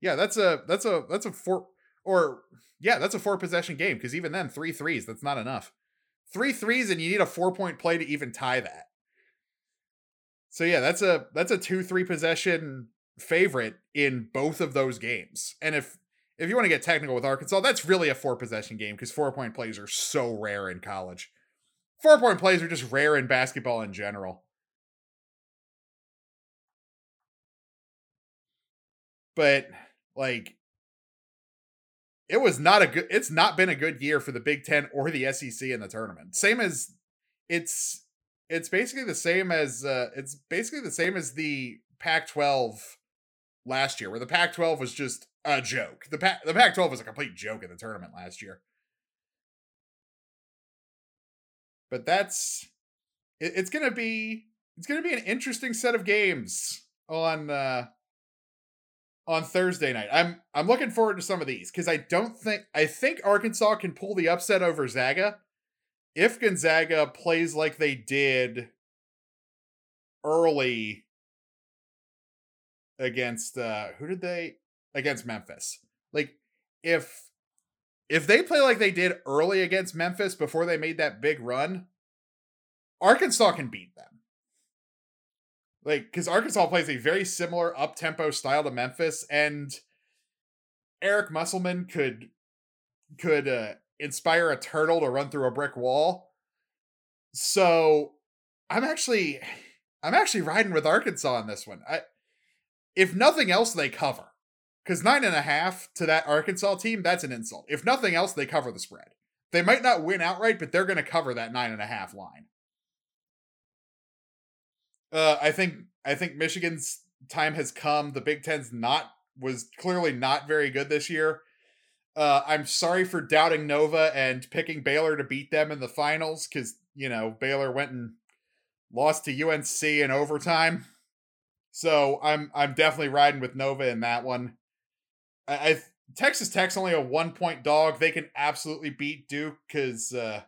Yeah, 0.00 0.14
that's 0.14 0.36
a 0.36 0.62
that's 0.66 0.84
a 0.84 1.04
that's 1.10 1.26
a 1.26 1.32
four 1.32 1.66
or 2.04 2.42
yeah, 2.80 2.98
that's 2.98 3.14
a 3.14 3.18
four 3.18 3.36
possession 3.36 3.76
game 3.76 3.96
because 3.96 4.14
even 4.14 4.32
then 4.32 4.48
three 4.48 4.72
threes, 4.72 5.04
that's 5.04 5.22
not 5.22 5.38
enough 5.38 5.72
three 6.32 6.52
threes 6.52 6.90
and 6.90 7.00
you 7.00 7.10
need 7.10 7.20
a 7.20 7.26
four 7.26 7.52
point 7.52 7.78
play 7.78 7.98
to 7.98 8.06
even 8.06 8.32
tie 8.32 8.60
that. 8.60 8.88
So 10.48 10.64
yeah, 10.64 10.80
that's 10.80 11.02
a 11.02 11.26
that's 11.34 11.50
a 11.50 11.58
two 11.58 11.82
three 11.82 12.04
possession 12.04 12.88
favorite 13.18 13.74
in 13.94 14.28
both 14.32 14.60
of 14.60 14.72
those 14.72 14.98
games. 14.98 15.54
And 15.60 15.74
if 15.74 15.98
if 16.38 16.48
you 16.48 16.56
want 16.56 16.64
to 16.64 16.70
get 16.70 16.82
technical 16.82 17.14
with 17.14 17.24
Arkansas, 17.24 17.60
that's 17.60 17.84
really 17.84 18.08
a 18.08 18.14
four 18.14 18.36
possession 18.36 18.76
game 18.76 18.94
because 18.94 19.12
four 19.12 19.30
point 19.32 19.54
plays 19.54 19.78
are 19.78 19.86
so 19.86 20.32
rare 20.32 20.68
in 20.70 20.80
college. 20.80 21.30
Four 22.02 22.18
point 22.18 22.38
plays 22.38 22.62
are 22.62 22.68
just 22.68 22.90
rare 22.90 23.16
in 23.16 23.26
basketball 23.26 23.82
in 23.82 23.92
general. 23.92 24.44
But 29.36 29.68
like 30.16 30.56
it 32.28 32.40
was 32.40 32.60
not 32.60 32.82
a 32.82 32.86
good 32.86 33.06
it's 33.10 33.30
not 33.30 33.56
been 33.56 33.68
a 33.68 33.74
good 33.74 34.00
year 34.00 34.20
for 34.20 34.32
the 34.32 34.40
Big 34.40 34.64
10 34.64 34.90
or 34.94 35.10
the 35.10 35.30
SEC 35.32 35.68
in 35.68 35.80
the 35.80 35.88
tournament. 35.88 36.34
Same 36.36 36.60
as 36.60 36.92
it's 37.48 38.04
it's 38.48 38.68
basically 38.68 39.04
the 39.04 39.14
same 39.14 39.50
as 39.50 39.84
uh 39.84 40.10
it's 40.16 40.36
basically 40.48 40.80
the 40.80 40.90
same 40.90 41.16
as 41.16 41.34
the 41.34 41.78
Pac-12 41.98 42.80
last 43.66 44.00
year 44.00 44.10
where 44.10 44.20
the 44.20 44.26
Pac-12 44.26 44.78
was 44.78 44.94
just 44.94 45.26
a 45.44 45.60
joke. 45.60 46.06
The 46.10 46.18
Pac 46.18 46.44
the 46.44 46.54
Pac-12 46.54 46.90
was 46.90 47.00
a 47.00 47.04
complete 47.04 47.34
joke 47.34 47.64
in 47.64 47.70
the 47.70 47.76
tournament 47.76 48.12
last 48.14 48.40
year. 48.42 48.60
But 51.90 52.06
that's 52.06 52.68
it, 53.40 53.52
it's 53.56 53.70
going 53.70 53.84
to 53.84 53.94
be 53.94 54.46
it's 54.76 54.86
going 54.86 55.02
to 55.02 55.08
be 55.08 55.14
an 55.14 55.24
interesting 55.24 55.74
set 55.74 55.94
of 55.94 56.04
games 56.04 56.82
on 57.08 57.50
uh 57.50 57.86
on 59.30 59.44
Thursday 59.44 59.92
night. 59.92 60.08
I'm 60.12 60.40
I'm 60.52 60.66
looking 60.66 60.90
forward 60.90 61.14
to 61.16 61.22
some 61.22 61.40
of 61.40 61.46
these 61.46 61.70
because 61.70 61.86
I 61.86 61.98
don't 61.98 62.36
think 62.36 62.62
I 62.74 62.86
think 62.86 63.20
Arkansas 63.22 63.76
can 63.76 63.92
pull 63.92 64.16
the 64.16 64.28
upset 64.28 64.60
over 64.60 64.88
Zaga 64.88 65.38
if 66.16 66.40
Gonzaga 66.40 67.06
plays 67.06 67.54
like 67.54 67.76
they 67.76 67.94
did 67.94 68.70
early 70.24 71.04
against 72.98 73.56
uh 73.56 73.88
who 73.98 74.08
did 74.08 74.20
they 74.20 74.56
against 74.96 75.24
Memphis. 75.24 75.78
Like 76.12 76.34
if 76.82 77.28
if 78.08 78.26
they 78.26 78.42
play 78.42 78.60
like 78.60 78.80
they 78.80 78.90
did 78.90 79.18
early 79.24 79.62
against 79.62 79.94
Memphis 79.94 80.34
before 80.34 80.66
they 80.66 80.76
made 80.76 80.98
that 80.98 81.20
big 81.20 81.38
run, 81.38 81.86
Arkansas 83.00 83.52
can 83.52 83.68
beat 83.68 83.94
them. 83.94 84.19
Like, 85.84 86.04
because 86.04 86.28
Arkansas 86.28 86.66
plays 86.66 86.88
a 86.88 86.96
very 86.96 87.24
similar 87.24 87.78
up 87.78 87.96
tempo 87.96 88.30
style 88.30 88.64
to 88.64 88.70
Memphis, 88.70 89.24
and 89.30 89.72
Eric 91.00 91.30
Musselman 91.30 91.86
could 91.86 92.28
could 93.18 93.48
uh, 93.48 93.72
inspire 93.98 94.50
a 94.50 94.56
turtle 94.56 95.00
to 95.00 95.08
run 95.08 95.30
through 95.30 95.46
a 95.46 95.50
brick 95.50 95.76
wall. 95.76 96.32
So 97.32 98.12
I'm 98.68 98.84
actually 98.84 99.40
I'm 100.02 100.14
actually 100.14 100.42
riding 100.42 100.72
with 100.72 100.86
Arkansas 100.86 101.34
on 101.34 101.46
this 101.46 101.66
one. 101.66 101.82
I 101.88 102.02
if 102.94 103.14
nothing 103.14 103.50
else, 103.50 103.72
they 103.72 103.88
cover. 103.88 104.24
Because 104.84 105.04
nine 105.04 105.24
and 105.24 105.34
a 105.34 105.42
half 105.42 105.88
to 105.94 106.06
that 106.06 106.26
Arkansas 106.26 106.76
team, 106.76 107.02
that's 107.02 107.24
an 107.24 107.32
insult. 107.32 107.66
If 107.68 107.84
nothing 107.84 108.14
else, 108.14 108.32
they 108.32 108.46
cover 108.46 108.72
the 108.72 108.78
spread. 108.78 109.10
They 109.52 109.62
might 109.62 109.82
not 109.82 110.02
win 110.02 110.20
outright, 110.20 110.58
but 110.58 110.72
they're 110.72 110.84
going 110.84 110.96
to 110.96 111.02
cover 111.02 111.34
that 111.34 111.52
nine 111.52 111.72
and 111.72 111.82
a 111.82 111.86
half 111.86 112.14
line. 112.14 112.46
Uh, 115.12 115.36
I 115.40 115.50
think 115.52 115.74
I 116.04 116.14
think 116.14 116.36
Michigan's 116.36 117.00
time 117.28 117.54
has 117.54 117.72
come. 117.72 118.12
The 118.12 118.20
Big 118.20 118.42
Ten's 118.42 118.72
not 118.72 119.12
was 119.38 119.68
clearly 119.78 120.12
not 120.12 120.46
very 120.46 120.70
good 120.70 120.88
this 120.88 121.10
year. 121.10 121.40
Uh, 122.16 122.42
I'm 122.46 122.66
sorry 122.66 123.04
for 123.04 123.20
doubting 123.20 123.66
Nova 123.66 124.10
and 124.14 124.48
picking 124.50 124.82
Baylor 124.82 125.16
to 125.16 125.24
beat 125.24 125.50
them 125.50 125.70
in 125.70 125.80
the 125.80 125.88
finals 125.88 126.46
because 126.46 126.76
you 126.94 127.08
know 127.08 127.36
Baylor 127.38 127.70
went 127.70 127.92
and 127.92 128.12
lost 128.92 129.24
to 129.24 129.42
UNC 129.42 129.82
in 129.82 130.10
overtime. 130.10 130.86
So 131.70 132.18
I'm 132.22 132.50
I'm 132.54 132.74
definitely 132.74 133.08
riding 133.08 133.40
with 133.40 133.54
Nova 133.54 133.88
in 133.88 134.00
that 134.00 134.24
one. 134.24 134.56
I, 135.46 135.54
I 135.54 135.82
Texas 136.16 136.48
Tech's 136.48 136.76
only 136.76 136.92
a 136.92 137.00
one 137.00 137.32
point 137.32 137.62
dog. 137.62 137.98
They 137.98 138.10
can 138.10 138.28
absolutely 138.36 138.90
beat 138.90 139.28
Duke 139.28 139.58
because 139.66 140.12
uh, 140.12 140.42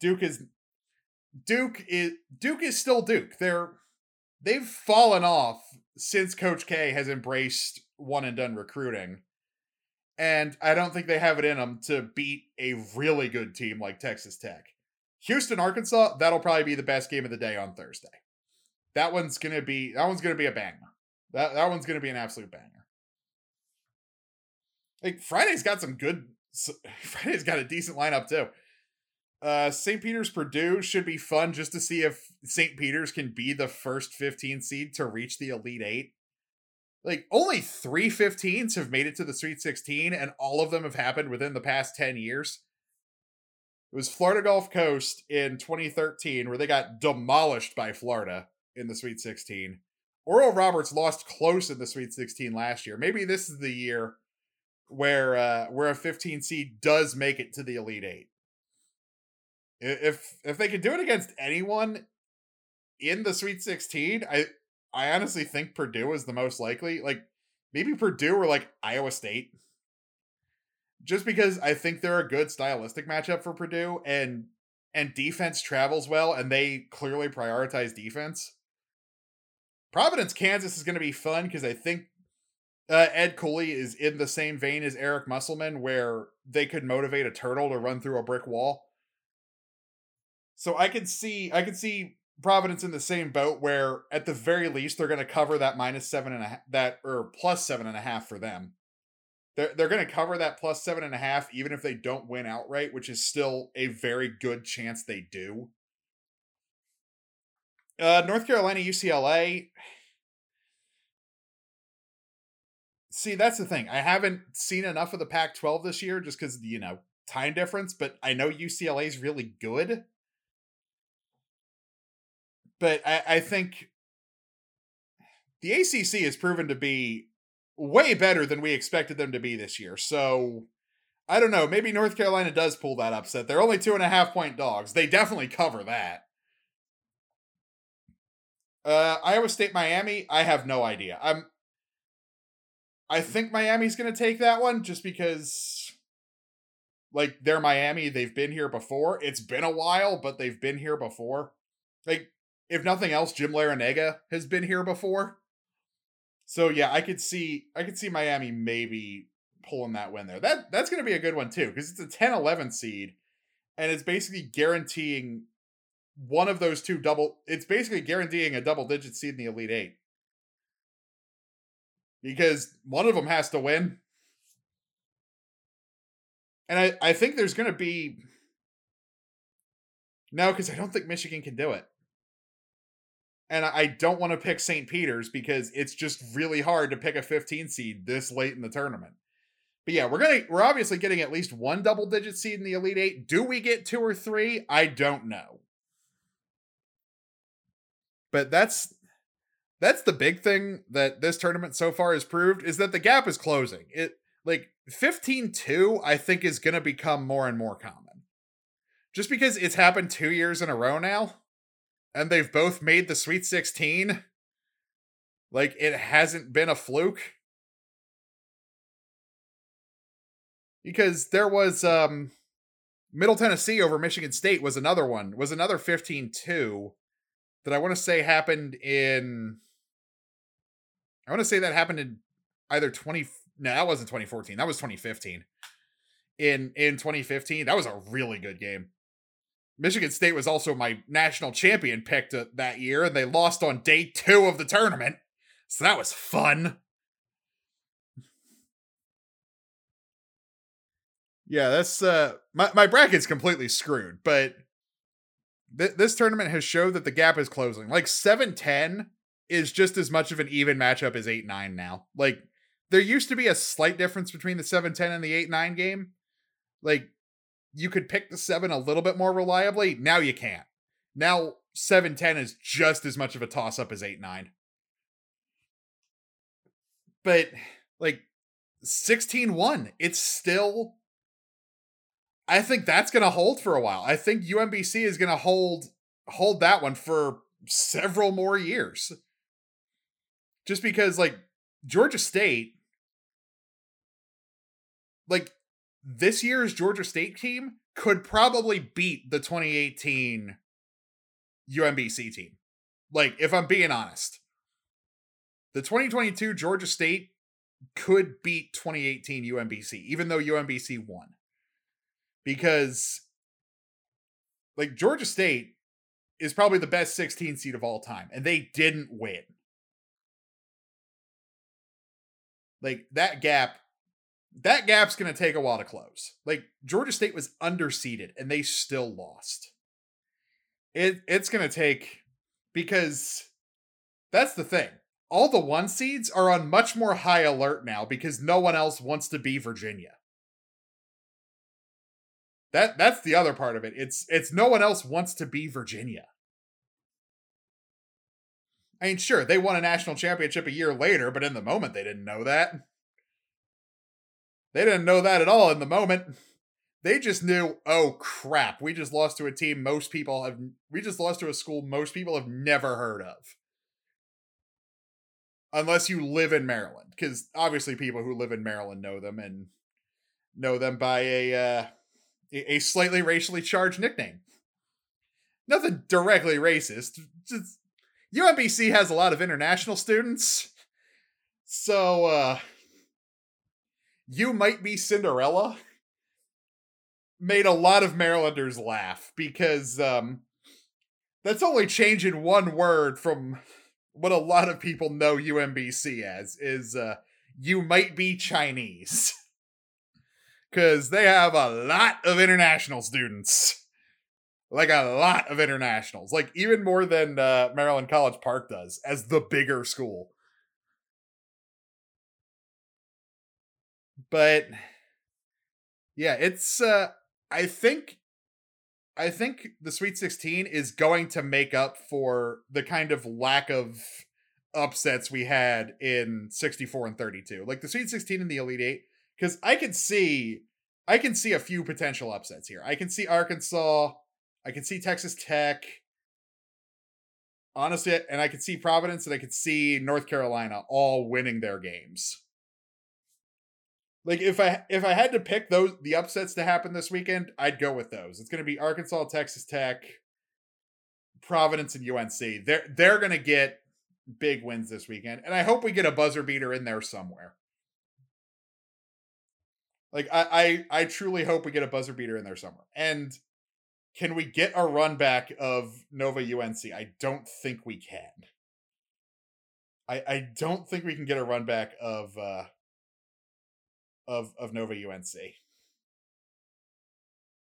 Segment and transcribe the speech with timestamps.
[0.00, 0.42] Duke is
[1.44, 3.38] Duke is Duke is still Duke.
[3.38, 3.72] They're
[4.40, 5.62] they've fallen off
[5.96, 9.22] since Coach K has embraced one and done recruiting.
[10.18, 13.78] And I don't think they have it in them to beat a really good team
[13.78, 14.68] like Texas Tech.
[15.20, 18.08] Houston, Arkansas, that'll probably be the best game of the day on Thursday.
[18.94, 20.78] That one's gonna be that one's gonna be a banger.
[21.32, 22.86] That that one's gonna be an absolute banger.
[25.02, 26.28] Like Friday's got some good.
[27.02, 28.46] Friday's got a decent lineup too.
[29.46, 30.02] Uh, St.
[30.02, 32.76] Peter's Purdue should be fun just to see if St.
[32.76, 36.14] Peter's can be the first 15 seed to reach the Elite Eight.
[37.04, 40.82] Like, only three 15s have made it to the Sweet 16, and all of them
[40.82, 42.62] have happened within the past 10 years.
[43.92, 48.96] It was Florida Gulf Coast in 2013, where they got demolished by Florida in the
[48.96, 49.78] Sweet 16.
[50.24, 52.96] Oral Roberts lost close in the Sweet 16 last year.
[52.96, 54.16] Maybe this is the year
[54.88, 58.26] where uh, where a 15 seed does make it to the Elite Eight.
[59.80, 62.06] If if they could do it against anyone
[62.98, 64.46] in the Sweet 16, I
[64.92, 67.00] I honestly think Purdue is the most likely.
[67.00, 67.24] Like
[67.72, 69.52] maybe Purdue or like Iowa State.
[71.04, 74.46] Just because I think they're a good stylistic matchup for Purdue and
[74.94, 78.52] and defense travels well and they clearly prioritize defense.
[79.92, 82.06] Providence, Kansas is going to be fun because I think
[82.88, 87.26] uh, Ed Cooley is in the same vein as Eric Musselman, where they could motivate
[87.26, 88.85] a turtle to run through a brick wall.
[90.56, 94.34] So I could see, I could see Providence in the same boat, where at the
[94.34, 97.64] very least they're going to cover that minus seven and a half, that or plus
[97.64, 98.72] seven and a half for them.
[99.56, 102.28] They're they're going to cover that plus seven and a half, even if they don't
[102.28, 105.68] win outright, which is still a very good chance they do.
[107.98, 109.68] Uh, North Carolina, UCLA.
[113.16, 113.88] see, that's the thing.
[113.88, 117.54] I haven't seen enough of the Pac 12 this year just because, you know, time
[117.54, 120.04] difference, but I know UCLA is really good.
[122.78, 123.88] But I, I think
[125.62, 127.28] the ACC has proven to be
[127.76, 129.96] way better than we expected them to be this year.
[129.96, 130.64] So
[131.28, 131.66] I don't know.
[131.66, 133.48] Maybe North Carolina does pull that upset.
[133.48, 134.92] They're only two and a half point dogs.
[134.92, 136.24] They definitely cover that.
[138.84, 140.26] Uh, Iowa State, Miami.
[140.30, 141.18] I have no idea.
[141.20, 141.46] I'm
[143.08, 145.92] I think Miami's going to take that one just because,
[147.12, 148.08] like, they're Miami.
[148.08, 149.22] They've been here before.
[149.22, 151.52] It's been a while, but they've been here before.
[152.04, 152.32] Like,
[152.68, 155.38] if nothing else, Jim Larrañaga has been here before.
[156.44, 159.28] So yeah, I could see I could see Miami maybe
[159.68, 160.40] pulling that win there.
[160.40, 163.14] That that's going to be a good one too because it's a 10-11 seed
[163.76, 165.44] and it's basically guaranteeing
[166.28, 169.70] one of those two double it's basically guaranteeing a double digit seed in the Elite
[169.70, 169.96] 8
[172.26, 173.98] because one of them has to win.
[176.68, 178.16] And I, I think there's going to be.
[180.32, 181.86] No, because I don't think Michigan can do it.
[183.48, 184.88] And I don't want to pick St.
[184.88, 188.68] Peter's because it's just really hard to pick a 15 seed this late in the
[188.68, 189.12] tournament.
[189.84, 192.72] But yeah, we're gonna we're obviously getting at least one double digit seed in the
[192.72, 193.28] Elite Eight.
[193.28, 194.66] Do we get two or three?
[194.68, 195.60] I don't know.
[198.32, 198.92] But that's
[199.80, 203.28] that's the big thing that this tournament so far has proved is that the gap
[203.28, 203.84] is closing.
[203.90, 208.22] It like 15-2 I think is to become more and more common.
[209.12, 211.34] Just because it's happened 2 years in a row now
[212.16, 214.24] and they've both made the Sweet 16
[215.52, 217.34] like it hasn't been a fluke.
[220.82, 222.30] Because there was um
[223.12, 225.36] Middle Tennessee over Michigan State was another one.
[225.36, 226.92] Was another 15-2
[227.64, 229.58] that I want to say happened in
[231.28, 232.18] I want to say that happened in
[232.70, 233.26] either 20
[233.58, 234.56] no, that wasn't 2014.
[234.56, 235.44] That was 2015.
[236.38, 238.88] In in 2015, that was a really good game.
[239.78, 243.82] Michigan State was also my national champion picked uh, that year, and they lost on
[243.82, 245.16] day two of the tournament.
[245.68, 246.78] So that was fun.
[251.48, 254.56] Yeah, that's uh my, my bracket's completely screwed, but
[255.76, 257.88] th- this tournament has showed that the gap is closing.
[257.88, 259.06] Like 7-10
[259.48, 262.06] is just as much of an even matchup as 8-9 now.
[262.16, 262.42] Like
[262.90, 266.10] there used to be a slight difference between the 7-10 and the 8-9 game.
[266.82, 267.08] Like
[267.76, 269.94] you could pick the 7 a little bit more reliably.
[269.94, 270.64] Now you can't.
[271.14, 274.48] Now 7-10 is just as much of a toss up as 8-9.
[277.22, 277.50] But
[278.00, 278.22] like
[278.84, 280.94] 16-1, it's still
[282.48, 284.02] I think that's going to hold for a while.
[284.06, 285.86] I think UMBC is going to hold
[286.28, 289.12] hold that one for several more years.
[290.64, 291.36] Just because like
[291.84, 292.74] Georgia State
[295.28, 295.50] like
[296.06, 300.56] this year's Georgia State team could probably beat the 2018
[301.72, 302.52] UMBC team.
[303.12, 304.40] Like if I'm being honest.
[305.74, 307.30] The 2022 Georgia State
[307.94, 311.34] could beat 2018 UMBC even though UMBC won
[312.44, 313.20] because
[314.78, 315.74] like Georgia State
[316.40, 319.42] is probably the best 16 seed of all time and they didn't win.
[322.80, 323.76] Like that gap
[324.62, 326.32] that gap's going to take a while to close.
[326.44, 329.70] Like Georgia State was underseeded and they still lost.
[330.94, 332.20] It it's going to take
[332.72, 333.44] because
[334.32, 334.88] that's the thing.
[335.28, 339.00] All the one seeds are on much more high alert now because no one else
[339.00, 340.12] wants to be Virginia.
[342.72, 343.92] That that's the other part of it.
[343.96, 346.26] It's it's no one else wants to be Virginia.
[349.00, 351.92] I mean, sure, they won a national championship a year later, but in the moment
[351.92, 352.86] they didn't know that.
[354.76, 356.36] They didn't know that at all in the moment.
[357.02, 360.58] They just knew, oh crap, we just lost to a team most people have
[360.90, 363.56] we just lost to a school most people have never heard of.
[365.72, 369.68] Unless you live in Maryland, because obviously people who live in Maryland know them and
[370.54, 371.86] know them by a uh,
[372.52, 374.40] a slightly racially charged nickname.
[375.66, 377.18] Nothing directly racist.
[377.48, 377.78] Just
[378.34, 380.68] UMBC has a lot of international students.
[381.64, 382.58] So uh
[384.28, 385.76] you might be Cinderella
[387.38, 390.40] made a lot of Marylanders laugh because um
[391.44, 393.58] that's only changing one word from
[394.12, 397.16] what a lot of people know UMBC as is uh
[397.58, 399.32] you might be Chinese.
[400.76, 403.86] because they have a lot of international students.
[404.70, 409.28] Like a lot of internationals, like even more than uh, Maryland College Park does as
[409.28, 410.32] the bigger school.
[414.30, 414.68] But
[416.16, 417.08] yeah, it's uh
[417.50, 418.18] I think
[419.16, 423.70] I think the Sweet 16 is going to make up for the kind of lack
[423.70, 423.98] of
[424.74, 427.64] upsets we had in 64 and 32.
[427.66, 429.02] Like the Sweet 16 and the Elite 8
[429.38, 430.62] because I can see
[431.08, 432.82] I can see a few potential upsets here.
[432.84, 434.12] I can see Arkansas,
[434.66, 435.84] I can see Texas Tech.
[437.76, 441.78] Honestly, and I could see Providence and I could see North Carolina all winning their
[441.78, 442.42] games.
[444.26, 447.52] Like if I if I had to pick those the upsets to happen this weekend,
[447.58, 448.40] I'd go with those.
[448.40, 450.02] It's going to be Arkansas, Texas Tech,
[451.40, 452.66] Providence and UNC.
[452.66, 453.80] They're they're going to get
[454.40, 457.54] big wins this weekend and I hope we get a buzzer beater in there somewhere.
[460.12, 462.86] Like I, I I truly hope we get a buzzer beater in there somewhere.
[462.96, 463.32] And
[464.18, 466.92] can we get a run back of Nova UNC?
[466.92, 468.48] I don't think we can.
[470.08, 472.64] I I don't think we can get a run back of uh
[474.28, 475.56] of of Nova UNC.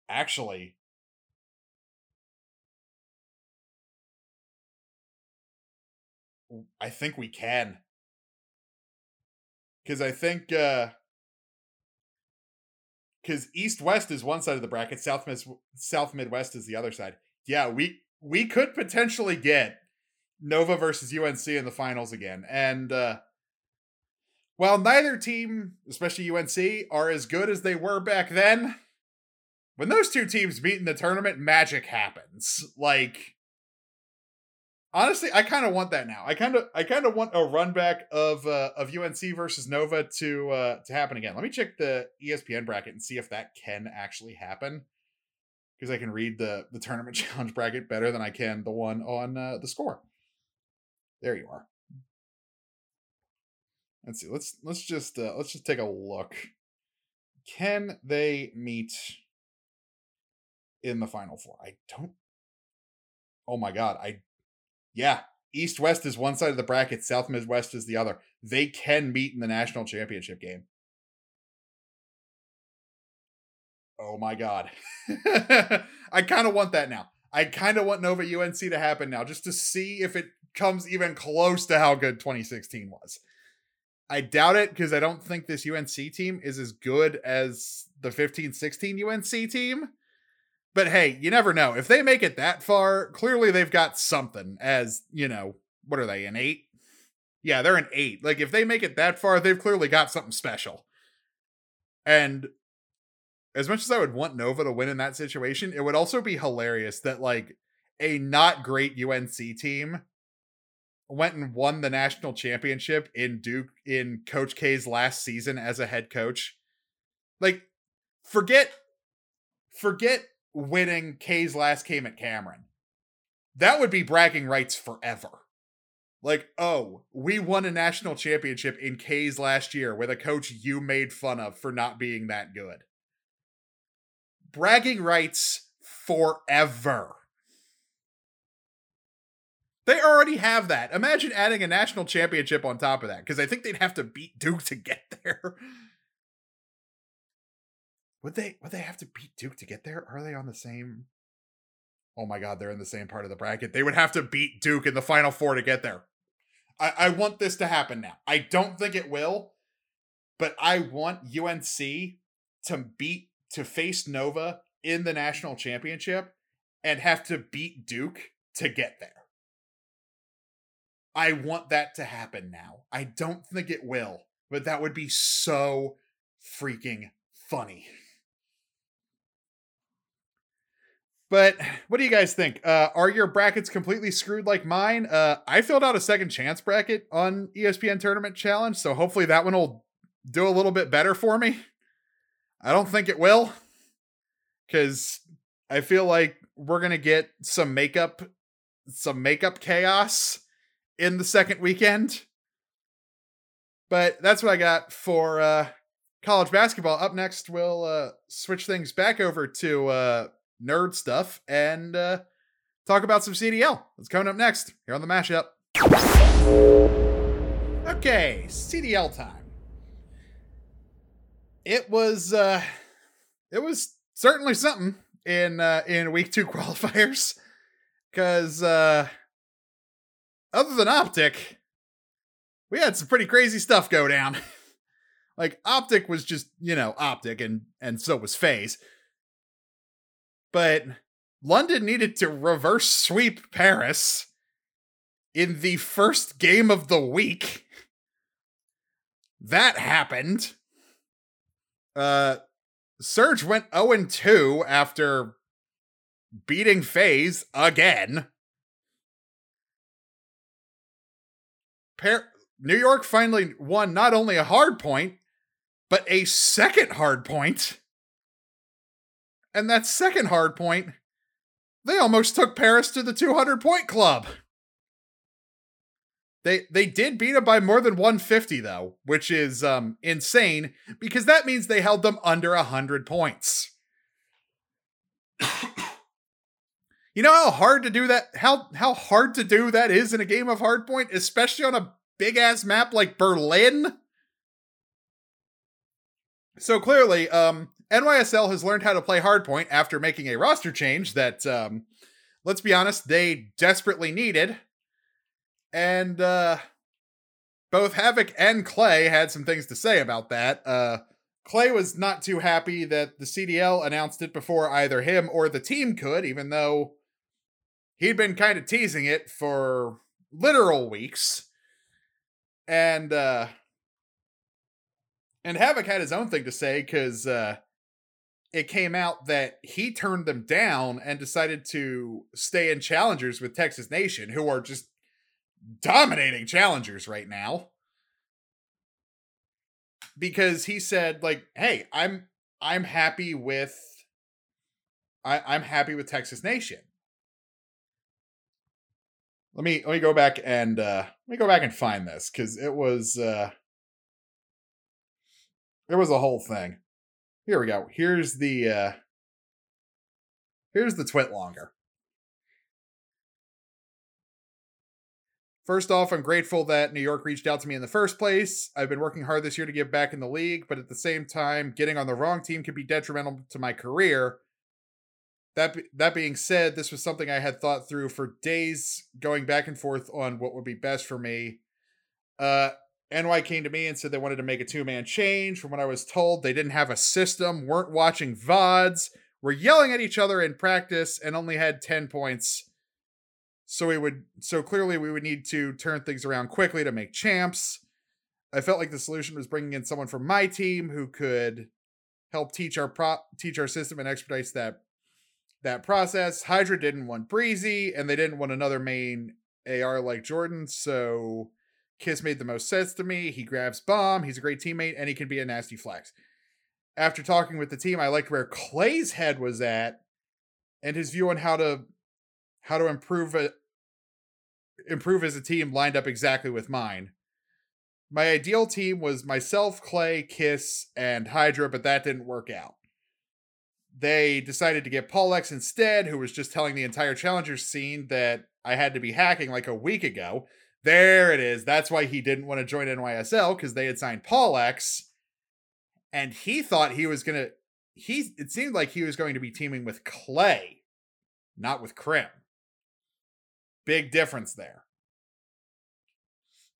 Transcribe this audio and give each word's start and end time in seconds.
Actually, 0.08 0.76
I 6.80 6.90
think 6.90 7.16
we 7.18 7.28
can. 7.28 7.78
Cuz 9.86 10.00
I 10.00 10.12
think 10.12 10.52
uh 10.52 10.90
because 13.22 13.48
East 13.54 13.80
West 13.80 14.10
is 14.10 14.22
one 14.22 14.42
side 14.42 14.56
of 14.56 14.62
the 14.62 14.68
bracket, 14.68 15.00
South 15.00 15.26
Mid- 15.26 15.42
South 15.74 16.12
Midwest 16.12 16.54
is 16.54 16.66
the 16.66 16.76
other 16.76 16.92
side. 16.92 17.16
Yeah, 17.46 17.68
we 17.68 18.02
we 18.20 18.46
could 18.46 18.74
potentially 18.74 19.36
get 19.36 19.80
Nova 20.40 20.76
versus 20.76 21.12
UNC 21.12 21.46
in 21.48 21.64
the 21.64 21.70
finals 21.70 22.12
again, 22.12 22.44
and 22.48 22.92
uh, 22.92 23.20
while 24.56 24.78
neither 24.78 25.16
team, 25.16 25.74
especially 25.88 26.30
UNC, 26.30 26.86
are 26.90 27.10
as 27.10 27.26
good 27.26 27.50
as 27.50 27.62
they 27.62 27.74
were 27.74 28.00
back 28.00 28.30
then, 28.30 28.76
when 29.76 29.88
those 29.88 30.10
two 30.10 30.26
teams 30.26 30.62
meet 30.62 30.78
in 30.78 30.84
the 30.84 30.94
tournament, 30.94 31.38
magic 31.38 31.86
happens. 31.86 32.64
Like 32.76 33.34
honestly, 34.94 35.28
I 35.34 35.42
kind 35.42 35.66
of 35.66 35.74
want 35.74 35.90
that 35.90 36.06
now. 36.06 36.22
I 36.24 36.34
kind 36.34 36.54
of 36.54 36.68
I 36.74 36.84
kind 36.84 37.04
of 37.04 37.14
want 37.14 37.32
a 37.34 37.44
run 37.44 37.72
back 37.72 38.06
of 38.12 38.46
uh, 38.46 38.70
of 38.76 38.96
UNC 38.96 39.18
versus 39.36 39.68
Nova 39.68 40.04
to 40.18 40.50
uh, 40.50 40.76
to 40.86 40.92
happen 40.92 41.16
again. 41.16 41.34
Let 41.34 41.44
me 41.44 41.50
check 41.50 41.76
the 41.76 42.08
ESPN 42.24 42.64
bracket 42.64 42.94
and 42.94 43.02
see 43.02 43.18
if 43.18 43.28
that 43.30 43.56
can 43.62 43.90
actually 43.92 44.34
happen 44.34 44.82
because 45.78 45.90
I 45.90 45.98
can 45.98 46.10
read 46.10 46.38
the 46.38 46.66
the 46.72 46.78
tournament 46.78 47.16
challenge 47.16 47.54
bracket 47.54 47.88
better 47.88 48.12
than 48.12 48.22
I 48.22 48.30
can 48.30 48.62
the 48.64 48.70
one 48.70 49.02
on 49.02 49.36
uh, 49.36 49.58
the 49.60 49.68
score. 49.68 50.00
There 51.20 51.36
you 51.36 51.48
are. 51.50 51.66
Let's 54.06 54.20
see. 54.20 54.28
Let's 54.30 54.56
let's 54.62 54.82
just 54.82 55.18
uh, 55.18 55.34
let's 55.36 55.52
just 55.52 55.66
take 55.66 55.78
a 55.78 55.84
look. 55.84 56.34
Can 57.46 57.98
they 58.02 58.52
meet 58.54 58.92
in 60.82 61.00
the 61.00 61.06
final 61.06 61.36
four? 61.36 61.56
I 61.62 61.74
don't. 61.96 62.12
Oh 63.46 63.56
my 63.56 63.72
god! 63.72 63.98
I 64.02 64.20
yeah. 64.94 65.20
East 65.56 65.78
West 65.78 66.04
is 66.04 66.18
one 66.18 66.36
side 66.36 66.50
of 66.50 66.56
the 66.56 66.64
bracket. 66.64 67.04
South 67.04 67.28
Midwest 67.28 67.74
is 67.74 67.86
the 67.86 67.96
other. 67.96 68.18
They 68.42 68.66
can 68.66 69.12
meet 69.12 69.34
in 69.34 69.40
the 69.40 69.46
national 69.46 69.84
championship 69.84 70.40
game. 70.40 70.64
Oh 74.00 74.18
my 74.18 74.34
god. 74.34 74.70
I 76.12 76.22
kind 76.22 76.48
of 76.48 76.54
want 76.54 76.72
that 76.72 76.90
now. 76.90 77.10
I 77.32 77.44
kind 77.44 77.78
of 77.78 77.86
want 77.86 78.02
Nova 78.02 78.22
UNC 78.22 78.58
to 78.58 78.78
happen 78.78 79.10
now 79.10 79.24
just 79.24 79.44
to 79.44 79.52
see 79.52 80.02
if 80.02 80.16
it 80.16 80.26
comes 80.54 80.88
even 80.88 81.14
close 81.14 81.66
to 81.66 81.78
how 81.78 81.94
good 81.94 82.20
2016 82.20 82.90
was. 82.90 83.20
I 84.10 84.20
doubt 84.20 84.56
it 84.56 84.70
because 84.70 84.92
I 84.92 85.00
don't 85.00 85.22
think 85.22 85.46
this 85.46 85.66
UNC 85.66 85.88
team 85.88 86.40
is 86.42 86.58
as 86.58 86.72
good 86.72 87.20
as 87.24 87.86
the 88.00 88.10
15 88.10 88.52
16 88.52 89.08
UNC 89.08 89.24
team. 89.24 89.88
But 90.74 90.88
hey, 90.88 91.18
you 91.20 91.30
never 91.30 91.54
know. 91.54 91.74
If 91.74 91.88
they 91.88 92.02
make 92.02 92.22
it 92.22 92.36
that 92.36 92.62
far, 92.62 93.10
clearly 93.10 93.50
they've 93.50 93.70
got 93.70 93.98
something 93.98 94.56
as, 94.60 95.02
you 95.12 95.28
know, 95.28 95.54
what 95.86 96.00
are 96.00 96.06
they, 96.06 96.26
an 96.26 96.36
eight? 96.36 96.64
Yeah, 97.42 97.62
they're 97.62 97.76
an 97.76 97.88
eight. 97.92 98.24
Like 98.24 98.40
if 98.40 98.50
they 98.50 98.64
make 98.64 98.82
it 98.82 98.96
that 98.96 99.18
far, 99.18 99.38
they've 99.38 99.58
clearly 99.58 99.88
got 99.88 100.10
something 100.10 100.32
special. 100.32 100.84
And 102.04 102.48
as 103.54 103.68
much 103.68 103.82
as 103.82 103.90
I 103.90 103.98
would 103.98 104.14
want 104.14 104.36
Nova 104.36 104.64
to 104.64 104.72
win 104.72 104.88
in 104.88 104.96
that 104.96 105.16
situation, 105.16 105.72
it 105.74 105.84
would 105.84 105.94
also 105.94 106.20
be 106.20 106.36
hilarious 106.36 107.00
that 107.00 107.20
like 107.20 107.56
a 108.00 108.18
not 108.18 108.64
great 108.64 109.02
UNC 109.02 109.36
team 109.58 110.02
went 111.08 111.34
and 111.34 111.54
won 111.54 111.80
the 111.80 111.90
national 111.90 112.32
championship 112.32 113.08
in 113.14 113.40
Duke 113.40 113.68
in 113.84 114.22
Coach 114.26 114.56
K's 114.56 114.86
last 114.86 115.22
season 115.22 115.58
as 115.58 115.78
a 115.78 115.86
head 115.86 116.10
coach. 116.10 116.56
Like 117.40 117.62
forget 118.22 118.72
forget 119.72 120.24
winning 120.52 121.16
K's 121.18 121.54
last 121.54 121.86
game 121.86 122.06
at 122.06 122.16
Cameron. 122.16 122.64
That 123.56 123.80
would 123.80 123.90
be 123.90 124.02
bragging 124.02 124.46
rights 124.46 124.74
forever. 124.74 125.28
Like, 126.22 126.48
oh, 126.56 127.02
we 127.12 127.38
won 127.38 127.66
a 127.66 127.70
national 127.70 128.14
championship 128.14 128.78
in 128.78 128.96
K's 128.96 129.38
last 129.38 129.74
year 129.74 129.94
with 129.94 130.08
a 130.10 130.16
coach 130.16 130.50
you 130.50 130.80
made 130.80 131.12
fun 131.12 131.38
of 131.38 131.58
for 131.58 131.70
not 131.70 131.98
being 131.98 132.28
that 132.28 132.54
good 132.54 132.78
bragging 134.54 135.02
rights 135.02 135.68
forever. 135.82 137.16
They 139.86 140.00
already 140.00 140.36
have 140.36 140.68
that. 140.68 140.92
Imagine 140.94 141.32
adding 141.32 141.62
a 141.62 141.66
national 141.66 142.06
championship 142.06 142.64
on 142.64 142.78
top 142.78 143.02
of 143.02 143.08
that, 143.08 143.20
because 143.20 143.38
I 143.38 143.46
think 143.46 143.62
they'd 143.62 143.82
have 143.82 143.94
to 143.94 144.04
beat 144.04 144.38
Duke 144.38 144.62
to 144.64 144.74
get 144.74 145.18
there. 145.24 145.56
Would 148.22 148.34
they 148.34 148.56
would 148.62 148.72
they 148.72 148.78
have 148.78 148.96
to 148.98 149.06
beat 149.06 149.36
Duke 149.36 149.56
to 149.56 149.66
get 149.66 149.84
there? 149.84 150.06
Are 150.10 150.22
they 150.22 150.34
on 150.34 150.46
the 150.46 150.54
same 150.54 151.04
Oh 152.16 152.26
my 152.26 152.38
god, 152.38 152.58
they're 152.58 152.70
in 152.70 152.78
the 152.78 152.86
same 152.86 153.08
part 153.08 153.24
of 153.24 153.30
the 153.30 153.36
bracket. 153.36 153.72
They 153.72 153.82
would 153.82 153.94
have 153.94 154.12
to 154.12 154.22
beat 154.22 154.60
Duke 154.60 154.86
in 154.86 154.94
the 154.94 155.02
final 155.02 155.30
four 155.30 155.54
to 155.54 155.62
get 155.62 155.82
there. 155.82 156.04
I, 156.78 156.92
I 156.98 157.08
want 157.08 157.38
this 157.38 157.56
to 157.56 157.66
happen 157.66 158.00
now. 158.00 158.18
I 158.26 158.38
don't 158.38 158.78
think 158.78 158.94
it 158.94 159.10
will, 159.10 159.52
but 160.38 160.54
I 160.60 160.78
want 160.78 161.36
UNC 161.36 161.66
to 162.66 162.76
beat 162.96 163.30
to 163.50 163.64
face 163.64 164.06
Nova 164.06 164.60
in 164.82 165.04
the 165.04 165.12
national 165.12 165.56
championship 165.56 166.34
and 166.82 167.00
have 167.00 167.24
to 167.24 167.38
beat 167.38 167.86
Duke 167.86 168.30
to 168.56 168.68
get 168.68 168.98
there. 169.00 169.23
I 171.14 171.32
want 171.32 171.70
that 171.70 171.94
to 171.96 172.04
happen 172.04 172.50
now. 172.50 172.82
I 172.92 173.04
don't 173.04 173.46
think 173.46 173.70
it 173.70 173.84
will, 173.84 174.22
but 174.50 174.64
that 174.64 174.82
would 174.82 174.94
be 174.94 175.08
so 175.08 175.96
freaking 176.60 177.10
funny. 177.48 177.86
But 181.30 181.56
what 181.88 181.98
do 181.98 182.04
you 182.04 182.10
guys 182.10 182.34
think? 182.34 182.60
Uh, 182.64 182.90
are 182.94 183.08
your 183.08 183.26
brackets 183.26 183.70
completely 183.70 184.10
screwed 184.10 184.46
like 184.46 184.64
mine? 184.64 185.06
Uh, 185.06 185.38
I 185.48 185.62
filled 185.62 185.82
out 185.82 185.96
a 185.96 186.00
second 186.00 186.28
chance 186.28 186.60
bracket 186.60 187.06
on 187.10 187.48
ESPN 187.56 187.98
Tournament 187.98 188.34
Challenge, 188.34 188.76
so 188.76 188.94
hopefully 188.94 189.24
that 189.26 189.44
one 189.44 189.54
will 189.54 189.84
do 190.28 190.46
a 190.46 190.50
little 190.50 190.72
bit 190.72 190.90
better 190.90 191.14
for 191.14 191.38
me. 191.38 191.58
I 192.60 192.72
don't 192.72 192.88
think 192.88 193.08
it 193.08 193.18
will 193.18 193.52
because 194.66 195.20
I 195.68 195.80
feel 195.80 196.04
like 196.04 196.36
we're 196.56 196.80
gonna 196.80 196.98
get 196.98 197.30
some 197.42 197.74
makeup, 197.74 198.22
some 198.88 199.22
makeup 199.22 199.60
chaos 199.60 200.38
in 200.98 201.18
the 201.18 201.24
second 201.24 201.60
weekend. 201.60 202.24
But 203.90 204.20
that's 204.22 204.42
what 204.42 204.52
I 204.52 204.56
got 204.56 204.92
for 204.92 205.40
uh, 205.40 205.68
college 206.22 206.50
basketball. 206.50 206.98
Up 206.98 207.14
next, 207.14 207.50
we'll 207.50 207.84
uh, 207.84 208.10
switch 208.28 208.66
things 208.66 208.92
back 208.92 209.20
over 209.20 209.46
to 209.46 209.88
uh, 209.88 210.28
nerd 210.62 210.94
stuff 210.94 211.40
and 211.46 211.94
uh, 211.94 212.20
talk 212.86 213.04
about 213.04 213.22
some 213.22 213.34
CDL. 213.34 213.82
That's 213.96 214.08
coming 214.08 214.28
up 214.28 214.36
next 214.36 214.72
here 214.86 214.94
on 214.94 215.00
the 215.00 215.06
mashup. 215.06 215.44
Okay, 217.86 218.44
CDL 218.48 219.14
time 219.14 219.44
it 221.64 221.88
was 221.88 222.32
uh 222.32 222.62
it 223.50 223.58
was 223.58 223.94
certainly 224.14 224.54
something 224.54 224.94
in 225.24 225.60
uh 225.60 225.82
in 225.86 226.12
week 226.12 226.32
two 226.32 226.46
qualifiers 226.46 227.38
because 228.10 228.62
uh 228.62 229.08
other 230.54 230.74
than 230.74 230.88
optic 230.88 231.58
we 232.70 232.78
had 232.78 232.96
some 232.96 233.08
pretty 233.08 233.26
crazy 233.26 233.58
stuff 233.58 233.90
go 233.90 234.08
down 234.08 234.36
like 235.36 235.60
optic 235.64 236.08
was 236.08 236.24
just 236.24 236.48
you 236.60 236.74
know 236.74 236.94
optic 236.96 237.40
and 237.40 237.62
and 237.80 238.00
so 238.00 238.16
was 238.16 238.34
FaZe. 238.34 238.78
but 240.52 240.84
london 241.42 241.84
needed 241.84 242.16
to 242.16 242.28
reverse 242.28 242.88
sweep 242.88 243.50
paris 243.50 244.26
in 245.34 245.60
the 245.60 245.76
first 245.76 246.38
game 246.38 246.70
of 246.70 246.88
the 246.88 247.00
week 247.00 247.66
that 249.40 249.76
happened 249.76 250.54
uh, 251.96 252.36
Surge 253.00 253.44
went 253.44 253.66
0 253.74 254.04
2 254.04 254.64
after 254.66 255.36
beating 256.46 256.82
FaZe 256.82 257.44
again. 257.54 258.26
Par- 262.04 262.28
New 262.60 262.76
York 262.76 263.02
finally 263.02 263.54
won 263.58 263.94
not 263.94 264.12
only 264.12 264.36
a 264.36 264.44
hard 264.44 264.78
point, 264.78 265.14
but 265.88 266.04
a 266.06 266.26
second 266.26 266.92
hard 266.92 267.24
point. 267.24 267.80
And 269.54 269.70
that 269.70 269.86
second 269.86 270.26
hard 270.26 270.54
point, 270.54 270.88
they 271.84 271.96
almost 271.96 272.34
took 272.34 272.54
Paris 272.56 272.90
to 272.90 273.02
the 273.02 273.12
200 273.14 273.60
point 273.60 273.88
club. 273.88 274.26
They 276.44 276.66
they 276.70 276.84
did 276.84 277.16
beat 277.16 277.32
them 277.32 277.44
by 277.44 277.58
more 277.58 277.80
than 277.80 277.96
150 277.96 278.60
though, 278.60 278.96
which 279.06 279.30
is 279.30 279.64
um 279.64 279.96
insane 280.02 280.74
because 281.00 281.24
that 281.24 281.46
means 281.46 281.66
they 281.66 281.80
held 281.80 282.02
them 282.02 282.18
under 282.22 282.54
100 282.54 283.06
points. 283.06 283.70
You 287.14 287.22
know 287.22 287.32
how 287.32 287.50
hard 287.50 287.82
to 287.84 287.90
do 287.90 288.06
that 288.08 288.30
how 288.36 288.68
how 288.74 288.94
hard 288.94 289.34
to 289.34 289.44
do 289.44 289.70
that 289.70 289.90
is 289.90 290.12
in 290.12 290.20
a 290.20 290.24
game 290.24 290.48
of 290.48 290.60
hardpoint, 290.60 291.12
especially 291.12 291.64
on 291.64 291.74
a 291.74 291.92
big 292.18 292.36
ass 292.36 292.64
map 292.64 292.92
like 292.92 293.18
Berlin? 293.18 293.94
So 296.58 296.80
clearly, 296.80 297.28
um 297.30 297.70
NYSL 297.90 298.50
has 298.50 298.64
learned 298.64 298.82
how 298.82 298.92
to 298.92 299.02
play 299.02 299.20
hardpoint 299.20 299.66
after 299.70 300.00
making 300.00 300.28
a 300.28 300.36
roster 300.36 300.72
change 300.72 301.14
that 301.14 301.46
um 301.46 301.84
let's 302.44 302.60
be 302.60 302.74
honest, 302.74 303.08
they 303.08 303.52
desperately 303.56 304.12
needed 304.12 304.58
and 305.74 306.20
uh, 306.20 306.58
both 307.72 307.94
Havoc 307.94 308.32
and 308.38 308.64
Clay 308.64 309.08
had 309.08 309.32
some 309.32 309.44
things 309.44 309.66
to 309.66 309.74
say 309.74 310.00
about 310.00 310.30
that. 310.30 310.64
Uh, 310.64 310.98
Clay 311.44 311.72
was 311.72 311.98
not 311.98 312.22
too 312.22 312.38
happy 312.38 312.84
that 312.84 313.18
the 313.18 313.24
CDL 313.26 313.84
announced 313.84 314.22
it 314.22 314.32
before 314.32 314.70
either 314.70 315.02
him 315.02 315.28
or 315.32 315.48
the 315.48 315.60
team 315.60 315.96
could, 315.96 316.24
even 316.24 316.48
though 316.48 316.92
he'd 317.98 318.16
been 318.16 318.34
kind 318.34 318.58
of 318.58 318.66
teasing 318.66 319.04
it 319.04 319.30
for 319.30 319.98
literal 320.32 320.88
weeks. 320.88 321.48
And 322.66 323.12
uh 323.12 323.48
and 325.44 325.56
Havoc 325.56 325.86
had 325.86 326.00
his 326.00 326.12
own 326.12 326.28
thing 326.28 326.44
to 326.44 326.52
say 326.52 326.80
because 326.80 327.26
uh 327.26 327.56
it 328.52 328.68
came 328.68 328.94
out 328.94 329.26
that 329.26 329.58
he 329.62 329.92
turned 329.92 330.26
them 330.26 330.44
down 330.46 331.00
and 331.04 331.18
decided 331.18 331.64
to 331.70 332.24
stay 332.36 332.70
in 332.70 332.78
challengers 332.78 333.40
with 333.40 333.56
Texas 333.56 333.90
Nation, 333.90 334.30
who 334.30 334.48
are 334.48 334.60
just 334.60 334.86
dominating 335.80 336.46
challengers 336.46 337.08
right 337.08 337.28
now 337.28 337.68
because 340.18 340.64
he 340.66 340.78
said 340.78 341.22
like 341.22 341.44
hey 341.54 341.86
i'm 341.92 342.26
i'm 342.60 342.84
happy 342.84 343.34
with 343.34 344.04
I, 345.24 345.42
i'm 345.46 345.62
happy 345.62 345.94
with 345.94 346.06
texas 346.06 346.44
nation 346.44 346.78
let 349.54 349.64
me 349.64 349.82
let 349.86 349.94
me 349.94 350.00
go 350.00 350.12
back 350.12 350.38
and 350.44 350.78
uh 350.78 351.04
let 351.28 351.32
me 351.32 351.36
go 351.36 351.46
back 351.46 351.62
and 351.62 351.74
find 351.74 352.06
this 352.06 352.30
because 352.30 352.58
it 352.58 352.74
was 352.74 353.18
uh 353.18 353.50
There 355.88 355.98
was 355.98 356.10
a 356.10 356.18
whole 356.18 356.40
thing. 356.40 356.78
Here 357.46 357.60
we 357.60 357.66
go. 357.66 357.88
Here's 357.90 358.34
the 358.34 358.68
uh 358.68 358.92
here's 360.72 360.94
the 360.94 361.04
TwitLonger. 361.04 361.68
First 365.66 365.90
off, 365.90 366.12
I'm 366.12 366.20
grateful 366.20 366.64
that 366.66 366.92
New 366.92 367.00
York 367.00 367.24
reached 367.24 367.46
out 367.46 367.60
to 367.60 367.68
me 367.68 367.74
in 367.74 367.80
the 367.80 367.88
first 367.88 368.18
place. 368.18 368.70
I've 368.76 368.90
been 368.90 369.00
working 369.00 369.24
hard 369.24 369.42
this 369.42 369.56
year 369.56 369.66
to 369.66 369.72
get 369.72 369.90
back 369.90 370.12
in 370.12 370.20
the 370.20 370.28
league, 370.28 370.66
but 370.68 370.78
at 370.78 370.90
the 370.90 370.94
same 370.94 371.24
time, 371.24 371.72
getting 371.74 371.96
on 371.96 372.06
the 372.06 372.14
wrong 372.14 372.42
team 372.42 372.62
could 372.62 372.74
be 372.74 372.84
detrimental 372.84 373.40
to 373.48 373.58
my 373.58 373.72
career. 373.72 374.38
That 375.56 375.76
that 375.94 376.14
being 376.14 376.34
said, 376.36 376.74
this 376.74 376.90
was 376.90 377.02
something 377.02 377.30
I 377.30 377.38
had 377.38 377.60
thought 377.60 377.88
through 377.88 378.08
for 378.08 378.34
days, 378.42 379.04
going 379.20 379.44
back 379.44 379.68
and 379.68 379.78
forth 379.78 380.10
on 380.12 380.38
what 380.38 380.54
would 380.54 380.64
be 380.64 380.74
best 380.74 381.06
for 381.06 381.18
me. 381.18 381.58
Uh, 382.38 382.70
NY 383.12 383.42
came 383.42 383.62
to 383.62 383.70
me 383.70 383.86
and 383.86 383.96
said 383.96 384.10
they 384.10 384.18
wanted 384.18 384.36
to 384.36 384.42
make 384.42 384.60
a 384.60 384.64
two 384.64 384.84
man 384.84 385.04
change. 385.04 385.60
From 385.60 385.70
what 385.70 385.80
I 385.80 385.84
was 385.84 386.04
told, 386.04 386.42
they 386.42 386.52
didn't 386.52 386.72
have 386.72 386.90
a 386.90 386.96
system, 386.96 387.66
weren't 387.66 387.92
watching 387.92 388.34
VODs, 388.34 389.10
were 389.42 389.52
yelling 389.52 389.92
at 389.92 390.00
each 390.00 390.18
other 390.18 390.42
in 390.42 390.54
practice, 390.54 391.18
and 391.18 391.36
only 391.36 391.56
had 391.56 391.80
10 391.80 392.08
points. 392.08 392.70
So 393.66 393.88
we 393.88 393.98
would 393.98 394.24
so 394.40 394.62
clearly 394.62 394.98
we 394.98 395.10
would 395.10 395.22
need 395.22 395.44
to 395.46 395.72
turn 395.72 396.02
things 396.02 396.24
around 396.24 396.48
quickly 396.48 396.84
to 396.84 396.92
make 396.92 397.12
champs. 397.12 397.80
I 398.52 398.60
felt 398.60 398.78
like 398.78 398.90
the 398.90 398.98
solution 398.98 399.36
was 399.36 399.46
bringing 399.46 399.72
in 399.72 399.84
someone 399.84 400.06
from 400.06 400.26
my 400.26 400.46
team 400.46 400.90
who 400.90 401.06
could 401.06 401.68
help 402.32 402.52
teach 402.52 402.76
our 402.76 402.88
prop 402.88 403.28
teach 403.38 403.58
our 403.58 403.66
system 403.66 403.98
and 403.98 404.08
expedite 404.08 404.46
that 404.54 404.82
that 405.64 405.82
process. 405.82 406.44
Hydra 406.44 406.78
didn't 406.78 407.06
want 407.06 407.28
Breezy, 407.28 407.92
and 407.92 408.08
they 408.08 408.16
didn't 408.16 408.38
want 408.38 408.52
another 408.52 408.78
main 408.78 409.34
AR 409.66 410.00
like 410.00 410.22
Jordan, 410.22 410.66
so 410.66 411.50
Kiss 411.98 412.22
made 412.22 412.38
the 412.38 412.44
most 412.44 412.68
sense 412.68 412.94
to 412.94 413.04
me. 413.04 413.30
He 413.30 413.42
grabs 413.42 413.80
Bomb, 413.80 414.22
he's 414.22 414.38
a 414.38 414.42
great 414.42 414.60
teammate, 414.60 414.94
and 414.96 415.08
he 415.08 415.14
can 415.14 415.28
be 415.28 415.40
a 415.40 415.44
nasty 415.44 415.76
flex. 415.76 416.12
After 416.96 417.22
talking 417.22 417.58
with 417.58 417.70
the 417.70 417.76
team, 417.76 417.98
I 417.98 418.08
liked 418.08 418.30
where 418.30 418.46
Clay's 418.46 419.12
head 419.12 419.40
was 419.40 419.60
at 419.60 420.02
and 420.82 420.94
his 420.94 421.10
view 421.10 421.30
on 421.30 421.38
how 421.38 421.56
to 421.56 421.86
how 422.60 422.78
to 422.78 422.86
improve 422.86 423.34
it 423.34 423.54
improve 424.88 425.24
as 425.24 425.34
a 425.34 425.40
team 425.40 425.72
lined 425.72 425.96
up 425.96 426.06
exactly 426.06 426.50
with 426.50 426.68
mine. 426.68 427.10
My 428.10 428.30
ideal 428.30 428.66
team 428.66 429.00
was 429.00 429.24
myself, 429.24 429.82
Clay, 429.82 430.22
Kiss, 430.22 430.88
and 430.94 431.28
Hydra, 431.28 431.68
but 431.68 431.82
that 431.82 432.04
didn't 432.04 432.26
work 432.26 432.50
out. 432.50 432.74
They 433.96 434.40
decided 434.40 434.84
to 434.84 434.90
get 434.90 435.08
Paulehx 435.08 435.52
instead, 435.52 436.06
who 436.06 436.18
was 436.18 436.32
just 436.32 436.52
telling 436.52 436.74
the 436.74 436.82
entire 436.82 437.14
challengers 437.14 437.64
scene 437.64 438.08
that 438.08 438.46
I 438.64 438.74
had 438.74 438.94
to 438.94 439.00
be 439.00 439.12
hacking 439.12 439.50
like 439.50 439.68
a 439.68 439.74
week 439.74 440.02
ago. 440.02 440.46
There 440.82 441.32
it 441.32 441.40
is. 441.40 441.64
That's 441.64 441.90
why 441.90 442.04
he 442.04 442.20
didn't 442.20 442.46
want 442.46 442.60
to 442.60 442.66
join 442.66 442.88
NYSL 442.88 443.56
because 443.56 443.74
they 443.74 443.86
had 443.86 443.98
signed 443.98 444.24
Paulehx, 444.24 445.02
and 446.12 446.34
he 446.34 446.62
thought 446.62 446.92
he 446.92 447.06
was 447.06 447.22
gonna. 447.22 447.48
He 447.94 448.34
it 448.36 448.50
seemed 448.50 448.74
like 448.74 448.90
he 448.90 449.02
was 449.02 449.16
going 449.16 449.34
to 449.34 449.40
be 449.40 449.50
teaming 449.50 449.84
with 449.84 450.04
Clay, 450.04 450.82
not 451.56 451.80
with 451.80 451.94
Crim. 451.94 452.26
Big 453.86 454.10
difference 454.10 454.54
there. 454.54 454.82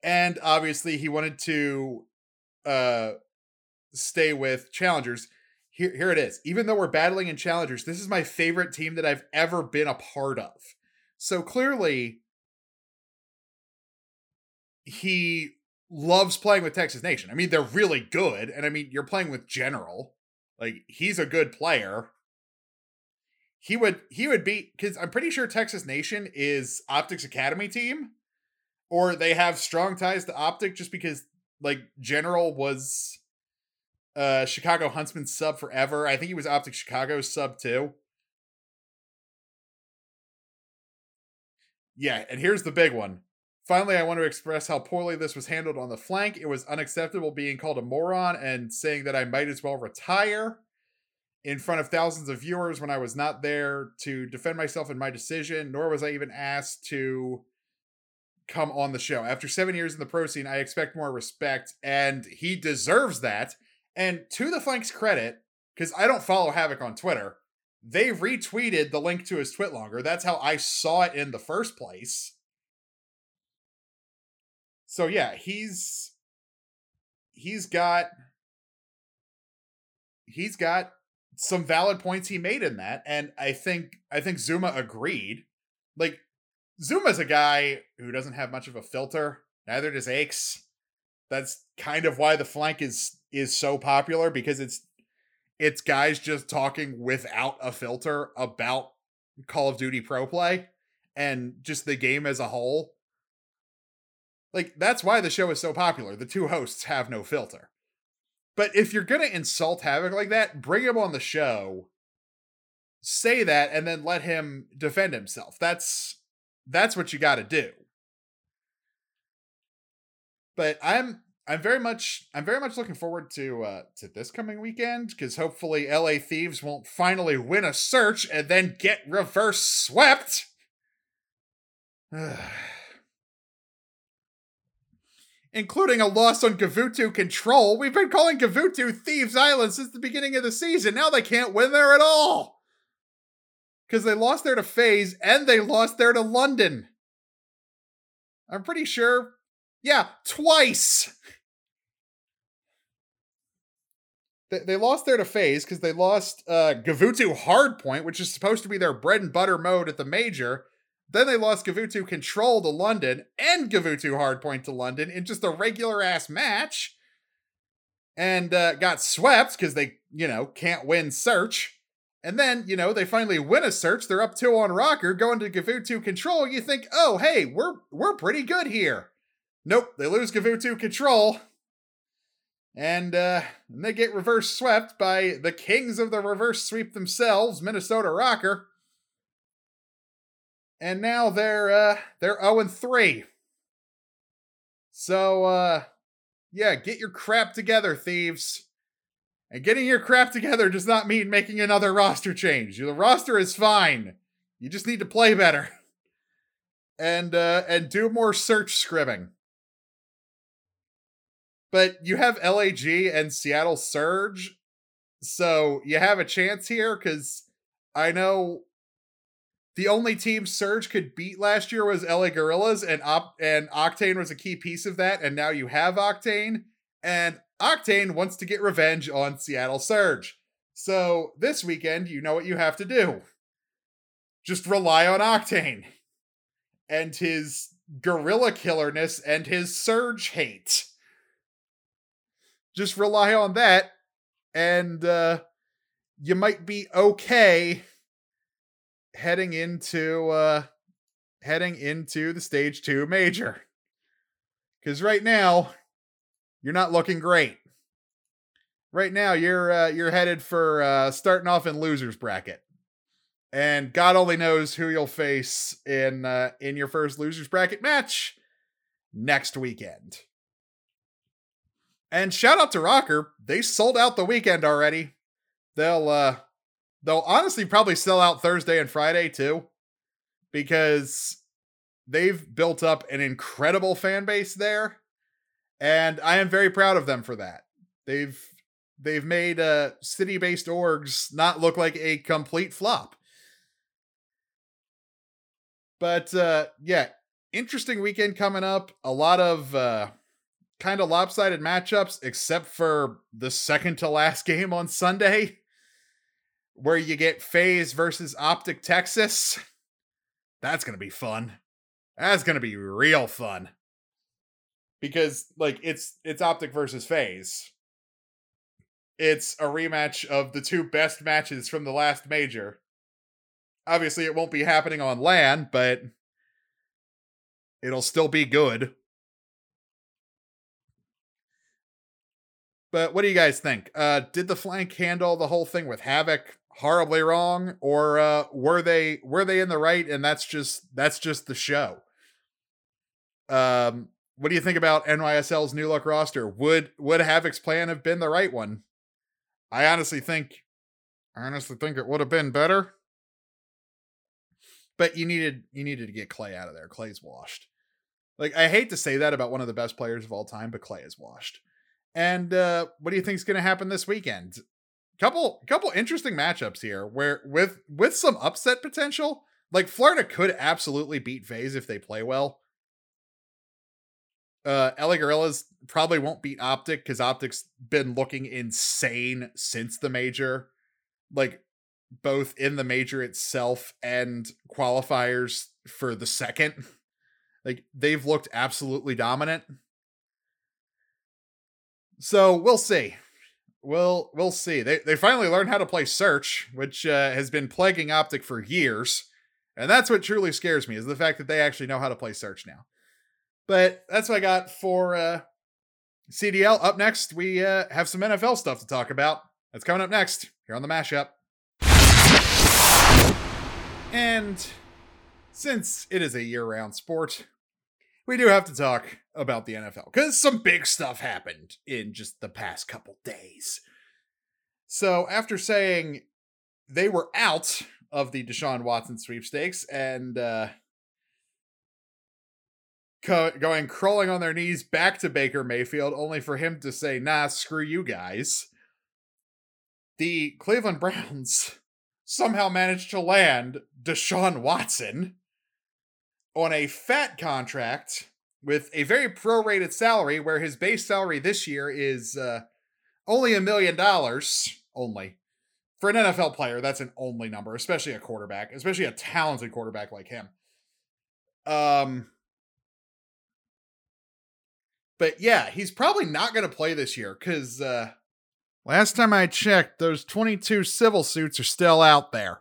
And 0.03 0.39
obviously, 0.43 0.99
he 0.99 1.09
wanted 1.09 1.39
to 1.41 2.05
uh, 2.67 3.13
stay 3.95 4.35
with 4.35 4.71
challengers. 4.71 5.29
Here, 5.75 5.93
here 5.95 6.13
it 6.13 6.19
is. 6.19 6.41
Even 6.45 6.67
though 6.67 6.77
we're 6.77 6.87
battling 6.87 7.27
in 7.27 7.37
challengers, 7.37 7.85
this 7.85 8.01
is 8.01 8.07
my 8.07 8.23
favorite 8.23 8.73
team 8.73 8.95
that 8.95 9.05
I've 9.05 9.25
ever 9.33 9.61
been 9.61 9.89
a 9.89 9.95
part 9.95 10.39
of. 10.39 10.53
So 11.19 11.43
clearly, 11.43 12.21
he 14.85 15.55
loves 15.91 16.37
playing 16.37 16.63
with 16.63 16.75
Texas 16.75 17.03
Nation. 17.03 17.29
I 17.29 17.35
mean, 17.35 17.51
they're 17.51 17.61
really 17.61 17.99
good. 17.99 18.51
And 18.51 18.65
I 18.65 18.69
mean, 18.69 18.91
you're 18.93 19.03
playing 19.03 19.33
with 19.33 19.49
General. 19.49 20.15
Like, 20.61 20.85
he's 20.87 21.19
a 21.19 21.27
good 21.27 21.51
player. 21.51 22.11
He 23.59 23.77
would 23.77 24.01
he 24.11 24.29
would 24.29 24.45
beat 24.45 24.77
because 24.77 24.97
I'm 24.97 25.11
pretty 25.11 25.31
sure 25.31 25.49
Texas 25.49 25.85
Nation 25.85 26.29
is 26.35 26.83
Optics 26.89 27.25
Academy 27.25 27.67
team. 27.67 28.11
Or 28.91 29.17
they 29.17 29.35
have 29.35 29.59
strong 29.59 29.97
ties 29.97 30.25
to 30.27 30.37
Optic 30.37 30.77
just 30.77 30.93
because 30.93 31.25
like 31.61 31.81
General 31.99 32.55
was 32.55 33.19
uh 34.17 34.47
Chicago 34.47 34.89
Huntsmen 34.89 35.27
sub 35.27 35.59
forever. 35.59 36.07
I 36.07 36.17
think 36.17 36.29
he 36.29 36.35
was 36.35 36.47
Optic 36.47 36.75
Chicago 36.75 37.21
sub 37.21 37.59
too. 37.59 37.93
Yeah, 41.97 42.25
and 42.29 42.41
here's 42.41 42.63
the 42.63 42.73
big 42.73 42.93
one. 42.93 43.21
Finally, 43.67 43.97
I 43.97 44.03
want 44.03 44.19
to 44.21 44.25
express 44.25 44.67
how 44.67 44.79
poorly 44.79 45.17
this 45.17 45.35
was 45.35 45.47
handled 45.47 45.79
on 45.79 45.89
the 45.89 45.97
flank. 45.97 46.37
It 46.37 46.49
was 46.49 46.67
unacceptable 46.67 47.31
being 47.31 47.57
called 47.57 47.79
a 47.79 47.83
moron 47.83 48.37
and 48.37 48.73
saying 48.73 49.05
that 49.05 49.17
I 49.17 49.25
might 49.25 49.49
as 49.49 49.63
well 49.63 49.77
retire 49.77 50.59
in 51.45 51.59
front 51.59 51.81
of 51.81 51.89
thousands 51.89 52.29
of 52.29 52.41
viewers 52.41 52.81
when 52.81 52.91
I 52.91 52.99
was 52.99 53.17
not 53.17 53.43
there 53.43 53.91
to 54.01 54.27
defend 54.27 54.57
myself 54.57 54.91
in 54.91 54.99
my 54.99 55.11
decision, 55.11 55.73
nor 55.73 55.89
was 55.89 56.03
I 56.03 56.11
even 56.11 56.31
asked 56.31 56.85
to 56.87 57.43
come 58.49 58.71
on 58.73 58.93
the 58.93 58.99
show. 58.99 59.25
After 59.25 59.49
seven 59.49 59.75
years 59.75 59.95
in 59.95 60.01
the 60.01 60.07
pro 60.07 60.27
scene, 60.27 60.47
I 60.47 60.57
expect 60.57 60.97
more 60.97 61.13
respect, 61.13 61.75
and 61.83 62.27
he 62.27 62.57
deserves 62.57 63.21
that. 63.21 63.57
And 63.97 64.25
to 64.31 64.51
the 64.51 64.61
flank's 64.61 64.91
credit, 64.91 65.43
because 65.75 65.93
I 65.97 66.07
don't 66.07 66.23
follow 66.23 66.51
Havoc 66.51 66.81
on 66.81 66.95
Twitter, 66.95 67.37
they 67.83 68.09
retweeted 68.09 68.91
the 68.91 69.01
link 69.01 69.27
to 69.27 69.37
his 69.37 69.55
TwitLonger. 69.55 70.03
That's 70.03 70.25
how 70.25 70.39
I 70.39 70.57
saw 70.57 71.03
it 71.03 71.15
in 71.15 71.31
the 71.31 71.39
first 71.39 71.77
place. 71.77 72.33
So 74.87 75.07
yeah, 75.07 75.35
he's 75.35 76.13
he's 77.33 77.67
got 77.67 78.07
he's 80.25 80.57
got 80.57 80.93
some 81.37 81.65
valid 81.65 81.99
points 81.99 82.29
he 82.29 82.39
made 82.39 82.63
in 82.63 82.77
that 82.77 83.03
and 83.05 83.33
I 83.37 83.53
think 83.53 83.97
I 84.11 84.21
think 84.21 84.39
Zuma 84.39 84.73
agreed. 84.75 85.45
Like 85.97 86.21
Zuma's 86.81 87.19
a 87.19 87.25
guy 87.25 87.83
who 87.99 88.13
doesn't 88.13 88.35
have 88.35 88.53
much 88.53 88.69
of 88.69 88.77
a 88.77 88.83
filter, 88.83 89.43
neither 89.67 89.91
does 89.91 90.09
Aches. 90.09 90.64
That's 91.31 91.65
kind 91.79 92.05
of 92.05 92.19
why 92.19 92.37
the 92.37 92.45
flank 92.45 92.83
is 92.83 93.17
is 93.33 93.57
so 93.57 93.79
popular 93.79 94.31
because 94.31 94.61
it's 94.61 94.87
it's 95.59 95.81
guys 95.81 96.19
just 96.19 96.49
talking 96.49 97.01
without 97.01 97.57
a 97.61 97.73
filter 97.73 98.31
about 98.37 98.93
Call 99.47 99.69
of 99.69 99.77
Duty 99.77 100.01
pro 100.01 100.27
play 100.27 100.69
and 101.17 101.55
just 101.63 101.85
the 101.85 101.97
game 101.97 102.27
as 102.27 102.41
a 102.41 102.49
whole 102.49 102.95
like 104.55 104.75
that's 104.77 105.03
why 105.03 105.21
the 105.21 105.31
show 105.31 105.51
is 105.51 105.61
so 105.61 105.73
popular. 105.73 106.15
The 106.15 106.25
two 106.25 106.47
hosts 106.47 106.85
have 106.85 107.11
no 107.11 107.25
filter. 107.25 107.71
But 108.57 108.75
if 108.75 108.95
you're 108.95 109.03
gonna 109.03 109.25
insult 109.25 109.83
Havoc 109.83 110.13
like 110.13 110.29
that, 110.29 110.63
bring 110.63 110.85
him 110.85 110.97
on 110.97 111.11
the 111.11 111.21
show. 111.21 111.89
Say 113.03 113.43
that 113.43 113.71
and 113.73 113.87
then 113.87 114.05
let 114.05 114.23
him 114.23 114.67
defend 114.79 115.13
himself. 115.13 115.59
That's 115.59 116.21
that's 116.67 116.97
what 116.97 117.13
you 117.13 117.19
got 117.19 117.35
to 117.35 117.45
do. 117.45 117.73
But 120.57 120.79
I'm 120.83 121.23
I'm 121.47 121.61
very 121.61 121.81
much 121.81 122.29
I'm 122.35 122.45
very 122.45 122.61
much 122.61 122.77
looking 122.77 122.95
forward 122.95 123.31
to 123.33 123.65
uh 123.65 123.83
to 123.97 124.09
this 124.09 124.31
coming 124.31 124.61
weekend 124.61 125.09
because 125.09 125.37
hopefully 125.37 125.89
LA 125.91 126.19
Thieves 126.19 126.63
won't 126.63 126.87
finally 126.87 127.37
win 127.37 127.65
a 127.65 127.75
search 127.75 128.29
and 128.33 128.49
then 128.49 128.77
get 128.79 129.01
reverse 129.09 129.63
swept. 129.63 130.47
including 135.55 136.01
a 136.01 136.07
loss 136.07 136.43
on 136.43 136.59
Gavutu 136.59 137.15
Control. 137.15 137.79
We've 137.79 137.95
been 137.95 138.11
calling 138.11 138.39
Gavutu 138.39 138.93
Thieves 138.95 139.37
Island 139.37 139.73
since 139.73 139.93
the 139.93 140.01
beginning 140.01 140.35
of 140.35 140.43
the 140.43 140.53
season. 140.53 140.95
Now 140.95 141.09
they 141.09 141.23
can't 141.23 141.55
win 141.55 141.71
there 141.71 141.95
at 141.95 142.01
all. 142.01 142.61
Because 143.87 144.05
they 144.05 144.15
lost 144.15 144.43
there 144.43 144.57
to 144.57 144.65
FaZe 144.65 145.17
and 145.23 145.47
they 145.47 145.61
lost 145.61 145.97
there 145.97 146.13
to 146.13 146.21
London. 146.21 146.89
I'm 148.51 148.65
pretty 148.65 148.85
sure. 148.85 149.34
Yeah, 149.85 150.07
twice. 150.25 151.15
They, 154.51 154.61
they 154.61 154.77
lost 154.77 155.05
there 155.05 155.19
to 155.19 155.27
FaZe 155.27 155.65
because 155.65 155.81
they 155.81 155.93
lost 155.93 156.43
uh, 156.49 156.75
Gavutu 156.83 157.37
Hardpoint, 157.37 158.05
which 158.05 158.19
is 158.19 158.33
supposed 158.33 158.63
to 158.63 158.69
be 158.69 158.79
their 158.79 158.95
bread 158.95 159.21
and 159.21 159.33
butter 159.33 159.59
mode 159.59 159.91
at 159.91 159.99
the 159.99 160.05
major. 160.07 160.65
Then 161.11 161.27
they 161.27 161.37
lost 161.37 161.67
Gavutu 161.67 162.07
Control 162.09 162.63
to 162.63 162.71
London 162.71 163.27
and 163.39 163.71
Gavutu 163.71 164.13
Hardpoint 164.13 164.65
to 164.65 164.73
London 164.73 165.11
in 165.11 165.27
just 165.27 165.45
a 165.45 165.51
regular 165.51 166.03
ass 166.03 166.31
match. 166.31 166.97
And 168.17 168.55
uh, 168.55 168.77
got 168.77 169.03
swept 169.03 169.59
because 169.59 169.75
they, 169.75 169.99
you 170.11 170.27
know, 170.27 170.47
can't 170.47 170.87
win 170.87 171.11
search. 171.11 171.79
And 172.23 172.39
then, 172.39 172.65
you 172.67 172.77
know, 172.77 172.95
they 172.95 173.05
finally 173.05 173.39
win 173.39 173.65
a 173.65 173.73
search. 173.73 174.09
They're 174.09 174.23
up 174.23 174.35
two 174.35 174.57
on 174.57 174.71
Røkkr, 174.71 175.19
going 175.19 175.41
to 175.41 175.51
Gavutu 175.51 176.03
Control. 176.03 176.47
You 176.47 176.63
think, 176.63 176.87
oh, 176.91 177.19
hey, 177.19 177.45
we're 177.45 177.75
we're 177.93 178.15
pretty 178.17 178.45
good 178.45 178.69
here. 178.69 179.11
Nope, 179.65 179.95
they 179.97 180.07
lose 180.07 180.31
Gavutu 180.31 180.79
Control. 180.79 181.39
And 182.77 183.15
uh, 183.15 183.43
they 183.71 183.93
get 183.93 184.15
reverse 184.15 184.51
swept 184.51 184.99
by 184.99 185.39
the 185.41 185.53
kings 185.53 185.99
of 185.99 186.11
the 186.11 186.21
reverse 186.21 186.65
sweep 186.65 186.93
themselves, 186.93 187.63
Minnesota 187.63 188.09
Røkkr 188.09 188.65
and 190.85 191.01
now 191.01 191.31
they're 191.31 191.71
uh 191.71 191.97
they're 192.21 192.39
0 192.41 192.61
and 192.61 192.71
3. 192.71 193.25
So 194.93 195.45
uh 195.45 195.85
yeah, 196.53 196.75
get 196.77 196.99
your 196.99 197.09
crap 197.11 197.55
together, 197.55 197.97
thieves. 197.97 198.65
And 199.51 199.65
getting 199.65 199.87
your 199.87 199.99
crap 199.99 200.31
together 200.31 200.69
does 200.69 200.87
not 200.87 201.09
mean 201.09 201.31
making 201.31 201.59
another 201.59 201.93
roster 201.93 202.35
change. 202.35 202.79
The 202.79 202.93
roster 202.93 203.39
is 203.39 203.57
fine. 203.57 204.17
You 204.61 204.69
just 204.69 204.87
need 204.87 204.99
to 205.01 205.07
play 205.07 205.35
better. 205.35 205.71
And 206.97 207.35
uh 207.35 207.65
and 207.67 207.89
do 207.89 208.09
more 208.09 208.33
search 208.33 208.77
scribbing. 208.77 209.31
But 211.75 212.07
you 212.07 212.19
have 212.19 212.39
LAG 212.41 212.87
and 212.87 213.33
Seattle 213.33 213.77
Surge. 213.77 214.61
So 215.25 215.81
you 215.85 215.99
have 215.99 216.21
a 216.21 216.25
chance 216.25 216.69
here 216.69 216.97
cuz 216.97 217.51
I 217.97 218.13
know 218.13 218.67
the 219.75 219.89
only 219.89 220.15
team 220.15 220.47
Surge 220.47 220.89
could 220.89 221.17
beat 221.17 221.41
last 221.41 221.73
year 221.73 221.85
was 221.85 222.05
LA 222.05 222.29
Guerrillas, 222.29 222.85
and 222.85 223.03
Op- 223.03 223.35
and 223.41 223.69
Octane 223.71 224.15
was 224.15 224.31
a 224.31 224.37
key 224.37 224.55
piece 224.55 224.87
of 224.87 224.97
that. 224.99 225.21
And 225.21 225.35
now 225.35 225.49
you 225.49 225.67
have 225.67 225.97
Octane, 225.97 226.67
and 227.03 227.41
Octane 227.61 228.13
wants 228.13 228.37
to 228.37 228.47
get 228.47 228.63
revenge 228.63 229.11
on 229.11 229.41
Seattle 229.41 229.81
Surge. 229.81 230.39
So 230.75 231.33
this 231.37 231.65
weekend, 231.65 232.09
you 232.09 232.21
know 232.21 232.35
what 232.35 232.47
you 232.47 232.57
have 232.57 232.77
to 232.77 232.85
do. 232.85 233.23
Just 234.45 234.65
rely 234.65 235.09
on 235.09 235.19
Octane 235.19 235.87
and 236.89 237.17
his 237.17 237.71
gorilla 238.01 238.53
killerness 238.53 239.21
and 239.27 239.49
his 239.49 239.77
Surge 239.77 240.29
hate. 240.29 240.85
Just 242.75 242.97
rely 242.97 243.35
on 243.35 243.55
that, 243.55 243.93
and 244.53 245.05
uh, 245.05 245.41
you 246.21 246.35
might 246.35 246.67
be 246.67 246.87
okay 246.95 247.83
heading 249.15 249.53
into 249.53 250.29
uh 250.31 250.63
heading 251.43 251.77
into 251.77 252.33
the 252.33 252.41
stage 252.41 252.83
2 252.83 253.07
major. 253.07 253.63
Cuz 254.85 255.03
right 255.03 255.23
now 255.23 255.73
you're 256.63 256.73
not 256.73 256.93
looking 256.93 257.21
great. 257.21 257.59
Right 258.93 259.13
now 259.13 259.33
you're 259.35 259.71
uh, 259.71 259.89
you're 259.89 260.11
headed 260.11 260.43
for 260.43 260.83
uh 260.83 261.11
starting 261.11 261.49
off 261.49 261.67
in 261.67 261.79
losers 261.81 262.17
bracket. 262.17 262.63
And 263.53 263.93
God 263.93 264.17
only 264.17 264.37
knows 264.37 264.75
who 264.75 264.89
you'll 264.89 265.07
face 265.07 265.77
in 265.87 266.25
uh 266.25 266.53
in 266.61 266.77
your 266.77 266.89
first 266.89 267.19
losers 267.19 267.49
bracket 267.49 267.83
match 267.83 268.37
next 269.13 269.57
weekend. 269.57 270.19
And 272.15 272.33
shout 272.33 272.61
out 272.61 272.71
to 272.73 272.79
Røkkr, 272.79 273.27
they 273.45 273.61
sold 273.61 273.99
out 273.99 274.15
the 274.15 274.25
weekend 274.25 274.65
already. 274.65 275.15
They'll 275.75 276.09
uh 276.09 276.37
They'll 277.05 277.23
honestly 277.27 277.67
probably 277.67 277.97
sell 277.97 278.19
out 278.19 278.41
Thursday 278.41 278.81
and 278.81 278.89
Friday 278.89 279.29
too, 279.29 279.65
because 280.53 281.43
they've 282.09 282.43
built 282.55 282.83
up 282.83 283.05
an 283.11 283.21
incredible 283.21 283.95
fan 283.95 284.25
base 284.25 284.55
there, 284.55 285.01
and 285.81 286.19
I 286.21 286.39
am 286.39 286.49
very 286.49 286.71
proud 286.71 286.97
of 286.97 287.05
them 287.05 287.23
for 287.23 287.37
that. 287.37 287.65
They've 288.07 288.43
they've 288.99 289.25
made 289.25 289.61
uh, 289.61 289.91
city-based 290.01 290.67
orgs 290.67 291.35
not 291.35 291.61
look 291.61 291.77
like 291.77 291.97
a 291.97 292.17
complete 292.19 292.73
flop. 292.73 293.17
But 296.01 296.35
uh, 296.35 296.69
yeah, 296.83 297.09
interesting 297.53 298.01
weekend 298.01 298.37
coming 298.37 298.65
up. 298.65 298.93
A 299.05 299.13
lot 299.13 299.41
of 299.41 299.75
uh, 299.75 300.09
kind 300.81 301.01
of 301.01 301.09
lopsided 301.09 301.61
matchups, 301.61 302.23
except 302.23 302.67
for 302.67 303.21
the 303.33 303.51
second 303.51 303.99
to 303.99 304.09
last 304.09 304.45
game 304.47 304.73
on 304.73 304.89
Sunday 304.89 305.59
where 306.75 306.97
you 306.97 307.17
get 307.17 307.43
FaZe 307.43 307.93
versus 307.93 308.35
Optic 308.39 308.83
Texas. 308.83 309.59
That's 310.61 310.85
going 310.85 310.95
to 310.95 311.05
be 311.05 311.11
fun. 311.11 311.53
That's 312.19 312.43
going 312.43 312.55
to 312.55 312.61
be 312.61 312.77
real 312.77 313.27
fun. 313.27 313.71
Because 315.01 315.47
like 315.59 315.79
it's 315.83 316.17
it's 316.25 316.43
Optic 316.43 316.73
versus 316.73 317.05
FaZe. 317.05 317.71
It's 319.19 319.55
a 319.61 319.65
rematch 319.65 320.25
of 320.25 320.53
the 320.53 320.61
two 320.61 320.83
best 320.83 321.23
matches 321.23 321.69
from 321.69 321.85
the 321.85 321.93
last 321.93 322.29
major. 322.29 322.81
Obviously 323.87 324.25
it 324.25 324.35
won't 324.35 324.51
be 324.51 324.65
happening 324.65 325.01
on 325.01 325.21
LAN, 325.21 325.69
but 325.71 326.03
it'll 327.83 328.03
still 328.03 328.29
be 328.29 328.45
good. 328.45 328.95
But 332.95 333.13
what 333.13 333.23
do 333.23 333.29
you 333.29 333.35
guys 333.35 333.59
think? 333.59 333.91
Uh, 333.93 334.21
did 334.31 334.47
the 334.47 334.55
flank 334.55 334.93
handle 334.93 335.37
the 335.37 335.49
whole 335.49 335.67
thing 335.67 335.89
with 335.89 336.03
Havoc 336.03 336.61
horribly 336.79 337.23
wrong 337.23 337.75
or 337.81 338.21
uh, 338.21 338.45
were 338.53 338.83
they 338.83 339.19
were 339.25 339.45
they 339.45 339.59
in 339.59 339.69
the 339.69 339.79
right 339.79 340.09
and 340.09 340.25
that's 340.25 340.47
just 340.47 340.95
that's 340.95 341.19
just 341.19 341.49
the 341.49 341.57
show? 341.57 342.03
Um 343.49 344.11
what 344.37 344.51
do 344.51 344.55
you 344.55 344.61
think 344.61 344.79
about 344.79 345.07
NYSL's 345.07 345.75
new 345.75 345.89
look 345.89 346.07
roster? 346.07 346.47
Would 346.47 346.93
would 346.97 347.21
Havoc's 347.21 347.59
plan 347.59 347.89
have 347.89 348.05
been 348.05 348.21
the 348.21 348.29
right 348.29 348.53
one? 348.53 348.85
I 349.73 349.87
honestly 349.87 350.21
think 350.21 350.63
I 351.37 351.41
honestly 351.41 351.75
think 351.75 351.99
it 351.99 352.07
would 352.07 352.21
have 352.21 352.29
been 352.29 352.53
better. 352.53 352.95
But 354.97 355.17
you 355.17 355.27
needed 355.27 355.65
you 355.73 355.83
needed 355.83 356.07
to 356.07 356.13
get 356.13 356.31
Clay 356.31 356.55
out 356.55 356.69
of 356.69 356.75
there. 356.75 356.87
Clay's 356.87 357.21
washed. 357.21 357.67
Like 358.39 358.55
I 358.55 358.69
hate 358.69 358.91
to 358.91 358.97
say 358.97 359.17
that 359.17 359.35
about 359.35 359.51
one 359.51 359.61
of 359.61 359.67
the 359.67 359.75
best 359.75 359.97
players 359.97 360.25
of 360.25 360.31
all 360.31 360.45
time 360.45 360.71
but 360.71 360.81
Clay 360.81 361.01
is 361.01 361.19
washed 361.19 361.59
and 362.15 362.53
uh, 362.55 362.87
what 363.01 363.11
do 363.11 363.17
you 363.17 363.23
think 363.23 363.37
is 363.37 363.45
going 363.45 363.57
to 363.57 363.61
happen 363.61 363.89
this 363.89 364.07
weekend? 364.07 364.59
couple 365.21 365.63
couple 365.69 365.93
interesting 365.95 366.35
matchups 366.35 366.81
here 366.81 367.07
where 367.07 367.41
with 367.45 367.79
with 367.89 368.17
some 368.17 368.37
upset 368.41 368.83
potential 368.83 369.45
like 369.71 369.89
florida 369.89 370.25
could 370.25 370.55
absolutely 370.59 371.19
beat 371.19 371.47
FaZe 371.47 371.75
if 371.75 371.87
they 371.87 371.99
play 371.99 372.23
well. 372.23 372.61
Uh 374.65 374.91
la 374.99 375.17
Guerrillas 375.17 375.65
probably 375.87 376.19
won't 376.19 376.43
beat 376.43 376.61
optic 376.61 377.05
because 377.05 377.21
optic's 377.21 377.69
been 377.89 378.15
looking 378.15 378.47
insane 378.47 379.51
since 379.55 379.99
the 379.99 380.09
major. 380.09 380.69
Like 381.33 381.61
both 382.23 382.57
in 382.57 382.77
the 382.77 382.85
major 382.85 383.23
itself 383.23 383.95
and 384.03 384.47
qualifiers 384.75 385.67
for 385.87 386.15
the 386.15 386.27
second. 386.27 386.85
Like 387.65 387.85
they've 387.95 388.25
looked 388.25 388.49
absolutely 388.53 389.15
dominant 389.15 389.65
so 392.19 392.57
we'll 392.57 392.79
see 392.79 393.15
We'll 393.85 394.31
we'll 394.33 394.51
see. 394.51 394.81
They 394.81 395.01
they 395.05 395.15
finally 395.15 395.47
learned 395.47 395.69
how 395.69 395.77
to 395.77 395.85
play 395.85 396.07
search, 396.07 396.71
which 396.73 397.05
uh, 397.05 397.33
has 397.33 397.51
been 397.51 397.69
plaguing 397.69 398.11
Optic 398.11 398.43
for 398.43 398.63
years, 398.63 399.29
and 399.77 399.91
that's 399.91 400.09
what 400.09 400.23
truly 400.23 400.53
scares 400.53 400.89
me 400.89 400.97
is 400.97 401.05
the 401.05 401.15
fact 401.15 401.37
that 401.37 401.49
they 401.49 401.61
actually 401.61 401.87
know 401.87 401.99
how 401.99 402.09
to 402.09 402.17
play 402.17 402.33
search 402.33 402.67
now. 402.67 402.87
But 403.69 404.05
that's 404.09 404.31
what 404.31 404.37
I 404.37 404.41
got 404.41 404.71
for 404.71 405.15
uh, 405.15 405.41
CDL. 406.33 406.83
Up 406.83 406.97
next, 406.97 407.35
we 407.35 407.63
uh, 407.63 407.85
have 407.91 408.09
some 408.09 408.23
NFL 408.23 408.57
stuff 408.57 408.81
to 408.81 408.87
talk 408.87 409.11
about. 409.11 409.43
That's 409.73 409.85
coming 409.85 410.01
up 410.01 410.11
next 410.11 410.51
here 410.67 410.77
on 410.77 410.81
the 410.81 410.89
mashup. 410.89 411.29
And 414.13 414.67
since 415.53 416.07
it 416.11 416.23
is 416.23 416.35
a 416.35 416.43
year-round 416.43 416.95
sport, 416.95 417.47
we 418.27 418.39
do 418.39 418.47
have 418.47 418.65
to 418.65 418.75
talk 418.75 419.19
about 419.35 419.67
the 419.67 419.75
NFL 419.75 420.13
because 420.13 420.41
some 420.41 420.63
big 420.63 420.87
stuff 420.87 421.21
happened 421.21 421.77
in 421.87 422.13
just 422.13 422.41
the 422.41 422.49
past 422.49 422.89
couple 422.89 423.17
days. 423.25 423.81
So, 424.87 425.27
after 425.29 425.59
saying 425.59 426.23
they 426.89 427.09
were 427.09 427.29
out 427.35 427.83
of 428.13 428.33
the 428.33 428.45
Deshaun 428.45 428.83
Watson 428.83 429.19
sweepstakes 429.19 429.85
and 429.85 430.39
uh, 430.39 430.69
co- 433.25 433.51
going 433.59 433.89
crawling 433.89 434.31
on 434.31 434.41
their 434.41 434.55
knees 434.55 434.85
back 434.85 435.19
to 435.19 435.29
Baker 435.29 435.65
Mayfield, 435.65 436.15
only 436.15 436.41
for 436.41 436.57
him 436.57 436.79
to 436.81 436.93
say, 436.93 437.19
nah, 437.19 437.49
screw 437.49 437.83
you 437.83 438.05
guys, 438.05 438.69
the 440.19 440.53
Cleveland 440.61 441.01
Browns 441.01 441.79
somehow 442.25 442.69
managed 442.69 443.11
to 443.11 443.21
land 443.21 443.81
Deshaun 444.01 444.61
Watson 444.61 445.37
on 446.55 446.73
a 446.73 446.87
fat 446.87 447.37
contract 447.37 448.31
with 448.65 448.91
a 448.93 449.03
very 449.03 449.29
prorated 449.29 449.93
salary 449.93 450.41
where 450.41 450.61
his 450.61 450.77
base 450.77 451.07
salary 451.07 451.39
this 451.39 451.67
year 451.67 451.91
is 451.91 452.37
uh, 452.37 452.61
only 453.27 453.55
a 453.55 453.61
million 453.61 453.97
dollars 453.97 454.81
only 454.95 455.37
for 456.01 456.11
an 456.11 456.17
NFL 456.17 456.55
player. 456.55 456.81
That's 456.81 457.01
an 457.01 457.13
only 457.17 457.49
number 457.49 457.75
especially 457.75 458.13
a 458.13 458.19
quarterback 458.19 458.73
especially 458.73 459.07
a 459.07 459.13
talented 459.13 459.73
quarterback 459.73 460.13
like 460.13 460.29
him. 460.29 460.49
Um 461.67 462.31
but 465.19 465.41
yeah 465.41 465.71
he's 465.71 465.91
probably 465.91 466.27
not 466.27 466.53
going 466.53 466.69
to 466.69 466.77
play 466.77 466.93
this 466.93 467.17
year 467.17 467.35
cuz 467.35 467.81
uh 467.81 468.11
last 468.85 469.17
time 469.17 469.33
I 469.33 469.47
checked 469.47 469.99
those 469.99 470.25
22 470.25 470.85
civil 470.85 471.25
suits 471.25 471.59
are 471.59 471.65
still 471.65 472.03
out 472.03 472.33
there. 472.33 472.61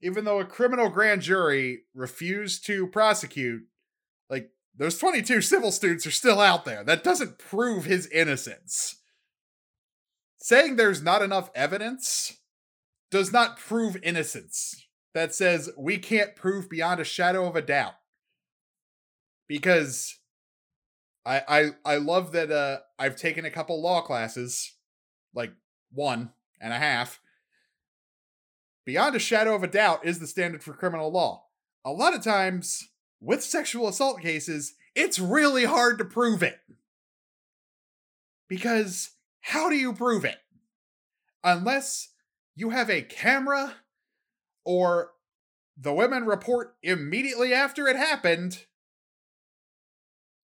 Even 0.00 0.24
though 0.24 0.40
a 0.40 0.44
criminal 0.44 0.88
grand 0.88 1.22
jury 1.22 1.82
refused 1.94 2.64
to 2.66 2.86
prosecute, 2.86 3.64
those 4.78 4.98
22 4.98 5.40
civil 5.40 5.72
students 5.72 6.06
are 6.06 6.10
still 6.10 6.40
out 6.40 6.64
there. 6.64 6.84
That 6.84 7.02
doesn't 7.02 7.38
prove 7.38 7.84
his 7.84 8.06
innocence. 8.08 8.96
Saying 10.38 10.76
there's 10.76 11.02
not 11.02 11.22
enough 11.22 11.50
evidence 11.54 12.36
does 13.10 13.32
not 13.32 13.58
prove 13.58 13.96
innocence. 14.02 14.86
That 15.14 15.34
says 15.34 15.70
we 15.78 15.96
can't 15.96 16.36
prove 16.36 16.68
beyond 16.68 17.00
a 17.00 17.04
shadow 17.04 17.46
of 17.46 17.56
a 17.56 17.62
doubt. 17.62 17.94
Because 19.48 20.18
I 21.24 21.42
I 21.48 21.94
I 21.94 21.96
love 21.96 22.32
that 22.32 22.50
uh 22.50 22.78
I've 22.98 23.16
taken 23.16 23.44
a 23.44 23.50
couple 23.50 23.80
law 23.80 24.02
classes 24.02 24.74
like 25.34 25.52
one 25.90 26.32
and 26.60 26.72
a 26.72 26.78
half, 26.78 27.20
beyond 28.84 29.14
a 29.14 29.20
shadow 29.20 29.54
of 29.54 29.62
a 29.62 29.68
doubt 29.68 30.04
is 30.04 30.18
the 30.18 30.26
standard 30.26 30.62
for 30.62 30.74
criminal 30.74 31.10
law. 31.10 31.46
A 31.84 31.92
lot 31.92 32.14
of 32.14 32.22
times 32.22 32.88
with 33.20 33.42
sexual 33.42 33.88
assault 33.88 34.20
cases, 34.20 34.74
it's 34.94 35.18
really 35.18 35.64
hard 35.64 35.98
to 35.98 36.04
prove 36.04 36.42
it. 36.42 36.60
Because 38.48 39.10
how 39.40 39.68
do 39.68 39.76
you 39.76 39.92
prove 39.92 40.24
it? 40.24 40.38
Unless 41.42 42.10
you 42.54 42.70
have 42.70 42.90
a 42.90 43.02
camera 43.02 43.74
or 44.64 45.12
the 45.76 45.92
women 45.92 46.24
report 46.24 46.74
immediately 46.82 47.52
after 47.52 47.86
it 47.86 47.96
happened, 47.96 48.64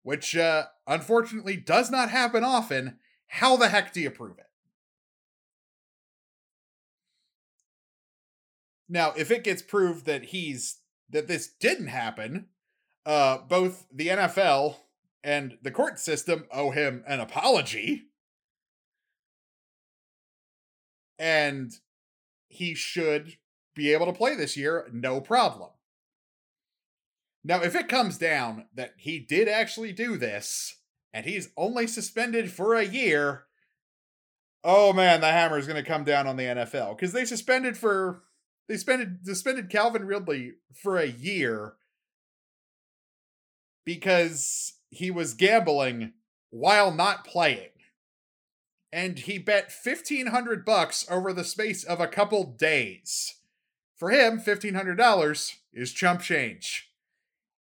which 0.03 0.37
uh, 0.37 0.65
unfortunately 0.85 1.57
does 1.57 1.89
not 1.89 2.09
happen 2.09 2.43
often. 2.43 2.99
How 3.27 3.57
the 3.57 3.69
heck 3.69 3.91
do 3.91 3.99
you 3.99 4.11
prove 4.11 4.37
it? 4.37 4.45
Now, 8.87 9.13
if 9.17 9.31
it 9.31 9.43
gets 9.43 9.63
proved 9.63 10.05
that 10.05 10.25
he's 10.25 10.77
that 11.09 11.27
this 11.27 11.47
didn't 11.47 11.87
happen, 11.87 12.47
uh, 13.05 13.39
both 13.47 13.85
the 13.93 14.07
NFL 14.07 14.77
and 15.23 15.57
the 15.61 15.71
court 15.71 15.99
system 15.99 16.45
owe 16.51 16.71
him 16.71 17.03
an 17.07 17.19
apology. 17.19 18.03
And 21.17 21.71
he 22.47 22.75
should 22.75 23.37
be 23.75 23.93
able 23.93 24.05
to 24.05 24.13
play 24.13 24.35
this 24.35 24.57
year, 24.57 24.87
no 24.91 25.21
problem. 25.21 25.69
Now, 27.43 27.61
if 27.61 27.75
it 27.75 27.87
comes 27.87 28.17
down 28.17 28.65
that 28.73 28.93
he 28.97 29.19
did 29.19 29.47
actually 29.47 29.93
do 29.93 30.17
this 30.17 30.77
and 31.13 31.25
he's 31.25 31.49
only 31.55 31.85
suspended 31.85 32.51
for 32.51 32.75
a 32.75 32.83
year, 32.83 33.45
oh 34.63 34.93
man, 34.93 35.21
the 35.21 35.31
hammer 35.31 35.57
is 35.57 35.67
going 35.67 35.81
to 35.81 35.87
come 35.87 36.03
down 36.03 36.25
on 36.25 36.37
the 36.37 36.43
NFL 36.43 36.97
because 36.97 37.13
they 37.13 37.23
suspended 37.23 37.77
for 37.77 38.23
they 38.67 38.75
suspended 38.75 39.19
suspended 39.23 39.69
Calvin 39.69 40.05
Ridley 40.05 40.53
for 40.81 40.97
a 40.97 41.05
year 41.05 41.75
because 43.85 44.73
he 44.89 45.11
was 45.11 45.33
gambling 45.33 46.13
while 46.49 46.91
not 46.91 47.25
playing. 47.25 47.69
And 48.91 49.19
he 49.19 49.37
bet 49.37 49.73
1500 49.83 50.65
bucks 50.65 51.05
over 51.09 51.33
the 51.33 51.43
space 51.43 51.83
of 51.83 51.99
a 51.99 52.07
couple 52.07 52.43
days. 52.45 53.35
For 53.95 54.09
him, 54.09 54.39
$1500 54.39 55.55
is 55.73 55.93
chump 55.93 56.21
change. 56.21 56.91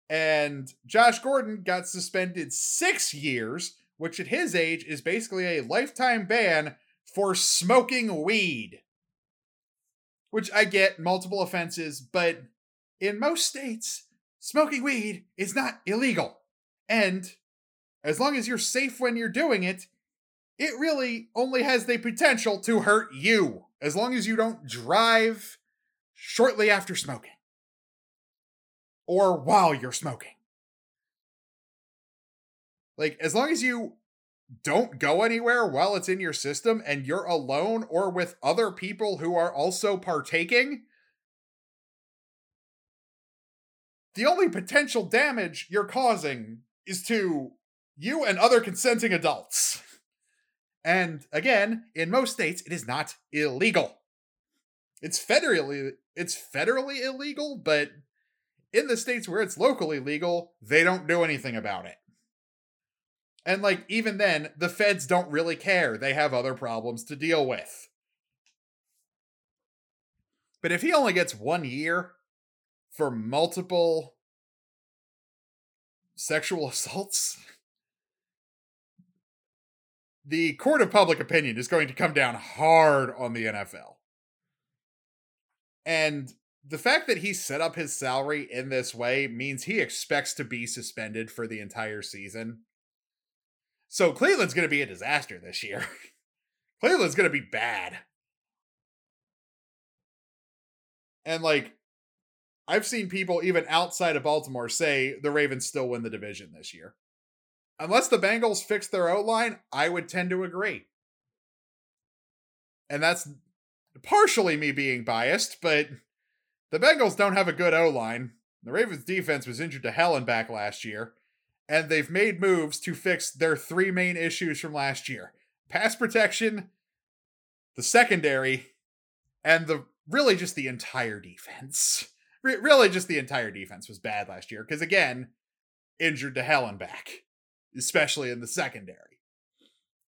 And 0.09 0.72
Josh 0.87 1.18
Gordon 1.18 1.62
got 1.64 1.89
suspended 1.89 2.53
6 2.53 3.14
years, 3.14 3.75
which 3.97 4.20
at 4.20 4.29
his 4.29 4.55
age 4.55 4.85
is 4.85 5.01
basically 5.01 5.45
a 5.47 5.62
lifetime 5.62 6.27
ban 6.27 6.77
for 7.05 7.35
smoking 7.35 8.22
weed. 8.22 8.83
Which 10.31 10.53
I 10.53 10.64
get 10.64 10.99
multiple 10.99 11.43
offenses, 11.43 12.01
but 12.01 12.43
in 13.01 13.18
most 13.18 13.47
states, 13.47 14.05
smoking 14.45 14.82
weed 14.82 15.24
is 15.38 15.55
not 15.55 15.80
illegal. 15.86 16.40
And 16.86 17.32
as 18.05 18.20
long 18.20 18.36
as 18.36 18.47
you're 18.47 18.59
safe 18.59 19.01
when 19.01 19.16
you're 19.16 19.30
doing 19.30 19.62
it, 19.62 19.86
it 20.59 20.78
really 20.78 21.28
only 21.34 21.62
has 21.62 21.86
the 21.86 21.97
potential 21.97 22.61
to 22.61 22.80
hurt 22.80 23.14
you. 23.14 23.64
As 23.80 23.97
long 23.97 24.14
as 24.14 24.26
you 24.26 24.36
don't 24.36 24.66
drive 24.66 25.57
shortly 26.12 26.70
after 26.70 26.95
smoking 26.95 27.30
or 29.07 29.34
while 29.38 29.74
you're 29.74 29.92
smoking. 29.92 30.32
Like, 32.99 33.16
as 33.20 33.34
long 33.34 33.51
as 33.51 33.62
you 33.62 33.95
don't 34.62 34.99
go 34.99 35.22
anywhere 35.22 35.66
while 35.66 35.97
it's 35.97 36.09
in 36.09 36.20
your 36.20 36.34
system 36.34 36.82
and 36.86 37.07
you're 37.07 37.24
alone 37.24 37.86
or 37.88 38.11
with 38.11 38.36
other 38.42 38.70
people 38.70 39.18
who 39.18 39.34
are 39.36 39.53
also 39.53 39.97
partaking, 39.97 40.82
the 44.14 44.26
only 44.26 44.48
potential 44.48 45.04
damage 45.04 45.66
you're 45.70 45.84
causing 45.84 46.60
is 46.86 47.02
to 47.04 47.52
you 47.96 48.24
and 48.24 48.38
other 48.38 48.60
consenting 48.60 49.12
adults. 49.12 49.82
And 50.84 51.26
again, 51.32 51.84
in 51.94 52.10
most 52.10 52.34
states, 52.34 52.62
it 52.66 52.72
is 52.72 52.86
not 52.86 53.14
illegal. 53.32 53.98
It's 55.00 55.24
federally 55.24 55.92
it's 56.16 56.40
federally 56.54 57.02
illegal, 57.02 57.60
but 57.62 57.90
in 58.72 58.86
the 58.86 58.96
states 58.96 59.28
where 59.28 59.40
it's 59.40 59.58
locally 59.58 59.98
legal, 59.98 60.52
they 60.62 60.84
don't 60.84 61.06
do 61.06 61.24
anything 61.24 61.56
about 61.56 61.86
it. 61.86 61.96
And 63.46 63.62
like 63.62 63.84
even 63.88 64.18
then, 64.18 64.50
the 64.56 64.68
feds 64.68 65.06
don't 65.06 65.30
really 65.30 65.56
care. 65.56 65.98
They 65.98 66.14
have 66.14 66.32
other 66.32 66.54
problems 66.54 67.04
to 67.04 67.16
deal 67.16 67.44
with. 67.44 67.88
But 70.62 70.72
if 70.72 70.82
he 70.82 70.92
only 70.92 71.12
gets 71.12 71.34
1 71.34 71.64
year 71.64 72.12
for 72.95 73.11
multiple 73.11 74.14
sexual 76.14 76.68
assaults, 76.70 77.38
the 80.24 80.55
court 80.55 80.80
of 80.80 80.90
public 80.90 81.20
opinion 81.20 81.59
is 81.59 81.68
going 81.68 81.88
to 81.88 81.95
come 81.95 82.14
down 82.14 82.34
hard 82.34 83.12
on 83.18 83.34
the 83.34 83.45
NFL. 83.45 83.97
And 85.84 86.32
the 86.66 86.78
fact 86.78 87.09
that 87.09 87.18
he 87.18 87.34
set 87.34 87.61
up 87.61 87.76
his 87.76 87.95
salary 87.95 88.49
in 88.51 88.70
this 88.70 88.95
way 88.95 89.26
means 89.26 89.64
he 89.64 89.80
expects 89.80 90.32
to 90.34 90.45
be 90.45 90.66
suspended 90.66 91.30
for 91.30 91.47
the 91.47 91.61
entire 91.61 92.01
season. 92.01 92.61
So 93.90 94.12
Cleveland's 94.12 94.55
going 94.55 94.64
to 94.64 94.70
be 94.70 94.80
a 94.80 94.86
disaster 94.86 95.38
this 95.38 95.62
year. 95.62 95.84
Cleveland's 96.80 97.14
going 97.14 97.28
to 97.28 97.32
be 97.32 97.47
bad. 97.47 97.99
And 101.26 101.42
like 101.42 101.72
I've 102.66 102.86
seen 102.86 103.08
people 103.08 103.42
even 103.42 103.64
outside 103.68 104.16
of 104.16 104.22
Baltimore 104.22 104.68
say 104.68 105.18
the 105.22 105.30
Ravens 105.30 105.66
still 105.66 105.88
win 105.88 106.03
the 106.03 106.11
division 106.11 106.53
this 106.53 106.72
year. 106.72 106.95
Unless 107.78 108.08
the 108.08 108.18
Bengals 108.18 108.64
fix 108.64 108.86
their 108.86 109.11
O 109.11 109.20
line, 109.20 109.58
I 109.72 109.88
would 109.88 110.08
tend 110.08 110.30
to 110.30 110.45
agree. 110.45 110.86
And 112.88 113.03
that's 113.03 113.28
partially 114.03 114.57
me 114.57 114.72
being 114.72 115.04
biased, 115.04 115.61
but 115.61 115.88
the 116.70 116.78
Bengals 116.78 117.16
don't 117.16 117.36
have 117.36 117.49
a 117.49 117.53
good 117.53 117.74
O 117.74 117.88
line. 117.88 118.32
The 118.62 118.72
Ravens 118.72 119.04
defense 119.04 119.46
was 119.46 119.61
injured 119.61 119.82
to 119.82 119.91
hell 119.91 120.16
and 120.16 120.24
back 120.24 120.49
last 120.49 120.84
year, 120.84 121.12
and 121.68 121.88
they've 121.88 122.11
made 122.11 122.41
moves 122.41 122.80
to 122.80 122.95
fix 122.95 123.30
their 123.30 123.57
three 123.57 123.91
main 123.91 124.16
issues 124.16 124.61
from 124.61 124.72
last 124.72 125.08
year 125.08 125.32
pass 125.68 125.96
protection, 125.96 126.70
the 127.76 127.82
secondary, 127.82 128.68
and 129.42 129.66
the 129.66 129.84
really 130.08 130.36
just 130.36 130.54
the 130.54 130.68
entire 130.68 131.20
defense. 131.20 132.08
Re- 132.45 132.57
really, 132.57 132.88
just 132.91 133.08
the 133.08 133.18
entire 133.18 133.50
defense 133.50 133.88
was 133.88 133.99
bad 133.99 134.29
last 134.29 134.53
year 134.53 134.62
because, 134.62 134.83
again, 134.83 135.29
injured 135.99 136.34
to 136.37 136.42
hell 136.42 136.66
and 136.66 136.79
back, 136.79 137.25
especially 137.76 138.30
in 138.30 138.41
the 138.41 138.46
secondary. 138.46 139.18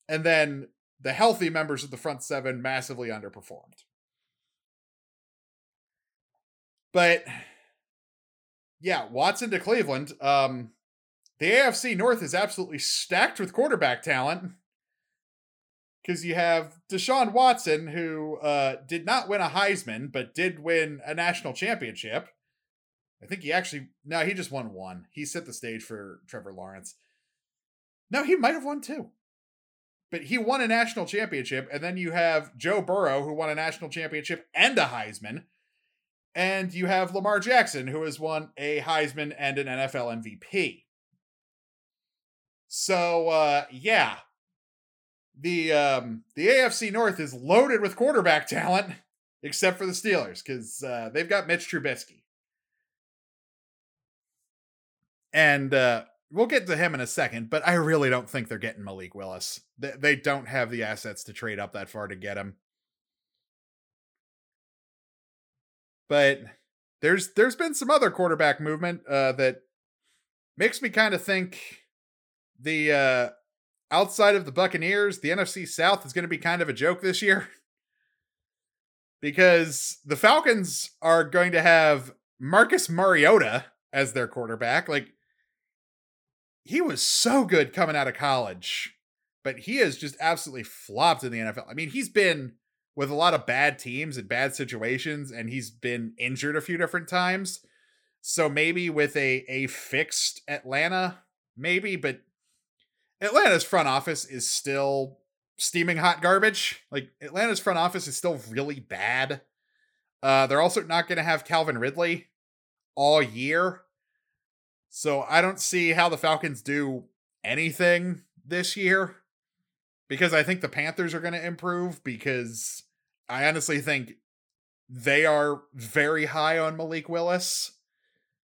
And 0.08 0.24
then 0.24 0.68
the 1.00 1.12
healthy 1.12 1.48
members 1.48 1.84
of 1.84 1.90
the 1.90 1.96
front 1.96 2.22
seven 2.22 2.60
massively 2.60 3.08
underperformed. 3.08 3.84
But 6.92 7.24
yeah, 8.80 9.06
Watson 9.10 9.50
to 9.50 9.58
Cleveland. 9.58 10.12
Um, 10.20 10.70
the 11.38 11.50
AFC 11.50 11.96
North 11.96 12.22
is 12.22 12.34
absolutely 12.34 12.78
stacked 12.78 13.40
with 13.40 13.52
quarterback 13.52 14.02
talent 14.02 14.52
because 16.04 16.24
you 16.24 16.34
have 16.34 16.78
Deshaun 16.90 17.32
Watson, 17.32 17.86
who 17.86 18.36
uh, 18.38 18.76
did 18.86 19.06
not 19.06 19.28
win 19.28 19.40
a 19.40 19.48
Heisman, 19.48 20.12
but 20.12 20.34
did 20.34 20.58
win 20.58 21.00
a 21.04 21.14
national 21.14 21.54
championship. 21.54 22.28
I 23.22 23.26
think 23.26 23.42
he 23.42 23.52
actually, 23.52 23.88
no, 24.04 24.20
he 24.20 24.34
just 24.34 24.52
won 24.52 24.74
one. 24.74 25.06
He 25.10 25.24
set 25.24 25.46
the 25.46 25.52
stage 25.52 25.82
for 25.82 26.20
Trevor 26.26 26.52
Lawrence. 26.52 26.96
No, 28.10 28.22
he 28.22 28.36
might 28.36 28.52
have 28.52 28.64
won 28.64 28.82
two. 28.82 29.10
But 30.10 30.24
he 30.24 30.36
won 30.36 30.60
a 30.60 30.68
national 30.68 31.06
championship. 31.06 31.68
And 31.72 31.82
then 31.82 31.96
you 31.96 32.12
have 32.12 32.56
Joe 32.56 32.82
Burrow, 32.82 33.22
who 33.22 33.32
won 33.32 33.48
a 33.48 33.54
national 33.54 33.88
championship 33.88 34.46
and 34.54 34.78
a 34.78 34.84
Heisman. 34.84 35.44
And 36.34 36.74
you 36.74 36.86
have 36.86 37.14
Lamar 37.14 37.40
Jackson, 37.40 37.86
who 37.86 38.02
has 38.02 38.20
won 38.20 38.50
a 38.58 38.80
Heisman 38.80 39.34
and 39.38 39.56
an 39.56 39.66
NFL 39.66 40.22
MVP. 40.22 40.82
So 42.68 43.28
uh, 43.28 43.64
yeah, 43.70 44.16
the 45.38 45.72
um, 45.72 46.24
the 46.36 46.48
AFC 46.48 46.92
North 46.92 47.18
is 47.20 47.34
loaded 47.34 47.80
with 47.80 47.96
quarterback 47.96 48.46
talent, 48.46 48.94
except 49.42 49.78
for 49.78 49.86
the 49.86 49.92
Steelers 49.92 50.42
because 50.44 50.82
uh, 50.82 51.10
they've 51.12 51.28
got 51.28 51.46
Mitch 51.46 51.70
Trubisky, 51.70 52.22
and 55.32 55.74
uh, 55.74 56.04
we'll 56.30 56.46
get 56.46 56.66
to 56.66 56.76
him 56.76 56.94
in 56.94 57.00
a 57.00 57.06
second. 57.06 57.50
But 57.50 57.66
I 57.66 57.74
really 57.74 58.10
don't 58.10 58.28
think 58.30 58.48
they're 58.48 58.58
getting 58.58 58.84
Malik 58.84 59.14
Willis. 59.14 59.60
They, 59.78 59.92
they 59.98 60.16
don't 60.16 60.48
have 60.48 60.70
the 60.70 60.82
assets 60.82 61.24
to 61.24 61.32
trade 61.32 61.58
up 61.58 61.72
that 61.72 61.88
far 61.88 62.08
to 62.08 62.16
get 62.16 62.36
him. 62.36 62.56
But 66.08 66.42
there's 67.00 67.32
there's 67.34 67.56
been 67.56 67.74
some 67.74 67.90
other 67.90 68.10
quarterback 68.10 68.60
movement 68.60 69.06
uh, 69.08 69.32
that 69.32 69.62
makes 70.56 70.80
me 70.80 70.90
kind 70.90 71.14
of 71.14 71.22
think 71.22 71.80
the 72.60 72.92
uh, 72.92 73.28
outside 73.94 74.34
of 74.34 74.44
the 74.44 74.52
Buccaneers, 74.52 75.20
the 75.20 75.30
NFC 75.30 75.68
South 75.68 76.04
is 76.04 76.12
going 76.12 76.24
to 76.24 76.28
be 76.28 76.36
kind 76.36 76.60
of 76.60 76.68
a 76.68 76.72
joke 76.72 77.00
this 77.00 77.22
year. 77.22 77.48
because 79.22 80.00
the 80.04 80.16
Falcons 80.16 80.90
are 81.00 81.22
going 81.22 81.52
to 81.52 81.62
have 81.62 82.12
Marcus 82.40 82.90
Mariota 82.90 83.66
as 83.92 84.12
their 84.12 84.26
quarterback. 84.26 84.88
Like, 84.88 85.12
he 86.64 86.80
was 86.80 87.00
so 87.00 87.44
good 87.44 87.72
coming 87.72 87.94
out 87.94 88.08
of 88.08 88.14
college, 88.14 88.96
but 89.44 89.60
he 89.60 89.76
has 89.76 89.96
just 89.96 90.16
absolutely 90.20 90.64
flopped 90.64 91.22
in 91.22 91.30
the 91.30 91.38
NFL. 91.38 91.70
I 91.70 91.74
mean, 91.74 91.90
he's 91.90 92.08
been 92.08 92.54
with 92.96 93.10
a 93.10 93.14
lot 93.14 93.32
of 93.32 93.46
bad 93.46 93.78
teams 93.78 94.16
and 94.16 94.28
bad 94.28 94.56
situations, 94.56 95.30
and 95.30 95.48
he's 95.48 95.70
been 95.70 96.14
injured 96.18 96.56
a 96.56 96.60
few 96.60 96.76
different 96.76 97.08
times. 97.08 97.60
So 98.20 98.48
maybe 98.48 98.90
with 98.90 99.16
a 99.16 99.44
a 99.48 99.68
fixed 99.68 100.42
Atlanta, 100.48 101.18
maybe, 101.56 101.96
but 101.96 102.20
Atlanta's 103.20 103.64
front 103.64 103.88
office 103.88 104.24
is 104.24 104.48
still 104.48 105.18
steaming 105.56 105.96
hot 105.96 106.20
garbage. 106.20 106.82
Like 106.90 107.10
Atlanta's 107.20 107.60
front 107.60 107.78
office 107.78 108.06
is 108.06 108.16
still 108.16 108.40
really 108.50 108.80
bad. 108.80 109.42
Uh, 110.22 110.46
they're 110.46 110.60
also 110.60 110.82
not 110.82 111.06
going 111.06 111.18
to 111.18 111.22
have 111.22 111.44
Calvin 111.44 111.78
Ridley 111.78 112.28
all 112.94 113.22
year. 113.22 113.82
So 114.88 115.24
I 115.28 115.40
don't 115.40 115.60
see 115.60 115.90
how 115.90 116.08
the 116.08 116.16
Falcons 116.16 116.62
do 116.62 117.04
anything 117.42 118.22
this 118.44 118.76
year 118.76 119.16
because 120.08 120.32
I 120.32 120.42
think 120.42 120.60
the 120.60 120.68
Panthers 120.68 121.14
are 121.14 121.20
going 121.20 121.34
to 121.34 121.44
improve 121.44 122.02
because 122.04 122.84
I 123.28 123.46
honestly 123.46 123.80
think 123.80 124.14
they 124.88 125.26
are 125.26 125.62
very 125.74 126.26
high 126.26 126.58
on 126.58 126.76
Malik 126.76 127.08
Willis. 127.08 127.72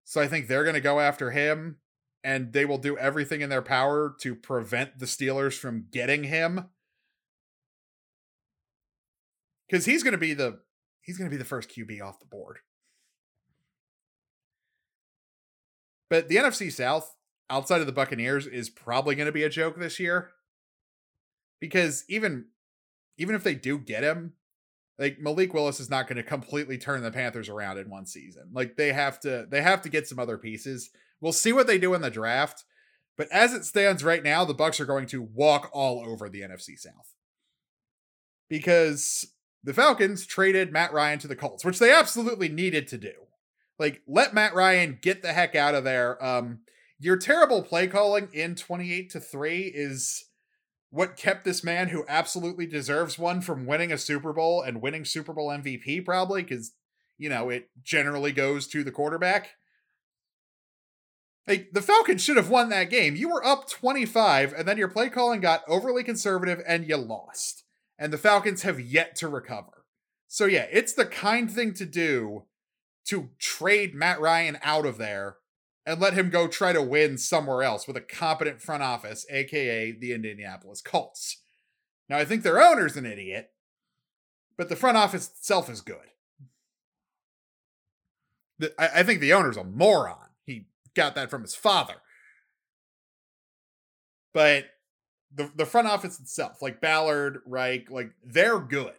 So 0.06 0.22
I 0.22 0.28
think 0.28 0.48
they're 0.48 0.64
going 0.64 0.76
to 0.76 0.82
go 0.82 1.00
after 1.00 1.32
him 1.32 1.78
and 2.24 2.54
they 2.54 2.66
will 2.66 2.78
do 2.78 2.98
everything 2.98 3.42
in 3.42 3.50
their 3.50 3.62
power 3.62 4.16
to 4.22 4.36
prevent 4.36 5.00
the 5.00 5.06
Steelers 5.06 5.58
from 5.58 5.88
getting 5.92 6.26
him. 6.26 6.70
Cuz 9.72 9.86
he's 9.86 10.04
going 10.04 10.14
to 10.14 10.18
be 10.18 10.34
the 10.34 10.62
he's 11.02 11.18
going 11.18 11.30
to 11.30 11.34
be 11.34 11.38
the 11.38 11.46
first 11.46 11.70
QB 11.70 12.02
off 12.02 12.20
the 12.20 12.26
board. 12.26 12.60
But 16.10 16.28
the 16.28 16.38
NFC 16.38 16.72
South 16.72 17.16
outside 17.50 17.82
of 17.82 17.88
the 17.88 17.94
Buccaneers 17.94 18.48
is 18.48 18.70
probably 18.70 19.16
going 19.16 19.28
to 19.28 19.32
be 19.32 19.44
a 19.44 19.50
joke 19.50 19.78
this 19.78 20.00
year. 20.00 20.32
Because 21.60 22.04
even 22.10 22.46
even 23.18 23.36
if 23.36 23.44
they 23.44 23.56
do 23.56 23.78
get 23.78 24.04
him, 24.04 24.34
like 25.00 25.18
Malik 25.20 25.54
Willis 25.54 25.80
is 25.80 25.90
not 25.90 26.08
going 26.08 26.18
to 26.18 26.24
completely 26.24 26.78
turn 26.78 27.02
the 27.02 27.12
Panthers 27.12 27.48
around 27.48 27.78
in 27.78 27.90
one 27.90 28.06
season. 28.06 28.50
Like 28.52 28.76
they 28.76 28.92
have 28.92 29.20
to 29.22 29.48
they 29.50 29.62
have 29.62 29.82
to 29.84 29.90
get 29.90 30.08
some 30.08 30.20
other 30.20 30.38
pieces. 30.38 30.90
We'll 31.22 31.32
see 31.32 31.54
what 31.54 31.68
they 31.68 31.78
do 31.78 31.94
in 31.94 32.02
the 32.02 32.12
draft, 32.12 32.66
but 33.18 33.30
as 33.32 33.54
it 33.54 33.66
stands 33.66 34.04
right 34.04 34.24
now, 34.24 34.46
the 34.46 34.54
Bucs 34.54 34.80
are 34.80 34.86
going 34.86 35.08
to 35.08 35.22
walk 35.22 35.70
all 35.74 36.04
over 36.06 36.30
the 36.30 36.42
NFC 36.42 36.78
South. 36.78 37.16
Because 38.50 39.26
the 39.64 39.74
Falcons 39.74 40.26
traded 40.26 40.72
Matt 40.72 40.94
Ryan 40.94 41.20
to 41.20 41.28
the 41.28 41.36
Colts, 41.36 41.66
which 41.66 41.80
they 41.80 41.92
absolutely 41.92 42.50
needed 42.50 42.88
to 42.90 42.98
do. 42.98 43.14
Like 43.78 44.02
let 44.06 44.34
Matt 44.34 44.54
Ryan 44.54 45.00
get 45.02 45.22
the 45.22 45.34
heck 45.34 45.56
out 45.56 45.76
of 45.76 45.86
there. 45.86 46.24
Um 46.24 46.60
your 47.02 47.16
terrible 47.16 47.64
play 47.64 47.88
calling 47.88 48.28
in 48.34 48.56
28 48.56 49.10
to 49.12 49.22
3 49.22 49.72
is 49.74 50.26
what 50.92 51.18
kept 51.18 51.46
this 51.46 51.64
man 51.64 51.90
who 51.90 52.06
absolutely 52.08 52.66
deserves 52.66 53.20
one 53.20 53.42
from 53.42 53.66
winning 53.66 53.92
a 53.92 53.98
Super 53.98 54.34
Bowl 54.34 54.62
and 54.62 54.82
winning 54.82 55.06
Super 55.06 55.34
Bowl 55.34 55.50
MVP, 55.50 56.04
probably, 56.04 56.42
because, 56.42 56.72
you 57.18 57.30
know, 57.30 57.50
it 57.50 57.70
generally 57.84 58.32
goes 58.32 58.68
to 58.68 58.84
the 58.84 58.92
quarterback. 58.92 59.52
Like, 61.48 61.70
the 61.74 61.82
Falcons 61.82 62.24
should 62.24 62.38
have 62.38 62.50
won 62.50 62.70
that 62.70 62.90
game. 62.90 63.16
You 63.16 63.30
were 63.30 63.46
up 63.46 63.70
25, 63.70 64.54
and 64.54 64.68
then 64.68 64.78
your 64.78 64.88
play 64.88 65.10
calling 65.10 65.42
got 65.42 65.64
overly 65.68 66.04
conservative 66.04 66.62
and 66.68 66.88
you 66.88 66.98
lost. 66.98 67.64
And 67.98 68.14
the 68.14 68.18
Falcons 68.18 68.64
have 68.64 68.80
yet 68.80 69.16
to 69.18 69.28
recover. 69.28 69.86
So, 70.28 70.46
yeah, 70.46 70.68
it's 70.72 70.94
the 70.94 71.06
kind 71.06 71.52
thing 71.52 71.74
to 71.74 71.86
do 71.86 72.46
to 73.06 73.30
trade 73.40 73.96
Matt 73.96 74.20
Ryan 74.20 74.60
out 74.62 74.86
of 74.86 74.98
there 74.98 75.38
and 75.90 76.00
let 76.00 76.14
him 76.14 76.30
go 76.30 76.48
try 76.48 76.72
to 76.72 76.84
win 76.84 77.18
somewhere 77.18 77.64
else 77.64 77.88
with 77.88 77.98
a 77.98 78.02
competent 78.02 78.62
front 78.62 78.84
office, 78.84 79.26
aka 79.32 79.92
the 79.92 80.14
Indianapolis 80.14 80.84
Colts. 80.84 81.42
Now, 82.08 82.20
I 82.20 82.26
think 82.26 82.44
their 82.44 82.62
owner's 82.62 82.96
an 82.96 83.08
idiot, 83.08 83.50
but 84.56 84.70
the 84.70 84.76
front 84.76 84.98
office 84.98 85.28
itself 85.28 85.68
is 85.68 85.82
good. 85.82 85.98
I 88.78 89.02
think 89.02 89.20
the 89.20 89.34
owner's 89.34 89.58
a 89.58 89.64
moron. 89.64 90.30
He 90.46 90.68
got 90.96 91.16
that 91.16 91.32
from 91.32 91.42
his 91.42 91.56
father. 91.56 91.96
But 94.32 94.66
the 95.34 95.52
the 95.56 95.66
front 95.66 95.88
office 95.88 96.20
itself, 96.20 96.62
like 96.62 96.82
Ballard, 96.82 97.40
Reich, 97.48 97.90
like 97.90 98.12
they're 98.24 98.60
good. 98.60 98.94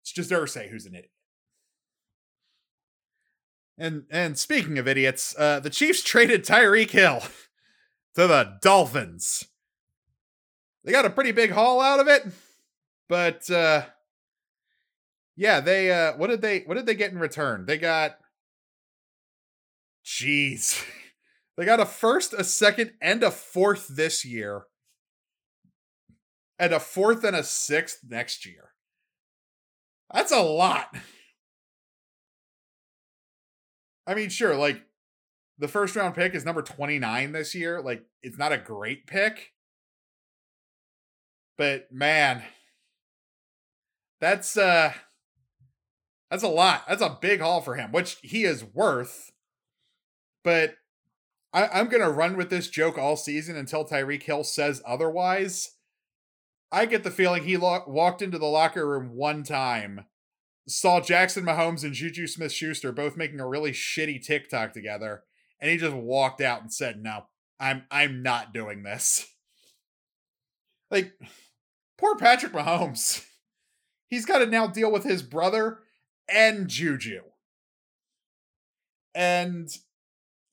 It's 0.00 0.12
just 0.12 0.30
Irsay 0.30 0.70
who's 0.70 0.86
an 0.86 0.94
idiot. 0.94 1.10
And 3.78 4.04
and 4.10 4.38
speaking 4.38 4.78
of 4.78 4.88
idiots, 4.88 5.34
uh, 5.38 5.60
the 5.60 5.70
Chiefs 5.70 6.02
traded 6.02 6.44
Tyreek 6.44 6.90
Hill 6.90 7.20
to 8.14 8.26
the 8.26 8.58
Dolphins. 8.62 9.44
They 10.84 10.92
got 10.92 11.04
a 11.04 11.10
pretty 11.10 11.32
big 11.32 11.50
haul 11.50 11.80
out 11.80 12.00
of 12.00 12.08
it, 12.08 12.24
but 13.08 13.50
uh, 13.50 13.82
yeah, 15.36 15.60
they 15.60 15.92
uh, 15.92 16.16
what 16.16 16.28
did 16.28 16.40
they 16.40 16.60
what 16.60 16.76
did 16.76 16.86
they 16.86 16.94
get 16.94 17.12
in 17.12 17.18
return? 17.18 17.66
They 17.66 17.78
got 17.78 18.18
jeez. 20.04 20.82
They 21.56 21.64
got 21.64 21.80
a 21.80 21.86
first, 21.86 22.34
a 22.34 22.44
second, 22.44 22.92
and 23.00 23.22
a 23.22 23.30
fourth 23.30 23.88
this 23.88 24.26
year. 24.26 24.64
And 26.58 26.74
a 26.74 26.80
fourth 26.80 27.24
and 27.24 27.34
a 27.34 27.42
sixth 27.42 28.00
next 28.06 28.44
year. 28.44 28.72
That's 30.12 30.32
a 30.32 30.42
lot. 30.42 30.94
I 34.06 34.14
mean, 34.14 34.28
sure, 34.28 34.54
like 34.54 34.82
the 35.58 35.68
first 35.68 35.96
round 35.96 36.14
pick 36.14 36.34
is 36.34 36.44
number 36.44 36.62
29 36.62 37.32
this 37.32 37.54
year. 37.54 37.80
Like, 37.80 38.04
it's 38.22 38.38
not 38.38 38.52
a 38.52 38.58
great 38.58 39.06
pick. 39.06 39.52
But 41.56 41.90
man, 41.90 42.42
that's 44.20 44.56
uh 44.56 44.92
that's 46.30 46.42
a 46.42 46.48
lot. 46.48 46.84
That's 46.88 47.02
a 47.02 47.18
big 47.20 47.40
haul 47.40 47.60
for 47.60 47.76
him, 47.76 47.92
which 47.92 48.18
he 48.22 48.44
is 48.44 48.64
worth. 48.64 49.32
But 50.44 50.74
I, 51.52 51.68
I'm 51.68 51.88
gonna 51.88 52.10
run 52.10 52.36
with 52.36 52.50
this 52.50 52.68
joke 52.68 52.98
all 52.98 53.16
season 53.16 53.56
until 53.56 53.84
Tyreek 53.84 54.22
Hill 54.22 54.44
says 54.44 54.82
otherwise. 54.86 55.72
I 56.72 56.84
get 56.84 57.04
the 57.04 57.10
feeling 57.10 57.44
he 57.44 57.56
lo- 57.56 57.84
walked 57.86 58.20
into 58.20 58.38
the 58.38 58.46
locker 58.46 58.86
room 58.86 59.14
one 59.14 59.44
time 59.44 60.04
saw 60.68 61.00
Jackson 61.00 61.44
Mahomes 61.44 61.84
and 61.84 61.94
Juju 61.94 62.26
Smith 62.26 62.52
Schuster 62.52 62.92
both 62.92 63.16
making 63.16 63.40
a 63.40 63.48
really 63.48 63.72
shitty 63.72 64.22
TikTok 64.24 64.72
together, 64.72 65.22
and 65.60 65.70
he 65.70 65.76
just 65.76 65.94
walked 65.94 66.40
out 66.40 66.62
and 66.62 66.72
said, 66.72 67.02
No, 67.02 67.26
I'm 67.60 67.84
I'm 67.90 68.22
not 68.22 68.52
doing 68.52 68.82
this. 68.82 69.26
Like, 70.88 71.14
poor 71.98 72.14
Patrick 72.14 72.52
Mahomes. 72.52 73.24
He's 74.08 74.24
got 74.24 74.38
to 74.38 74.46
now 74.46 74.68
deal 74.68 74.92
with 74.92 75.02
his 75.02 75.20
brother 75.20 75.80
and 76.28 76.68
Juju. 76.68 77.22
And 79.12 79.68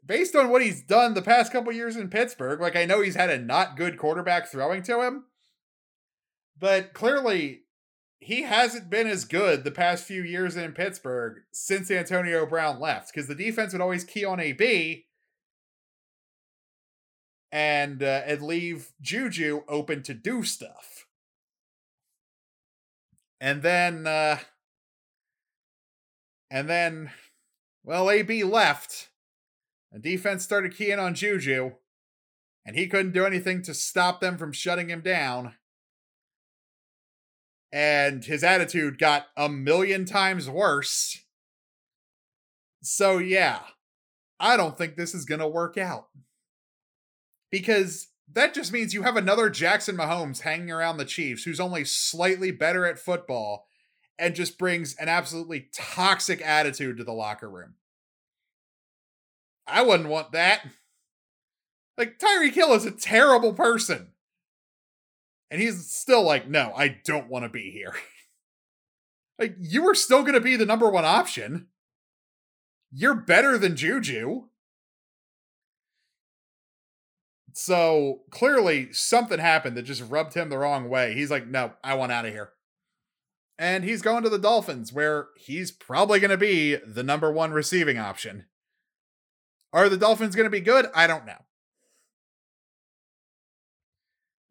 based 0.05 0.35
on 0.35 0.49
what 0.49 0.61
he's 0.61 0.81
done 0.81 1.13
the 1.13 1.21
past 1.21 1.51
couple 1.51 1.71
years 1.71 1.95
in 1.95 2.09
Pittsburgh, 2.09 2.59
like 2.59 2.75
I 2.75 2.85
know 2.85 3.01
he's 3.01 3.15
had 3.15 3.29
a 3.29 3.37
not 3.37 3.77
good 3.77 3.97
quarterback 3.97 4.47
throwing 4.47 4.81
to 4.83 5.03
him, 5.03 5.25
but 6.57 6.93
clearly 6.93 7.62
he 8.23 8.43
hasn't 8.43 8.89
been 8.89 9.07
as 9.07 9.25
good 9.25 9.63
the 9.63 9.71
past 9.71 10.05
few 10.05 10.23
years 10.23 10.55
in 10.55 10.71
Pittsburgh 10.71 11.41
since 11.51 11.91
Antonio 11.91 12.45
Brown 12.45 12.79
left 12.79 13.13
because 13.13 13.27
the 13.27 13.35
defense 13.35 13.73
would 13.73 13.81
always 13.81 14.03
key 14.03 14.23
on 14.23 14.39
AB 14.39 15.05
and 17.51 18.01
uh, 18.01 18.21
and 18.25 18.41
leave 18.41 18.93
Juju 19.01 19.63
open 19.67 20.03
to 20.03 20.13
do 20.13 20.43
stuff. 20.43 21.05
And 23.41 23.61
then 23.61 24.07
uh 24.07 24.39
and 26.49 26.69
then 26.69 27.11
well 27.83 28.09
AB 28.09 28.43
left 28.45 29.09
and 29.91 30.01
defense 30.01 30.43
started 30.43 30.75
keying 30.75 30.99
on 30.99 31.13
Juju 31.13 31.73
and 32.65 32.77
he 32.77 32.87
couldn't 32.87 33.11
do 33.11 33.25
anything 33.25 33.61
to 33.63 33.73
stop 33.73 34.21
them 34.21 34.37
from 34.37 34.53
shutting 34.53 34.89
him 34.89 35.01
down 35.01 35.55
and 37.73 38.23
his 38.23 38.43
attitude 38.43 38.99
got 38.99 39.25
a 39.35 39.49
million 39.49 40.05
times 40.05 40.47
worse. 40.47 41.23
So, 42.83 43.17
yeah, 43.17 43.61
I 44.39 44.55
don't 44.57 44.77
think 44.77 44.95
this 44.95 45.15
is 45.15 45.25
going 45.25 45.41
to 45.41 45.47
work 45.47 45.75
out. 45.75 46.09
Because 47.49 48.09
that 48.31 48.53
just 48.53 48.71
means 48.71 48.93
you 48.93 49.01
have 49.01 49.17
another 49.17 49.49
Jackson 49.49 49.97
Mahomes 49.97 50.41
hanging 50.41 50.69
around 50.69 50.97
the 50.97 51.05
Chiefs 51.05 51.43
who's 51.43 51.59
only 51.59 51.83
slightly 51.83 52.51
better 52.51 52.85
at 52.85 52.99
football 52.99 53.65
and 54.19 54.35
just 54.35 54.59
brings 54.59 54.95
an 54.97 55.09
absolutely 55.09 55.69
toxic 55.73 56.41
attitude 56.45 56.97
to 56.97 57.03
the 57.03 57.11
locker 57.11 57.49
room. 57.49 57.73
I 59.65 59.81
wouldn't 59.81 60.09
want 60.09 60.31
that. 60.33 60.61
Like, 61.97 62.19
Tyreek 62.19 62.53
Hill 62.53 62.73
is 62.73 62.85
a 62.85 62.91
terrible 62.91 63.53
person. 63.53 64.12
And 65.53 65.61
he's 65.61 65.85
still 65.93 66.23
like, 66.23 66.49
no, 66.49 66.73
I 66.75 66.87
don't 67.05 67.29
want 67.29 67.45
to 67.45 67.49
be 67.49 67.69
here. 67.69 67.93
like, 69.39 69.55
you 69.59 69.87
are 69.87 69.93
still 69.93 70.23
going 70.23 70.33
to 70.33 70.41
be 70.41 70.55
the 70.55 70.65
number 70.65 70.89
one 70.89 71.05
option. 71.05 71.67
You're 72.91 73.13
better 73.13 73.59
than 73.59 73.75
Juju. 73.75 74.45
So 77.53 78.21
clearly 78.31 78.91
something 78.93 79.37
happened 79.37 79.77
that 79.77 79.83
just 79.83 80.09
rubbed 80.09 80.33
him 80.33 80.49
the 80.49 80.57
wrong 80.57 80.89
way. 80.89 81.13
He's 81.13 81.29
like, 81.29 81.45
no, 81.45 81.73
I 81.83 81.93
want 81.93 82.11
out 82.11 82.25
of 82.25 82.33
here. 82.33 82.53
And 83.59 83.83
he's 83.83 84.01
going 84.01 84.23
to 84.23 84.29
the 84.29 84.39
Dolphins, 84.39 84.91
where 84.91 85.27
he's 85.37 85.71
probably 85.71 86.19
going 86.19 86.31
to 86.31 86.37
be 86.37 86.77
the 86.77 87.03
number 87.03 87.31
one 87.31 87.51
receiving 87.51 87.99
option. 87.99 88.45
Are 89.71 89.87
the 89.87 89.97
Dolphins 89.97 90.35
going 90.35 90.47
to 90.47 90.49
be 90.49 90.61
good? 90.61 90.87
I 90.95 91.05
don't 91.05 91.27
know. 91.27 91.45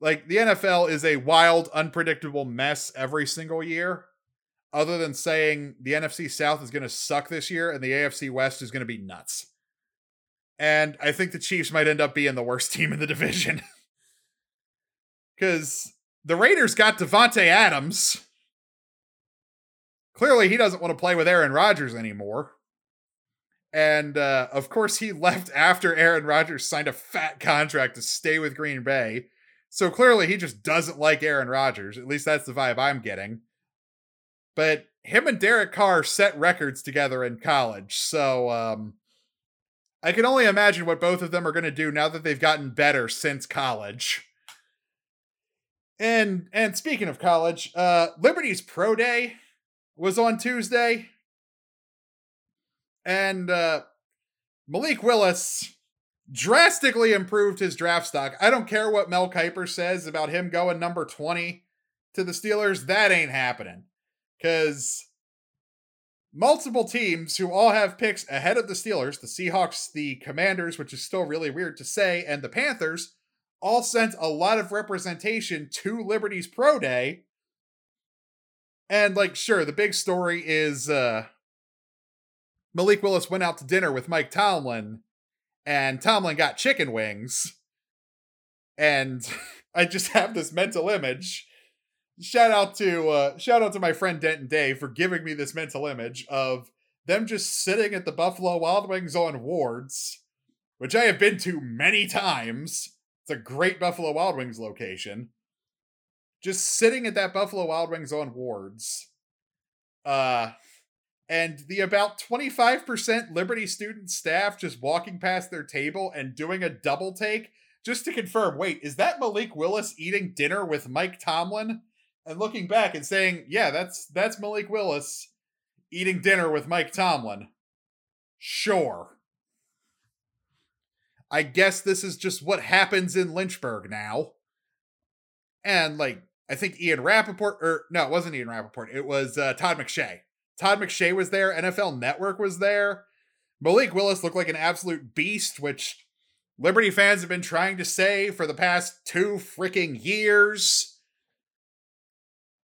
Like, 0.02 0.26
the 0.26 0.36
NFL 0.36 0.90
is 0.90 1.04
a 1.04 1.16
wild, 1.16 1.68
unpredictable 1.72 2.44
mess 2.44 2.92
every 2.96 3.26
single 3.26 3.62
year, 3.62 4.06
other 4.72 4.98
than 4.98 5.14
saying 5.14 5.76
the 5.80 5.92
NFC 5.92 6.30
South 6.30 6.62
is 6.62 6.70
going 6.70 6.82
to 6.82 6.88
suck 6.88 7.28
this 7.28 7.50
year 7.50 7.70
and 7.70 7.82
the 7.82 7.92
AFC 7.92 8.28
West 8.30 8.60
is 8.60 8.70
going 8.70 8.80
to 8.80 8.86
be 8.86 8.98
nuts. 8.98 9.46
And 10.58 10.96
I 11.00 11.12
think 11.12 11.32
the 11.32 11.38
Chiefs 11.38 11.72
might 11.72 11.88
end 11.88 12.00
up 12.00 12.14
being 12.14 12.34
the 12.34 12.42
worst 12.42 12.72
team 12.72 12.92
in 12.92 12.98
the 13.00 13.06
division. 13.06 13.62
Because 15.34 15.92
the 16.24 16.36
Raiders 16.36 16.76
got 16.76 16.98
Davante 16.98 17.48
Adams. 17.48 18.24
Clearly, 20.14 20.48
he 20.48 20.56
doesn't 20.56 20.80
want 20.80 20.92
to 20.92 21.00
play 21.00 21.16
with 21.16 21.26
Aaron 21.26 21.50
Rodgers 21.50 21.96
anymore. 21.96 22.52
And 23.72 24.16
uh, 24.16 24.48
of 24.52 24.68
course, 24.68 24.98
he 24.98 25.10
left 25.10 25.50
after 25.52 25.96
Aaron 25.96 26.24
Rodgers 26.24 26.68
signed 26.68 26.86
a 26.86 26.92
fat 26.92 27.40
contract 27.40 27.96
to 27.96 28.02
stay 28.02 28.38
with 28.38 28.54
Green 28.54 28.84
Bay. 28.84 29.26
So 29.74 29.88
clearly, 29.90 30.26
he 30.26 30.36
just 30.36 30.62
doesn't 30.62 30.98
like 30.98 31.22
Aaron 31.22 31.48
Rodgers. 31.48 31.96
At 31.96 32.06
least 32.06 32.26
that's 32.26 32.44
the 32.44 32.52
vibe 32.52 32.76
I'm 32.76 33.00
getting. 33.00 33.40
But 34.54 34.88
him 35.02 35.26
and 35.26 35.40
Derek 35.40 35.72
Carr 35.72 36.04
set 36.04 36.38
records 36.38 36.82
together 36.82 37.24
in 37.24 37.38
college. 37.38 37.96
So 37.96 38.50
um, 38.50 38.92
I 40.02 40.12
can 40.12 40.26
only 40.26 40.44
imagine 40.44 40.84
what 40.84 41.00
both 41.00 41.22
of 41.22 41.30
them 41.30 41.46
are 41.46 41.52
going 41.52 41.64
to 41.64 41.70
do 41.70 41.90
now 41.90 42.10
that 42.10 42.22
they've 42.22 42.38
gotten 42.38 42.68
better 42.68 43.08
since 43.08 43.46
college. 43.46 44.28
And 45.98 46.48
and 46.52 46.76
speaking 46.76 47.08
of 47.08 47.18
college, 47.18 47.72
uh 47.74 48.08
Liberty's 48.20 48.60
pro 48.60 48.94
day 48.94 49.36
was 49.96 50.18
on 50.18 50.36
Tuesday. 50.36 51.08
And 53.06 53.48
uh 53.48 53.82
Malik 54.68 55.02
Willis 55.02 55.74
drastically 56.30 57.12
improved 57.12 57.58
his 57.58 57.76
draft 57.76 58.06
stock. 58.06 58.34
I 58.40 58.50
don't 58.50 58.68
care 58.68 58.90
what 58.90 59.10
Mel 59.10 59.30
Kiper 59.30 59.68
says 59.68 60.06
about 60.06 60.28
him 60.30 60.50
going 60.50 60.78
number 60.78 61.04
20 61.04 61.64
to 62.14 62.24
the 62.24 62.32
Steelers. 62.32 62.86
That 62.86 63.10
ain't 63.10 63.30
happening. 63.30 63.84
Cause 64.42 65.06
multiple 66.34 66.84
teams 66.84 67.36
who 67.36 67.52
all 67.52 67.70
have 67.70 67.98
picks 67.98 68.28
ahead 68.30 68.56
of 68.56 68.68
the 68.68 68.74
Steelers, 68.74 69.20
the 69.20 69.26
Seahawks, 69.26 69.92
the 69.92 70.16
Commanders, 70.16 70.78
which 70.78 70.92
is 70.92 71.02
still 71.02 71.24
really 71.24 71.50
weird 71.50 71.76
to 71.76 71.84
say, 71.84 72.24
and 72.26 72.42
the 72.42 72.48
Panthers 72.48 73.14
all 73.60 73.82
sent 73.82 74.14
a 74.18 74.28
lot 74.28 74.58
of 74.58 74.72
representation 74.72 75.68
to 75.70 76.02
Liberty's 76.02 76.46
Pro 76.46 76.78
Day. 76.78 77.24
And 78.90 79.14
like 79.14 79.36
sure, 79.36 79.64
the 79.64 79.72
big 79.72 79.94
story 79.94 80.42
is 80.44 80.90
uh 80.90 81.26
Malik 82.74 83.02
Willis 83.02 83.30
went 83.30 83.42
out 83.42 83.58
to 83.58 83.64
dinner 83.64 83.92
with 83.92 84.08
Mike 84.08 84.30
Tomlin 84.30 85.00
and 85.64 86.00
Tomlin 86.00 86.36
got 86.36 86.56
chicken 86.56 86.92
wings. 86.92 87.58
And 88.76 89.26
I 89.74 89.84
just 89.84 90.08
have 90.08 90.34
this 90.34 90.52
mental 90.52 90.88
image 90.88 91.46
shout 92.20 92.50
out 92.50 92.74
to 92.76 93.08
uh 93.08 93.38
shout 93.38 93.62
out 93.62 93.72
to 93.72 93.80
my 93.80 93.92
friend 93.92 94.20
Denton 94.20 94.46
Day 94.46 94.74
for 94.74 94.88
giving 94.88 95.24
me 95.24 95.34
this 95.34 95.54
mental 95.54 95.86
image 95.86 96.26
of 96.28 96.70
them 97.06 97.26
just 97.26 97.62
sitting 97.64 97.94
at 97.94 98.04
the 98.04 98.12
Buffalo 98.12 98.58
Wild 98.58 98.88
Wings 98.88 99.16
on 99.16 99.42
Wards, 99.42 100.22
which 100.78 100.94
I 100.94 101.04
have 101.04 101.18
been 101.18 101.36
to 101.38 101.60
many 101.60 102.06
times. 102.06 102.96
It's 103.22 103.30
a 103.30 103.36
great 103.36 103.80
Buffalo 103.80 104.12
Wild 104.12 104.36
Wings 104.36 104.60
location. 104.60 105.30
Just 106.42 106.64
sitting 106.64 107.06
at 107.06 107.14
that 107.14 107.34
Buffalo 107.34 107.66
Wild 107.66 107.90
Wings 107.90 108.12
on 108.12 108.34
Wards. 108.34 109.08
Uh 110.04 110.52
and 111.28 111.60
the 111.68 111.80
about 111.80 112.20
25% 112.20 113.34
Liberty 113.34 113.66
student 113.66 114.10
staff 114.10 114.58
just 114.58 114.82
walking 114.82 115.18
past 115.18 115.50
their 115.50 115.62
table 115.62 116.12
and 116.14 116.34
doing 116.34 116.62
a 116.62 116.68
double 116.68 117.12
take 117.12 117.50
just 117.84 118.04
to 118.04 118.12
confirm 118.12 118.58
wait, 118.58 118.80
is 118.82 118.96
that 118.96 119.18
Malik 119.18 119.56
Willis 119.56 119.94
eating 119.98 120.32
dinner 120.36 120.64
with 120.64 120.88
Mike 120.88 121.18
Tomlin? 121.18 121.82
and 122.24 122.38
looking 122.38 122.66
back 122.66 122.94
and 122.94 123.04
saying, 123.04 123.46
"Yeah, 123.48 123.70
that's 123.70 124.06
that's 124.06 124.40
Malik 124.40 124.68
Willis 124.68 125.28
eating 125.90 126.20
dinner 126.20 126.50
with 126.50 126.68
Mike 126.68 126.92
Tomlin." 126.92 127.48
Sure. 128.38 129.18
I 131.30 131.42
guess 131.42 131.80
this 131.80 132.04
is 132.04 132.16
just 132.16 132.42
what 132.42 132.62
happens 132.62 133.16
in 133.16 133.34
Lynchburg 133.34 133.90
now. 133.90 134.32
And 135.64 135.96
like, 135.96 136.22
I 136.50 136.56
think 136.56 136.78
Ian 136.78 137.00
Rapoport, 137.02 137.58
or 137.62 137.84
no, 137.90 138.04
it 138.04 138.10
wasn't 138.10 138.34
Ian 138.34 138.50
Rapoport. 138.50 138.90
It 138.92 139.06
was 139.06 139.38
uh, 139.38 139.54
Todd 139.54 139.78
McShay. 139.78 140.20
Todd 140.62 140.80
McShay 140.80 141.12
was 141.12 141.30
there. 141.30 141.52
NFL 141.52 141.98
Network 141.98 142.38
was 142.38 142.60
there. 142.60 143.06
Malik 143.60 143.92
Willis 143.92 144.22
looked 144.22 144.36
like 144.36 144.48
an 144.48 144.54
absolute 144.54 145.12
beast, 145.12 145.58
which 145.58 146.06
Liberty 146.56 146.88
fans 146.88 147.20
have 147.20 147.28
been 147.28 147.42
trying 147.42 147.76
to 147.78 147.84
say 147.84 148.30
for 148.30 148.46
the 148.46 148.54
past 148.54 149.04
two 149.04 149.40
freaking 149.40 149.98
years. 150.00 151.00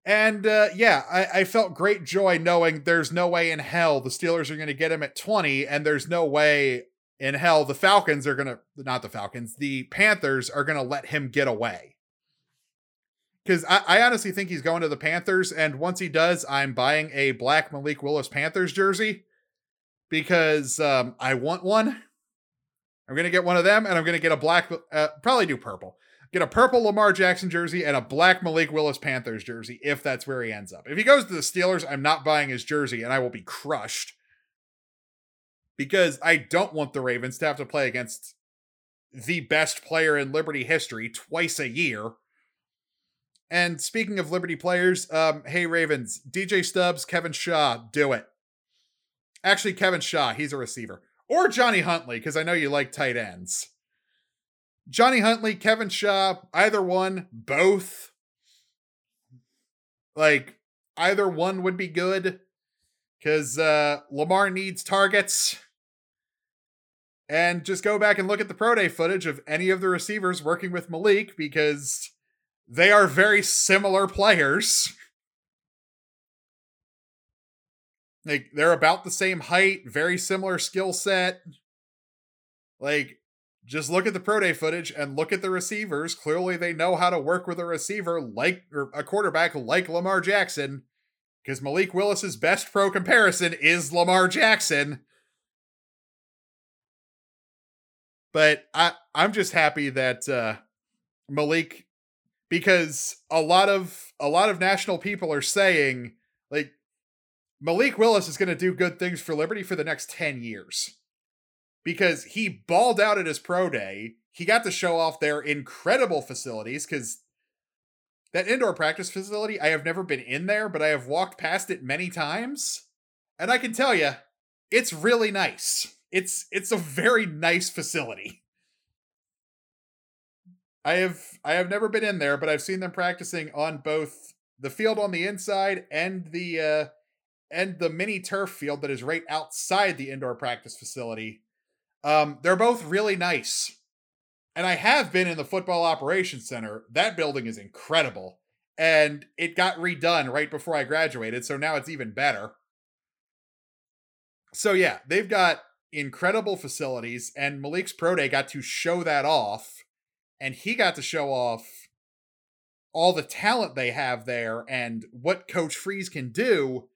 And 0.05 0.47
uh, 0.47 0.69
yeah, 0.77 1.03
I, 1.11 1.41
I, 1.41 1.45
felt 1.45 1.75
great 1.75 2.05
joy 2.05 2.39
knowing 2.39 2.85
there's 2.85 3.11
no 3.11 3.27
way 3.27 3.51
in 3.51 3.59
hell 3.59 4.01
the 4.01 4.11
Steelers 4.11 4.49
are 4.49 4.57
going 4.57 4.69
to 4.69 4.75
get 4.75 4.93
him 4.93 5.03
at 5.03 5.17
20, 5.17 5.67
and 5.67 5.85
there's 5.85 6.09
no 6.09 6.25
way 6.25 6.85
in 7.19 7.35
hell 7.35 7.65
the 7.65 7.75
Falcons 7.75 8.29
are 8.29 8.37
going 8.37 8.47
to, 8.47 8.61
not 8.77 9.03
the 9.03 9.09
Falcons, 9.09 9.57
the 9.57 9.83
Panthers 9.85 10.49
are 10.49 10.65
going 10.65 10.79
to 10.79 10.89
let 10.89 11.07
him 11.07 11.29
get 11.29 11.49
away. 11.49 11.97
Because 13.49 13.65
I, 13.65 13.81
I, 13.89 14.03
honestly 14.03 14.31
think 14.31 14.51
he's 14.51 14.61
going 14.61 14.83
to 14.83 14.89
the 14.89 14.97
Panthers, 14.99 15.53
and 15.53 15.77
once 15.79 16.01
he 16.01 16.11
does, 16.11 16.45
I'm 16.51 16.75
buying 16.75 17.11
a 17.15 17.31
black 17.31 17.73
Malik 17.73 18.03
Willis 18.03 18.29
Panthers 18.29 18.75
jersey 18.75 19.25
because 20.11 20.79
um, 20.79 21.15
I 21.19 21.33
want 21.33 21.65
one. 21.65 22.03
I'm 23.09 23.15
going 23.15 23.25
to 23.25 23.31
get 23.31 23.45
one 23.45 23.57
of 23.57 23.65
them, 23.65 23.87
and 23.87 23.97
I'm 23.97 24.05
going 24.05 24.17
to 24.17 24.21
get 24.21 24.33
a 24.33 24.37
black, 24.37 24.71
uh, 24.93 25.09
probably 25.23 25.47
do 25.47 25.57
purple 25.57 25.97
get 26.31 26.43
a 26.43 26.47
purple 26.47 26.83
Lamar 26.83 27.15
Jackson 27.15 27.49
jersey 27.49 27.87
and 27.87 27.97
a 27.97 28.03
black 28.03 28.43
Malik 28.43 28.71
Willis 28.71 28.99
Panthers 28.99 29.43
jersey 29.43 29.81
if 29.83 30.03
that's 30.03 30.27
where 30.27 30.43
he 30.43 30.53
ends 30.53 30.75
up. 30.75 30.85
If 30.87 30.99
he 30.99 31.03
goes 31.03 31.25
to 31.25 31.33
the 31.33 31.41
Steelers, 31.41 31.91
I'm 31.91 32.03
not 32.03 32.23
buying 32.23 32.51
his 32.51 32.65
jersey 32.65 33.03
and 33.03 33.13
I 33.13 33.19
will 33.19 33.31
be 33.31 33.41
crushed 33.41 34.13
because 35.77 36.19
I 36.23 36.37
don't 36.37 36.75
want 36.75 36.93
the 36.93 37.01
Ravens 37.01 37.39
to 37.39 37.47
have 37.47 37.57
to 37.57 37.65
play 37.65 37.89
against 37.89 38.35
the 39.11 39.41
best 39.41 39.85
player 39.85 40.19
in 40.19 40.33
Liberty 40.33 40.65
history 40.65 41.09
twice 41.09 41.59
a 41.59 41.69
year. 41.69 42.11
And 43.51 43.81
speaking 43.81 44.19
of 44.19 44.31
Liberty 44.31 44.57
players, 44.57 45.11
um, 45.11 45.43
hey 45.47 45.67
Ravens, 45.67 46.21
DJ 46.29 46.65
Stubbs, 46.65 47.05
Kevin 47.05 47.33
Shaw, 47.33 47.85
do 47.93 48.13
it. 48.13 48.27
Actually, 49.43 49.75
Kevin 49.75 50.01
Shaw, 50.01 50.35
he's 50.35 50.53
a 50.53 50.57
receiver. 50.57 51.03
Or 51.29 51.49
Johnny 51.49 51.81
Huntley, 51.81 52.19
because 52.19 52.37
I 52.37 52.43
know 52.43 52.53
you 52.53 52.71
like 52.71 52.93
tight 52.93 53.17
ends. 53.17 53.69
Johnny 54.89 55.21
Huntley, 55.21 55.55
Kevin 55.55 55.89
Shaw, 55.89 56.37
either 56.53 56.83
one, 56.83 57.29
both. 57.33 58.13
Like, 60.17 60.59
either 60.97 61.29
one 61.29 61.63
would 61.63 61.77
be 61.77 61.89
good. 61.89 62.41
Because 63.19 63.59
uh, 63.59 64.01
Lamar 64.11 64.51
needs 64.51 64.83
targets. 64.83 65.59
And 67.29 67.65
just 67.65 67.85
go 67.85 67.99
back 67.99 68.19
and 68.19 68.27
look 68.27 68.41
at 68.41 68.49
the 68.49 68.55
Pro 68.55 68.75
Day 68.75 68.89
footage 68.89 69.27
of 69.27 69.41
any 69.47 69.69
of 69.69 69.83
the 69.83 69.89
receivers 69.89 70.43
working 70.43 70.73
with 70.73 70.89
Malik 70.89 71.37
because 71.37 72.11
they 72.69 72.91
are 72.91 73.07
very 73.07 73.43
similar 73.43 74.07
players. 74.07 74.93
Like, 78.25 78.51
they're 78.53 78.73
about 78.73 79.05
the 79.05 79.11
same 79.11 79.41
height, 79.41 79.83
very 79.87 80.19
similar 80.19 80.59
skill 80.59 80.93
set. 80.93 81.41
Like, 82.79 83.21
just 83.65 83.91
look 83.91 84.07
at 84.07 84.13
the 84.13 84.21
pro 84.21 84.41
day 84.41 84.53
footage 84.53 84.91
and 84.91 85.17
look 85.17 85.33
at 85.33 85.43
the 85.43 85.51
receivers. 85.51 86.15
Clearly, 86.15 86.57
they 86.57 86.73
know 86.73 86.97
how 86.97 87.11
to 87.11 87.19
work 87.19 87.47
with 87.47 87.59
a 87.59 87.65
receiver 87.65 88.21
like 88.21 88.65
or 88.73 88.91
a 88.95 89.03
quarterback 89.03 89.55
like 89.55 89.89
Lamar 89.89 90.21
Jackson, 90.21 90.85
because 91.43 91.63
Malik 91.63 91.95
Willis's 91.95 92.37
best 92.37 92.73
pro 92.73 92.91
comparison 92.91 93.55
is 93.55 93.93
Lamar 93.93 94.29
Jackson. 94.29 95.01
But 98.33 98.65
I 98.73 98.93
I'm 99.15 99.33
just 99.33 99.53
happy 99.53 99.91
that 99.91 100.29
uh, 100.29 100.57
Malik, 101.29 101.87
because 102.49 103.17
a 103.31 103.41
lot 103.41 103.69
of 103.69 104.13
a 104.21 104.29
lot 104.29 104.49
of 104.49 104.61
national 104.61 104.99
people 104.99 105.33
are 105.33 105.43
saying 105.43 106.15
like 106.51 106.73
Malik 107.61 107.99
Willis 107.99 108.29
is 108.29 108.37
going 108.37 108.49
to 108.49 108.55
do 108.55 108.75
good 108.75 108.99
things 108.99 109.21
for 109.21 109.35
Liberty 109.35 109.63
for 109.63 109.77
the 109.77 109.85
next 109.85 110.11
ten 110.11 110.43
years 110.43 110.97
because 111.85 112.25
he 112.25 112.49
balled 112.49 113.01
out 113.01 113.19
at 113.19 113.27
his 113.27 113.39
pro 113.39 113.71
day. 113.71 114.15
He 114.33 114.45
got 114.45 114.63
to 114.65 114.71
show 114.71 114.99
off 114.99 115.21
their 115.21 115.41
incredible 115.41 116.23
facilities 116.23 116.87
because 116.87 117.23
that 118.33 118.47
indoor 118.47 118.75
practice 118.75 119.11
facility, 119.11 119.61
I 119.61 119.69
have 119.69 119.85
never 119.85 120.03
been 120.03 120.21
in 120.21 120.47
there, 120.47 120.69
but 120.69 120.83
I 120.83 120.89
have 120.89 121.07
walked 121.07 121.39
past 121.39 121.71
it 121.71 121.83
many 121.83 122.11
times. 122.11 122.83
And 123.39 123.51
I 123.51 123.59
can 123.59 123.73
tell 123.73 123.95
you, 123.95 124.13
it's 124.71 124.93
really 124.93 125.31
nice. 125.31 125.95
It's 126.13 126.47
it's 126.51 126.73
a 126.73 126.77
very 126.77 127.27
nice 127.27 127.71
facility. 127.71 128.43
I 130.85 130.95
have 130.95 131.23
I 131.45 131.55
have 131.55 131.69
never 131.69 131.89
been 131.89 132.05
in 132.05 132.19
there, 132.19 132.37
but 132.37 132.49
I've 132.49 132.63
seen 132.63 132.81
them 132.81 132.93
practicing 132.93 133.51
on 133.55 133.79
both 133.79 134.35
the 134.59 134.71
field 134.71 134.99
on 134.99 135.11
the 135.11 135.27
inside 135.27 135.85
and 135.91 136.29
the 136.33 136.61
uh 136.61 136.87
and 137.51 137.79
the 137.79 137.91
mini 137.91 138.21
turf 138.21 138.51
field 138.51 138.83
that 138.83 138.91
is 138.91 139.03
right 139.03 139.23
outside 139.29 139.97
the 139.97 140.11
indoor 140.11 140.35
practice 140.35 140.77
facility. 140.77 141.43
Um, 142.05 142.39
they're 142.43 142.57
both 142.57 142.85
really 142.85 143.17
nice. 143.17 143.75
And 144.55 144.67
I 144.67 144.75
have 144.75 145.13
been 145.13 145.29
in 145.29 145.37
the 145.37 145.45
football 145.45 145.85
operations 145.85 146.49
center. 146.49 146.85
That 146.91 147.17
building 147.17 147.47
is 147.47 147.59
incredible. 147.59 148.41
And 148.77 149.27
it 149.37 149.57
got 149.57 149.77
redone 149.77 150.33
right 150.33 150.51
before 150.51 150.77
I 150.77 150.85
graduated, 150.85 151.45
so 151.45 151.57
now 151.57 151.77
it's 151.77 151.89
even 151.89 152.13
better. 152.13 152.53
So 154.55 154.73
yeah, 154.73 154.99
they've 155.07 155.29
got 155.29 155.63
incredible 155.93 156.57
facilities, 156.57 157.33
and 157.37 157.61
Malik's 157.61 157.93
Pro 157.93 158.15
Day 158.15 158.29
got 158.29 158.49
to 158.49 158.63
show 158.63 159.03
that 159.03 159.25
off, 159.25 159.78
and 160.41 160.55
he 160.55 160.75
got 160.75 160.95
to 160.97 161.03
show 161.03 161.31
off 161.31 161.67
all 162.93 163.13
the 163.13 163.23
talent 163.23 163.75
they 163.75 163.91
have 163.91 164.25
there 164.25 164.65
and 164.69 165.07
what 165.11 165.49
Coach 165.49 165.77
Freeze 165.77 166.09
can 166.09 166.31
do. 166.31 166.89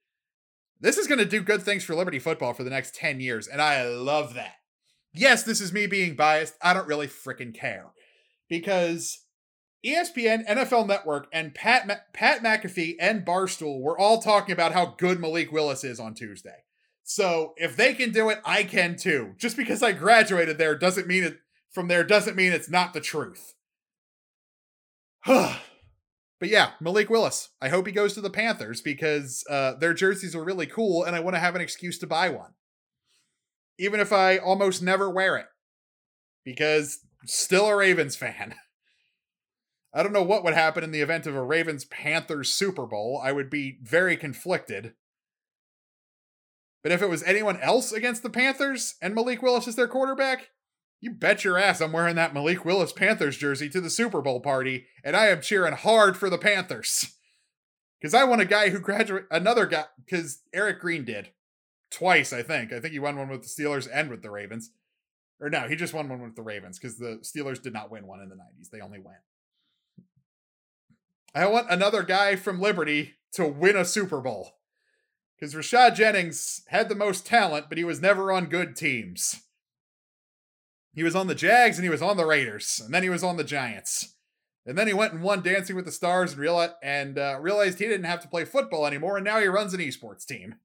This 0.79 0.97
is 0.97 1.07
going 1.07 1.19
to 1.19 1.25
do 1.25 1.41
good 1.41 1.61
things 1.61 1.83
for 1.83 1.95
Liberty 1.95 2.19
football 2.19 2.53
for 2.53 2.63
the 2.63 2.69
next 2.69 2.95
10 2.95 3.21
years, 3.21 3.47
and 3.47 3.61
I 3.61 3.83
love 3.85 4.33
that. 4.33 4.55
Yes, 5.13 5.43
this 5.43 5.61
is 5.61 5.71
me 5.71 5.85
being 5.87 6.15
biased. 6.15 6.55
I 6.61 6.73
don't 6.73 6.87
really 6.87 7.07
freaking 7.07 7.53
care. 7.53 7.91
Because 8.49 9.23
ESPN, 9.85 10.47
NFL 10.47 10.87
Network, 10.87 11.27
and 11.31 11.53
Pat, 11.53 11.87
Ma- 11.87 11.95
Pat 12.13 12.41
McAfee 12.41 12.95
and 12.99 13.25
Barstool 13.25 13.81
were 13.81 13.97
all 13.97 14.21
talking 14.21 14.53
about 14.53 14.73
how 14.73 14.95
good 14.97 15.19
Malik 15.19 15.51
Willis 15.51 15.83
is 15.83 15.99
on 15.99 16.13
Tuesday. 16.13 16.63
So 17.03 17.53
if 17.57 17.75
they 17.75 17.93
can 17.93 18.11
do 18.11 18.29
it, 18.29 18.39
I 18.45 18.63
can 18.63 18.95
too. 18.95 19.33
Just 19.37 19.57
because 19.57 19.83
I 19.83 19.91
graduated 19.91 20.57
there 20.57 20.77
doesn't 20.77 21.07
mean 21.07 21.23
it 21.23 21.37
from 21.73 21.87
there 21.87 22.03
doesn't 22.03 22.37
mean 22.37 22.51
it's 22.51 22.69
not 22.69 22.93
the 22.93 23.01
truth. 23.01 23.55
but 25.25 25.59
yeah, 26.41 26.71
Malik 26.79 27.09
Willis. 27.09 27.49
I 27.61 27.69
hope 27.69 27.87
he 27.87 27.91
goes 27.91 28.13
to 28.13 28.21
the 28.21 28.29
Panthers 28.29 28.81
because 28.81 29.43
uh, 29.49 29.73
their 29.75 29.93
jerseys 29.93 30.35
are 30.35 30.43
really 30.43 30.67
cool 30.67 31.03
and 31.03 31.15
I 31.15 31.19
want 31.19 31.35
to 31.35 31.39
have 31.39 31.55
an 31.55 31.61
excuse 31.61 31.97
to 31.99 32.07
buy 32.07 32.29
one. 32.29 32.51
Even 33.79 33.99
if 33.99 34.13
I 34.13 34.37
almost 34.37 34.83
never 34.83 35.09
wear 35.09 35.37
it. 35.37 35.47
Because 36.45 36.99
still 37.25 37.67
a 37.67 37.75
Ravens 37.75 38.15
fan. 38.15 38.55
I 39.93 40.01
don't 40.01 40.13
know 40.13 40.23
what 40.23 40.43
would 40.43 40.55
happen 40.55 40.83
in 40.83 40.91
the 40.91 41.01
event 41.01 41.27
of 41.27 41.35
a 41.35 41.43
Ravens 41.43 41.85
Panthers 41.85 42.51
Super 42.51 42.85
Bowl. 42.85 43.21
I 43.23 43.31
would 43.31 43.49
be 43.49 43.77
very 43.83 44.17
conflicted. 44.17 44.93
But 46.81 46.91
if 46.91 47.01
it 47.01 47.09
was 47.09 47.23
anyone 47.23 47.59
else 47.61 47.91
against 47.91 48.23
the 48.23 48.29
Panthers 48.29 48.95
and 49.01 49.15
Malik 49.15 49.41
Willis 49.41 49.67
is 49.67 49.75
their 49.75 49.87
quarterback, 49.87 50.49
you 51.03 51.11
bet 51.11 51.43
your 51.43 51.57
ass 51.57 51.81
I'm 51.81 51.91
wearing 51.91 52.15
that 52.15 52.33
Malik 52.33 52.63
Willis 52.63 52.93
Panthers 52.93 53.35
jersey 53.35 53.69
to 53.69 53.81
the 53.81 53.89
Super 53.89 54.21
Bowl 54.21 54.39
party, 54.39 54.85
and 55.03 55.17
I 55.17 55.27
am 55.27 55.41
cheering 55.41 55.73
hard 55.73 56.15
for 56.15 56.29
the 56.29 56.37
Panthers. 56.37 57.13
Because 57.99 58.13
I 58.13 58.23
want 58.23 58.41
a 58.41 58.45
guy 58.45 58.69
who 58.69 58.79
graduate 58.79 59.25
another 59.29 59.65
guy, 59.65 59.85
because 60.05 60.41
Eric 60.53 60.79
Green 60.79 61.03
did. 61.03 61.29
Twice, 61.91 62.31
I 62.31 62.41
think. 62.41 62.71
I 62.71 62.79
think 62.79 62.93
he 62.93 62.99
won 62.99 63.17
one 63.17 63.27
with 63.27 63.43
the 63.43 63.49
Steelers 63.49 63.87
and 63.93 64.09
with 64.09 64.21
the 64.21 64.31
Ravens. 64.31 64.71
Or 65.41 65.49
no, 65.49 65.67
he 65.67 65.75
just 65.75 65.93
won 65.93 66.07
one 66.07 66.21
with 66.21 66.35
the 66.35 66.41
Ravens 66.41 66.79
because 66.79 66.97
the 66.97 67.19
Steelers 67.21 67.61
did 67.61 67.73
not 67.73 67.91
win 67.91 68.07
one 68.07 68.21
in 68.21 68.29
the 68.29 68.35
90s. 68.35 68.69
They 68.71 68.79
only 68.79 68.99
went. 68.99 69.17
I 71.35 71.47
want 71.47 71.69
another 71.69 72.03
guy 72.03 72.37
from 72.37 72.61
Liberty 72.61 73.15
to 73.33 73.45
win 73.45 73.75
a 73.75 73.83
Super 73.83 74.21
Bowl. 74.21 74.53
Because 75.37 75.53
Rashad 75.53 75.95
Jennings 75.95 76.61
had 76.69 76.87
the 76.87 76.95
most 76.95 77.25
talent, 77.25 77.65
but 77.67 77.77
he 77.77 77.83
was 77.83 78.01
never 78.01 78.31
on 78.31 78.45
good 78.45 78.77
teams. 78.77 79.41
He 80.93 81.03
was 81.03 81.15
on 81.15 81.27
the 81.27 81.35
Jags 81.35 81.77
and 81.77 81.83
he 81.83 81.89
was 81.89 82.01
on 82.01 82.17
the 82.17 82.25
Raiders, 82.25 82.81
and 82.83 82.93
then 82.93 83.03
he 83.03 83.09
was 83.09 83.23
on 83.23 83.37
the 83.37 83.43
Giants. 83.43 84.15
And 84.65 84.77
then 84.77 84.87
he 84.87 84.93
went 84.93 85.13
and 85.13 85.21
won 85.21 85.41
Dancing 85.41 85.75
with 85.75 85.85
the 85.85 85.91
Stars 85.91 86.31
and, 86.31 86.39
realized, 86.39 86.73
and 86.81 87.17
uh, 87.17 87.37
realized 87.41 87.79
he 87.79 87.85
didn't 87.85 88.05
have 88.05 88.21
to 88.21 88.27
play 88.27 88.45
football 88.45 88.85
anymore, 88.85 89.17
and 89.17 89.25
now 89.25 89.39
he 89.39 89.47
runs 89.47 89.73
an 89.73 89.81
esports 89.81 90.25
team, 90.25 90.55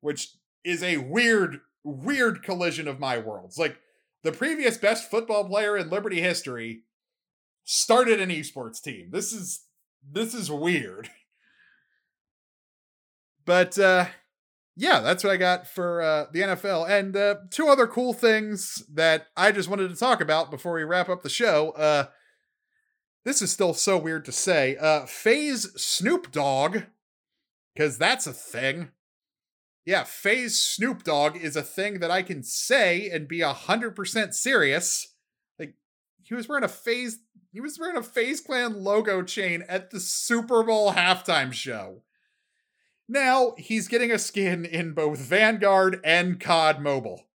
which 0.00 0.34
is 0.62 0.82
a 0.82 0.98
weird, 0.98 1.60
weird 1.82 2.42
collision 2.42 2.86
of 2.86 3.00
my 3.00 3.16
worlds. 3.16 3.56
Like, 3.56 3.78
the 4.22 4.32
previous 4.32 4.76
best 4.76 5.10
football 5.10 5.44
player 5.44 5.76
in 5.76 5.88
Liberty 5.88 6.20
history 6.20 6.82
started 7.64 8.20
an 8.20 8.30
esports 8.30 8.82
team. 8.82 9.10
This 9.10 9.32
is 9.32 9.64
this 10.02 10.34
is 10.34 10.50
weird. 10.50 11.10
But 13.46 13.78
uh 13.78 14.06
yeah, 14.80 15.00
that's 15.00 15.22
what 15.22 15.32
I 15.34 15.36
got 15.36 15.66
for 15.66 16.00
uh 16.00 16.26
the 16.32 16.40
NFL. 16.40 16.88
And 16.88 17.14
uh 17.14 17.34
two 17.50 17.68
other 17.68 17.86
cool 17.86 18.14
things 18.14 18.82
that 18.94 19.26
I 19.36 19.52
just 19.52 19.68
wanted 19.68 19.90
to 19.90 19.96
talk 19.96 20.22
about 20.22 20.50
before 20.50 20.72
we 20.72 20.84
wrap 20.84 21.10
up 21.10 21.22
the 21.22 21.28
show. 21.28 21.72
Uh 21.72 22.06
this 23.24 23.42
is 23.42 23.52
still 23.52 23.74
so 23.74 23.98
weird 23.98 24.24
to 24.24 24.32
say. 24.32 24.76
Uh 24.80 25.04
FaZe 25.04 25.70
Snoop 25.76 26.32
Dogg, 26.32 26.78
because 27.74 27.98
that's 27.98 28.26
a 28.26 28.32
thing. 28.32 28.88
Yeah, 29.84 30.04
FaZe 30.04 30.58
Snoop 30.58 31.04
Dogg 31.04 31.36
is 31.36 31.56
a 31.56 31.62
thing 31.62 32.00
that 32.00 32.10
I 32.10 32.22
can 32.22 32.42
say 32.42 33.10
and 33.10 33.28
be 33.28 33.42
a 33.42 33.52
hundred 33.52 33.94
percent 33.94 34.34
serious. 34.34 35.14
Like 35.58 35.74
he 36.22 36.34
was 36.34 36.48
wearing 36.48 36.64
a 36.64 36.68
FaZe. 36.68 37.18
he 37.52 37.60
was 37.60 37.78
wearing 37.78 37.98
a 37.98 38.02
FaZe 38.02 38.40
Clan 38.40 38.82
logo 38.82 39.22
chain 39.22 39.62
at 39.68 39.90
the 39.90 40.00
Super 40.00 40.62
Bowl 40.62 40.94
halftime 40.94 41.52
show. 41.52 42.02
Now 43.12 43.54
he's 43.58 43.88
getting 43.88 44.12
a 44.12 44.20
skin 44.20 44.64
in 44.64 44.92
both 44.92 45.18
Vanguard 45.18 46.00
and 46.04 46.38
COD 46.38 46.80
Mobile. 46.80 47.26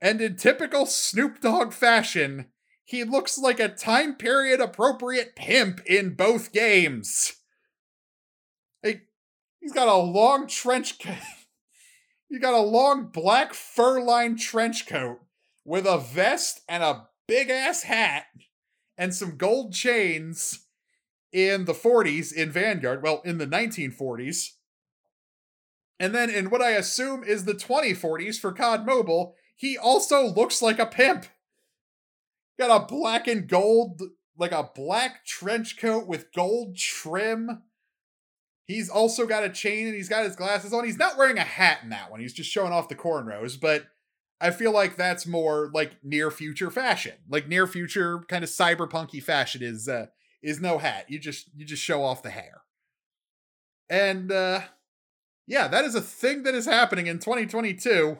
And 0.00 0.18
in 0.22 0.36
typical 0.36 0.86
Snoop 0.86 1.42
Dogg 1.42 1.74
fashion, 1.74 2.46
he 2.82 3.04
looks 3.04 3.36
like 3.36 3.60
a 3.60 3.68
time 3.68 4.14
period 4.14 4.62
appropriate 4.62 5.36
pimp 5.36 5.82
in 5.84 6.14
both 6.14 6.52
games. 6.52 7.34
Like, 8.82 9.02
he's 9.60 9.74
got 9.74 9.88
a 9.88 9.96
long 9.96 10.46
trench 10.46 10.98
coat. 11.02 11.16
he 12.30 12.38
got 12.38 12.54
a 12.54 12.62
long 12.62 13.10
black 13.12 13.52
fur 13.52 14.00
lined 14.00 14.38
trench 14.38 14.86
coat 14.86 15.18
with 15.66 15.84
a 15.84 15.98
vest 15.98 16.62
and 16.66 16.82
a 16.82 17.08
big 17.28 17.50
ass 17.50 17.82
hat 17.82 18.24
and 18.96 19.14
some 19.14 19.36
gold 19.36 19.74
chains 19.74 20.60
in 21.30 21.66
the 21.66 21.74
40s 21.74 22.32
in 22.32 22.50
Vanguard. 22.50 23.02
Well, 23.02 23.20
in 23.22 23.36
the 23.36 23.46
1940s. 23.46 24.52
And 26.02 26.12
then 26.12 26.30
in 26.30 26.50
what 26.50 26.60
I 26.60 26.70
assume 26.70 27.22
is 27.22 27.44
the 27.44 27.54
2040s 27.54 28.40
for 28.40 28.50
COD 28.50 28.84
Mobile, 28.84 29.36
he 29.54 29.78
also 29.78 30.26
looks 30.26 30.60
like 30.60 30.80
a 30.80 30.84
pimp. 30.84 31.26
Got 32.58 32.82
a 32.82 32.84
black 32.84 33.28
and 33.28 33.46
gold, 33.46 34.02
like 34.36 34.50
a 34.50 34.68
black 34.74 35.24
trench 35.24 35.78
coat 35.78 36.08
with 36.08 36.32
gold 36.32 36.76
trim. 36.76 37.62
He's 38.66 38.90
also 38.90 39.26
got 39.26 39.44
a 39.44 39.48
chain 39.48 39.86
and 39.86 39.94
he's 39.94 40.08
got 40.08 40.24
his 40.24 40.34
glasses 40.34 40.72
on. 40.72 40.84
He's 40.84 40.98
not 40.98 41.16
wearing 41.16 41.38
a 41.38 41.42
hat 41.42 41.84
in 41.84 41.90
that 41.90 42.10
one. 42.10 42.18
He's 42.18 42.34
just 42.34 42.50
showing 42.50 42.72
off 42.72 42.88
the 42.88 42.96
cornrows, 42.96 43.60
but 43.60 43.86
I 44.40 44.50
feel 44.50 44.72
like 44.72 44.96
that's 44.96 45.24
more 45.24 45.70
like 45.72 46.02
near 46.02 46.32
future 46.32 46.72
fashion. 46.72 47.14
Like 47.28 47.46
near 47.46 47.68
future 47.68 48.24
kind 48.26 48.42
of 48.42 48.50
cyberpunky 48.50 49.22
fashion 49.22 49.62
is 49.62 49.88
uh 49.88 50.06
is 50.42 50.60
no 50.60 50.78
hat. 50.78 51.06
You 51.08 51.20
just 51.20 51.48
you 51.54 51.64
just 51.64 51.82
show 51.84 52.02
off 52.02 52.24
the 52.24 52.30
hair. 52.30 52.62
And 53.88 54.32
uh 54.32 54.62
yeah, 55.46 55.68
that 55.68 55.84
is 55.84 55.94
a 55.94 56.00
thing 56.00 56.42
that 56.44 56.54
is 56.54 56.66
happening 56.66 57.06
in 57.06 57.18
2022. 57.18 58.18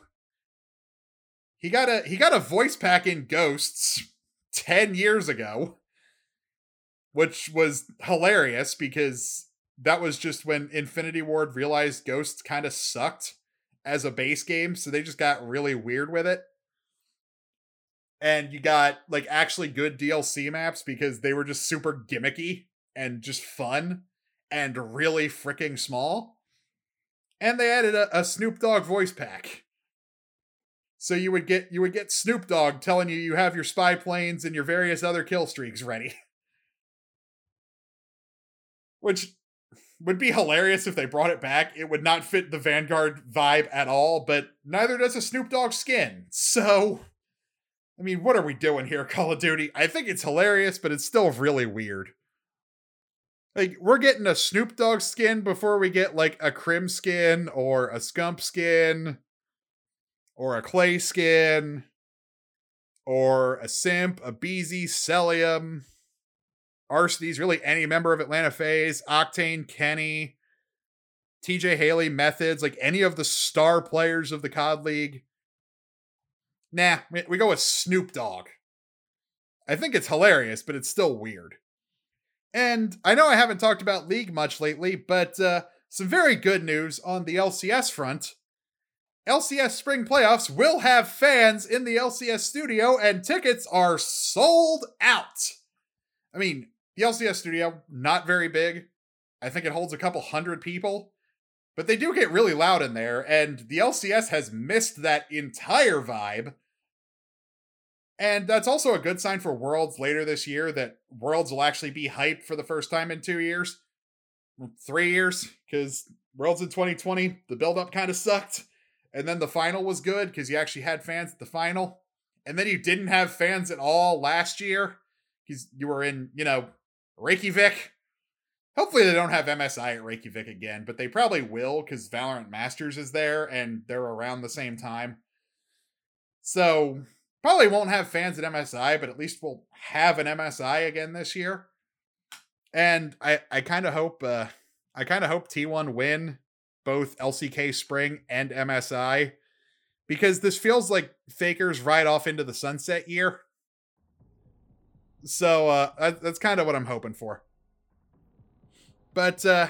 He 1.59 1.71
got 1.71 1.89
a 1.89 2.03
he 2.03 2.17
got 2.17 2.35
a 2.35 2.41
voice 2.41 2.77
pack 2.77 3.07
in 3.07 3.27
Ghosts 3.27 4.13
10 4.55 4.95
years 4.95 5.29
ago, 5.29 5.79
which 7.13 7.51
was 7.55 7.91
hilarious 8.01 8.75
because 8.75 9.47
that 9.81 10.01
was 10.01 10.19
just 10.19 10.45
when 10.45 10.69
Infinity 10.73 11.23
Ward 11.23 11.55
realized 11.55 12.05
Ghosts 12.05 12.43
kind 12.43 12.67
of 12.67 12.73
sucked 12.73 13.35
as 13.85 14.05
a 14.05 14.11
base 14.11 14.43
game, 14.43 14.77
so 14.77 14.91
they 14.91 15.03
just 15.03 15.19
got 15.19 15.47
really 15.47 15.75
weird 15.75 16.11
with 16.11 16.27
it. 16.27 16.43
And 18.21 18.53
you 18.53 18.61
got 18.61 18.99
like 19.09 19.27
actually 19.29 19.69
good 19.69 19.99
DLC 19.99 20.51
maps 20.51 20.83
because 20.83 21.21
they 21.21 21.33
were 21.33 21.45
just 21.45 21.63
super 21.69 22.05
gimmicky 22.09 22.67
and 22.95 23.23
just 23.23 23.43
fun 23.43 24.03
and 24.51 24.95
really 24.95 25.29
freaking 25.29 25.79
small. 25.79 26.39
And 27.43 27.59
they 27.59 27.73
added 27.73 27.97
a, 27.97 28.21
a 28.21 28.25
Snoop 28.25 28.61
Dogg 28.61 28.85
voice 28.85 29.11
pack. 29.11 29.65
So 30.97 31.15
you 31.15 31.33
would 31.33 31.49
get 31.49 31.73
you 31.73 31.81
would 31.81 31.93
get 31.93 32.13
Snoop 32.13 32.47
Dogg 32.47 32.81
telling 32.81 33.09
you 33.09 33.17
you 33.17 33.35
have 33.35 33.57
your 33.57 33.65
spy 33.65 33.97
planes 33.97 34.45
and 34.45 34.55
your 34.55 34.63
various 34.63 35.03
other 35.03 35.25
kill 35.25 35.49
streaks 35.49 35.83
ready. 35.83 36.15
Which 39.01 39.35
would 40.01 40.19
be 40.19 40.31
hilarious 40.31 40.87
if 40.87 40.95
they 40.95 41.05
brought 41.05 41.31
it 41.31 41.41
back. 41.41 41.73
It 41.77 41.91
would 41.91 42.05
not 42.05 42.23
fit 42.23 42.53
the 42.53 42.61
Vanguard 42.61 43.23
vibe 43.29 43.69
at 43.73 43.89
all, 43.89 44.25
but 44.25 44.51
neither 44.65 44.97
does 44.97 45.17
a 45.17 45.21
Snoop 45.21 45.51
Dogg 45.51 45.73
skin. 45.73 46.27
So, 46.31 47.01
I 47.99 48.05
mean, 48.05 48.23
what 48.23 48.37
are 48.37 48.43
we 48.43 48.55
doing 48.55 48.87
here, 48.87 49.05
Call 49.05 49.33
of 49.33 49.41
Duty? 49.41 49.73
I 49.75 49.89
think 49.89 50.07
it's 50.07 50.23
hilarious, 50.23 50.79
but 50.79 50.93
it's 50.93 51.05
still 51.05 51.33
really 51.33 51.67
weird. 51.67 52.11
Like 53.55 53.77
we're 53.81 53.99
getting 53.99 54.27
a 54.27 54.35
Snoop 54.35 54.77
Dogg 54.77 55.03
skin 55.03 55.43
before 55.43 55.79
we 55.79 55.91
get 55.91 56.17
like 56.17 56.39
a 56.41 56.51
Crim 56.51 56.89
skin 56.89 57.49
or 57.49 57.89
a 57.89 57.99
Scump 57.99 58.41
skin 58.41 59.19
or 60.35 60.57
a 60.57 60.63
Clay 60.63 60.99
skin 60.99 61.85
or 63.05 63.57
a 63.57 63.69
Simp, 63.69 64.21
a 64.25 64.33
Beezy, 64.33 64.87
Cellium, 64.87 65.83
Arcitys, 66.91 67.39
really 67.39 67.63
any 67.63 67.85
member 67.85 68.13
of 68.13 68.21
Atlanta 68.21 68.51
FaZe, 68.51 69.03
Octane, 69.09 69.69
Kenny, 69.69 70.37
TJ 71.45 71.77
Haley, 71.77 72.09
Methods, 72.09 72.63
like 72.63 72.79
any 72.81 73.03
of 73.03 73.17
the 73.17 73.25
star 73.25 73.83
players 73.83 74.33
of 74.33 74.41
the 74.43 74.49
COD 74.49 74.85
League. 74.85 75.25
Nah, 76.71 76.99
we 77.29 77.37
go 77.37 77.49
with 77.49 77.61
Snoop 77.61 78.13
Dogg. 78.13 78.49
I 79.69 79.77
think 79.77 79.95
it's 79.95 80.09
hilarious, 80.09 80.63
but 80.63 80.75
it's 80.75 80.89
still 80.89 81.19
weird. 81.19 81.57
And 82.55 82.97
I 83.05 83.15
know 83.15 83.27
I 83.27 83.37
haven't 83.37 83.59
talked 83.59 83.83
about 83.83 84.09
League 84.09 84.33
much 84.33 84.61
lately, 84.61 84.97
but 84.97 85.41
uh, 85.41 85.63
some 85.89 86.07
very 86.07 86.37
good 86.37 86.65
news 86.65 87.01
on 87.01 87.25
the 87.25 87.37
LCS 87.37 87.91
front. 87.91 88.35
LCS 89.29 89.71
Spring 89.71 90.05
Playoffs 90.05 90.51
will 90.51 90.81
have 90.81 91.09
fans 91.09 91.65
in 91.65 91.85
the 91.85 91.97
LCS 91.97 92.41
studio, 92.41 92.99
and 92.99 93.23
tickets 93.23 93.67
are 93.71 93.97
sold 93.97 94.85
out. 95.01 95.53
I 96.35 96.39
mean, 96.39 96.69
the 96.97 97.05
LCS 97.05 97.37
studio, 97.37 97.83
not 97.89 98.27
very 98.27 98.49
big. 98.49 98.87
I 99.41 99.49
think 99.49 99.65
it 99.65 99.73
holds 99.73 99.93
a 99.93 99.99
couple 99.99 100.21
hundred 100.21 100.61
people, 100.61 101.13
but 101.77 101.87
they 101.87 101.97
do 101.97 102.15
get 102.15 102.31
really 102.31 102.55
loud 102.55 102.83
in 102.83 102.95
there, 102.95 103.21
and 103.29 103.61
the 103.69 103.79
LCS 103.79 104.29
has 104.29 104.53
missed 104.53 105.03
that 105.03 105.31
entire 105.31 106.01
vibe. 106.01 106.55
And 108.23 108.47
that's 108.47 108.69
also 108.69 108.95
a 108.95 109.01
good 109.01 109.21
sign 109.21 109.41
for 109.41 109.53
Worlds 109.53 109.99
later 109.99 110.25
this 110.25 110.47
year 110.47 110.71
that 110.71 110.99
Worlds 111.11 111.51
will 111.51 111.61
actually 111.61 111.91
be 111.91 112.09
hyped 112.09 112.45
for 112.45 112.55
the 112.55 112.63
first 112.63 112.89
time 112.89 113.11
in 113.11 113.21
two 113.21 113.41
years, 113.41 113.81
mm, 114.61 114.71
three 114.87 115.11
years, 115.11 115.51
because 115.67 116.09
Worlds 116.37 116.61
in 116.61 116.69
2020, 116.69 117.41
the 117.49 117.57
build-up 117.57 117.91
kind 117.91 118.11
of 118.11 118.15
sucked. 118.15 118.63
And 119.13 119.27
then 119.27 119.41
the 119.41 119.49
final 119.49 119.83
was 119.83 120.01
good 120.01 120.29
because 120.29 120.49
you 120.49 120.57
actually 120.57 120.83
had 120.83 121.03
fans 121.03 121.33
at 121.33 121.41
the 121.41 121.47
final. 121.47 121.99
And 122.47 122.57
then 122.57 122.69
you 122.69 122.79
didn't 122.79 123.09
have 123.09 123.35
fans 123.35 123.73
at 123.73 123.81
all 123.81 124.21
last 124.21 124.61
year 124.61 124.99
because 125.45 125.67
you 125.77 125.89
were 125.89 126.05
in, 126.05 126.31
you 126.33 126.45
know, 126.45 126.69
Reykjavik. 127.17 127.91
Hopefully 128.77 129.03
they 129.03 129.15
don't 129.15 129.31
have 129.31 129.47
MSI 129.47 129.97
at 129.97 130.05
Reykjavik 130.05 130.47
again, 130.47 130.85
but 130.87 130.97
they 130.97 131.09
probably 131.09 131.43
will 131.43 131.83
because 131.83 132.09
Valorant 132.09 132.51
Masters 132.51 132.99
is 132.99 133.11
there 133.11 133.47
and 133.47 133.83
they're 133.89 134.01
around 134.01 134.43
the 134.43 134.49
same 134.49 134.77
time. 134.77 135.17
So 136.43 137.03
Probably 137.43 137.67
won't 137.67 137.91
have 137.91 138.09
fans 138.09 138.39
at 138.39 138.51
MSI, 138.51 139.01
but 139.01 139.09
at 139.09 139.19
least 139.19 139.43
we'll 139.43 139.65
have 139.71 140.19
an 140.19 140.27
MSI 140.27 140.87
again 140.87 141.13
this 141.13 141.35
year. 141.35 141.67
And 142.73 143.17
I, 143.21 143.41
I 143.51 143.61
kind 143.61 143.85
of 143.85 143.95
hope 143.95 144.23
uh, 144.23 144.47
I 144.95 145.05
kind 145.05 145.25
of 145.25 145.31
hope 145.31 145.49
T1 145.49 145.93
win 145.93 146.39
both 146.85 147.19
LCK 147.19 147.75
Spring 147.75 148.21
and 148.29 148.51
MSI 148.51 149.33
because 150.07 150.41
this 150.41 150.59
feels 150.59 150.91
like 150.91 151.15
Faker's 151.29 151.81
right 151.81 152.07
off 152.07 152.27
into 152.27 152.45
the 152.45 152.55
sunset 152.55 153.09
year. 153.09 153.41
So 155.25 155.69
uh, 155.69 155.91
that, 155.99 156.23
that's 156.23 156.39
kind 156.39 156.61
of 156.61 156.67
what 156.67 156.77
I'm 156.77 156.87
hoping 156.87 157.15
for. 157.15 157.43
But 159.15 159.45
uh, 159.45 159.69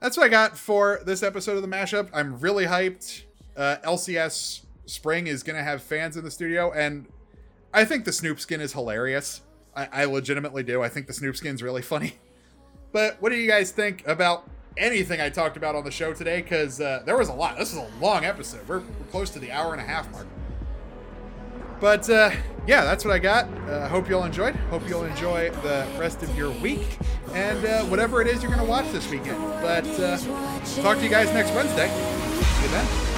that's 0.00 0.16
what 0.16 0.24
I 0.24 0.28
got 0.28 0.56
for 0.56 1.00
this 1.04 1.22
episode 1.22 1.56
of 1.56 1.62
the 1.62 1.68
mashup. 1.68 2.08
I'm 2.12 2.40
really 2.40 2.66
hyped. 2.66 3.22
Uh, 3.56 3.76
LCS 3.84 4.62
Spring 4.90 5.26
is 5.26 5.42
to 5.42 5.54
have 5.54 5.82
fans 5.82 6.16
in 6.16 6.24
the 6.24 6.30
studio, 6.30 6.72
and 6.72 7.06
I 7.72 7.84
think 7.84 8.04
the 8.04 8.12
Snoop 8.12 8.40
skin 8.40 8.60
is 8.60 8.72
hilarious. 8.72 9.42
I, 9.74 9.88
I 9.92 10.04
legitimately 10.04 10.64
do. 10.64 10.82
I 10.82 10.88
think 10.88 11.06
the 11.06 11.12
Snoop 11.12 11.36
skin's 11.36 11.62
really 11.62 11.82
funny. 11.82 12.14
But 12.92 13.22
what 13.22 13.30
do 13.30 13.36
you 13.36 13.48
guys 13.48 13.70
think 13.70 14.04
about 14.04 14.50
anything 14.76 15.20
I 15.20 15.28
talked 15.28 15.56
about 15.56 15.76
on 15.76 15.84
the 15.84 15.92
show 15.92 16.12
today? 16.12 16.42
Because 16.42 16.80
uh, 16.80 17.04
there 17.06 17.16
was 17.16 17.28
a 17.28 17.32
lot. 17.32 17.56
This 17.56 17.70
is 17.70 17.78
a 17.78 17.88
long 18.00 18.24
episode. 18.24 18.66
We're, 18.66 18.80
we're, 18.80 19.06
close 19.12 19.30
to 19.30 19.38
the 19.38 19.52
hour 19.52 19.70
and 19.70 19.80
a 19.80 19.84
half 19.84 20.10
mark. 20.10 20.26
But 21.80 22.10
uh, 22.10 22.32
yeah, 22.66 22.82
that's 22.82 23.04
what 23.04 23.14
I 23.14 23.20
got. 23.20 23.44
Uh, 23.68 23.88
hope 23.88 24.08
you 24.08 24.16
all 24.16 24.24
enjoyed. 24.24 24.56
Hope 24.70 24.88
you'll 24.88 25.04
enjoy 25.04 25.50
the 25.62 25.86
rest 26.00 26.24
of 26.24 26.36
your 26.36 26.50
week 26.50 26.98
and 27.32 27.64
uh, 27.64 27.84
whatever 27.84 28.20
it 28.22 28.26
is 28.26 28.42
you're 28.42 28.50
going 28.50 28.64
to 28.64 28.68
watch 28.68 28.90
this 28.90 29.08
weekend. 29.08 29.38
But 29.62 29.86
uh, 30.00 30.18
talk 30.82 30.98
to 30.98 31.04
you 31.04 31.10
guys 31.10 31.32
next 31.32 31.52
Wednesday. 31.54 31.86
See 31.86 32.62
you 32.64 32.68
then. 32.70 33.09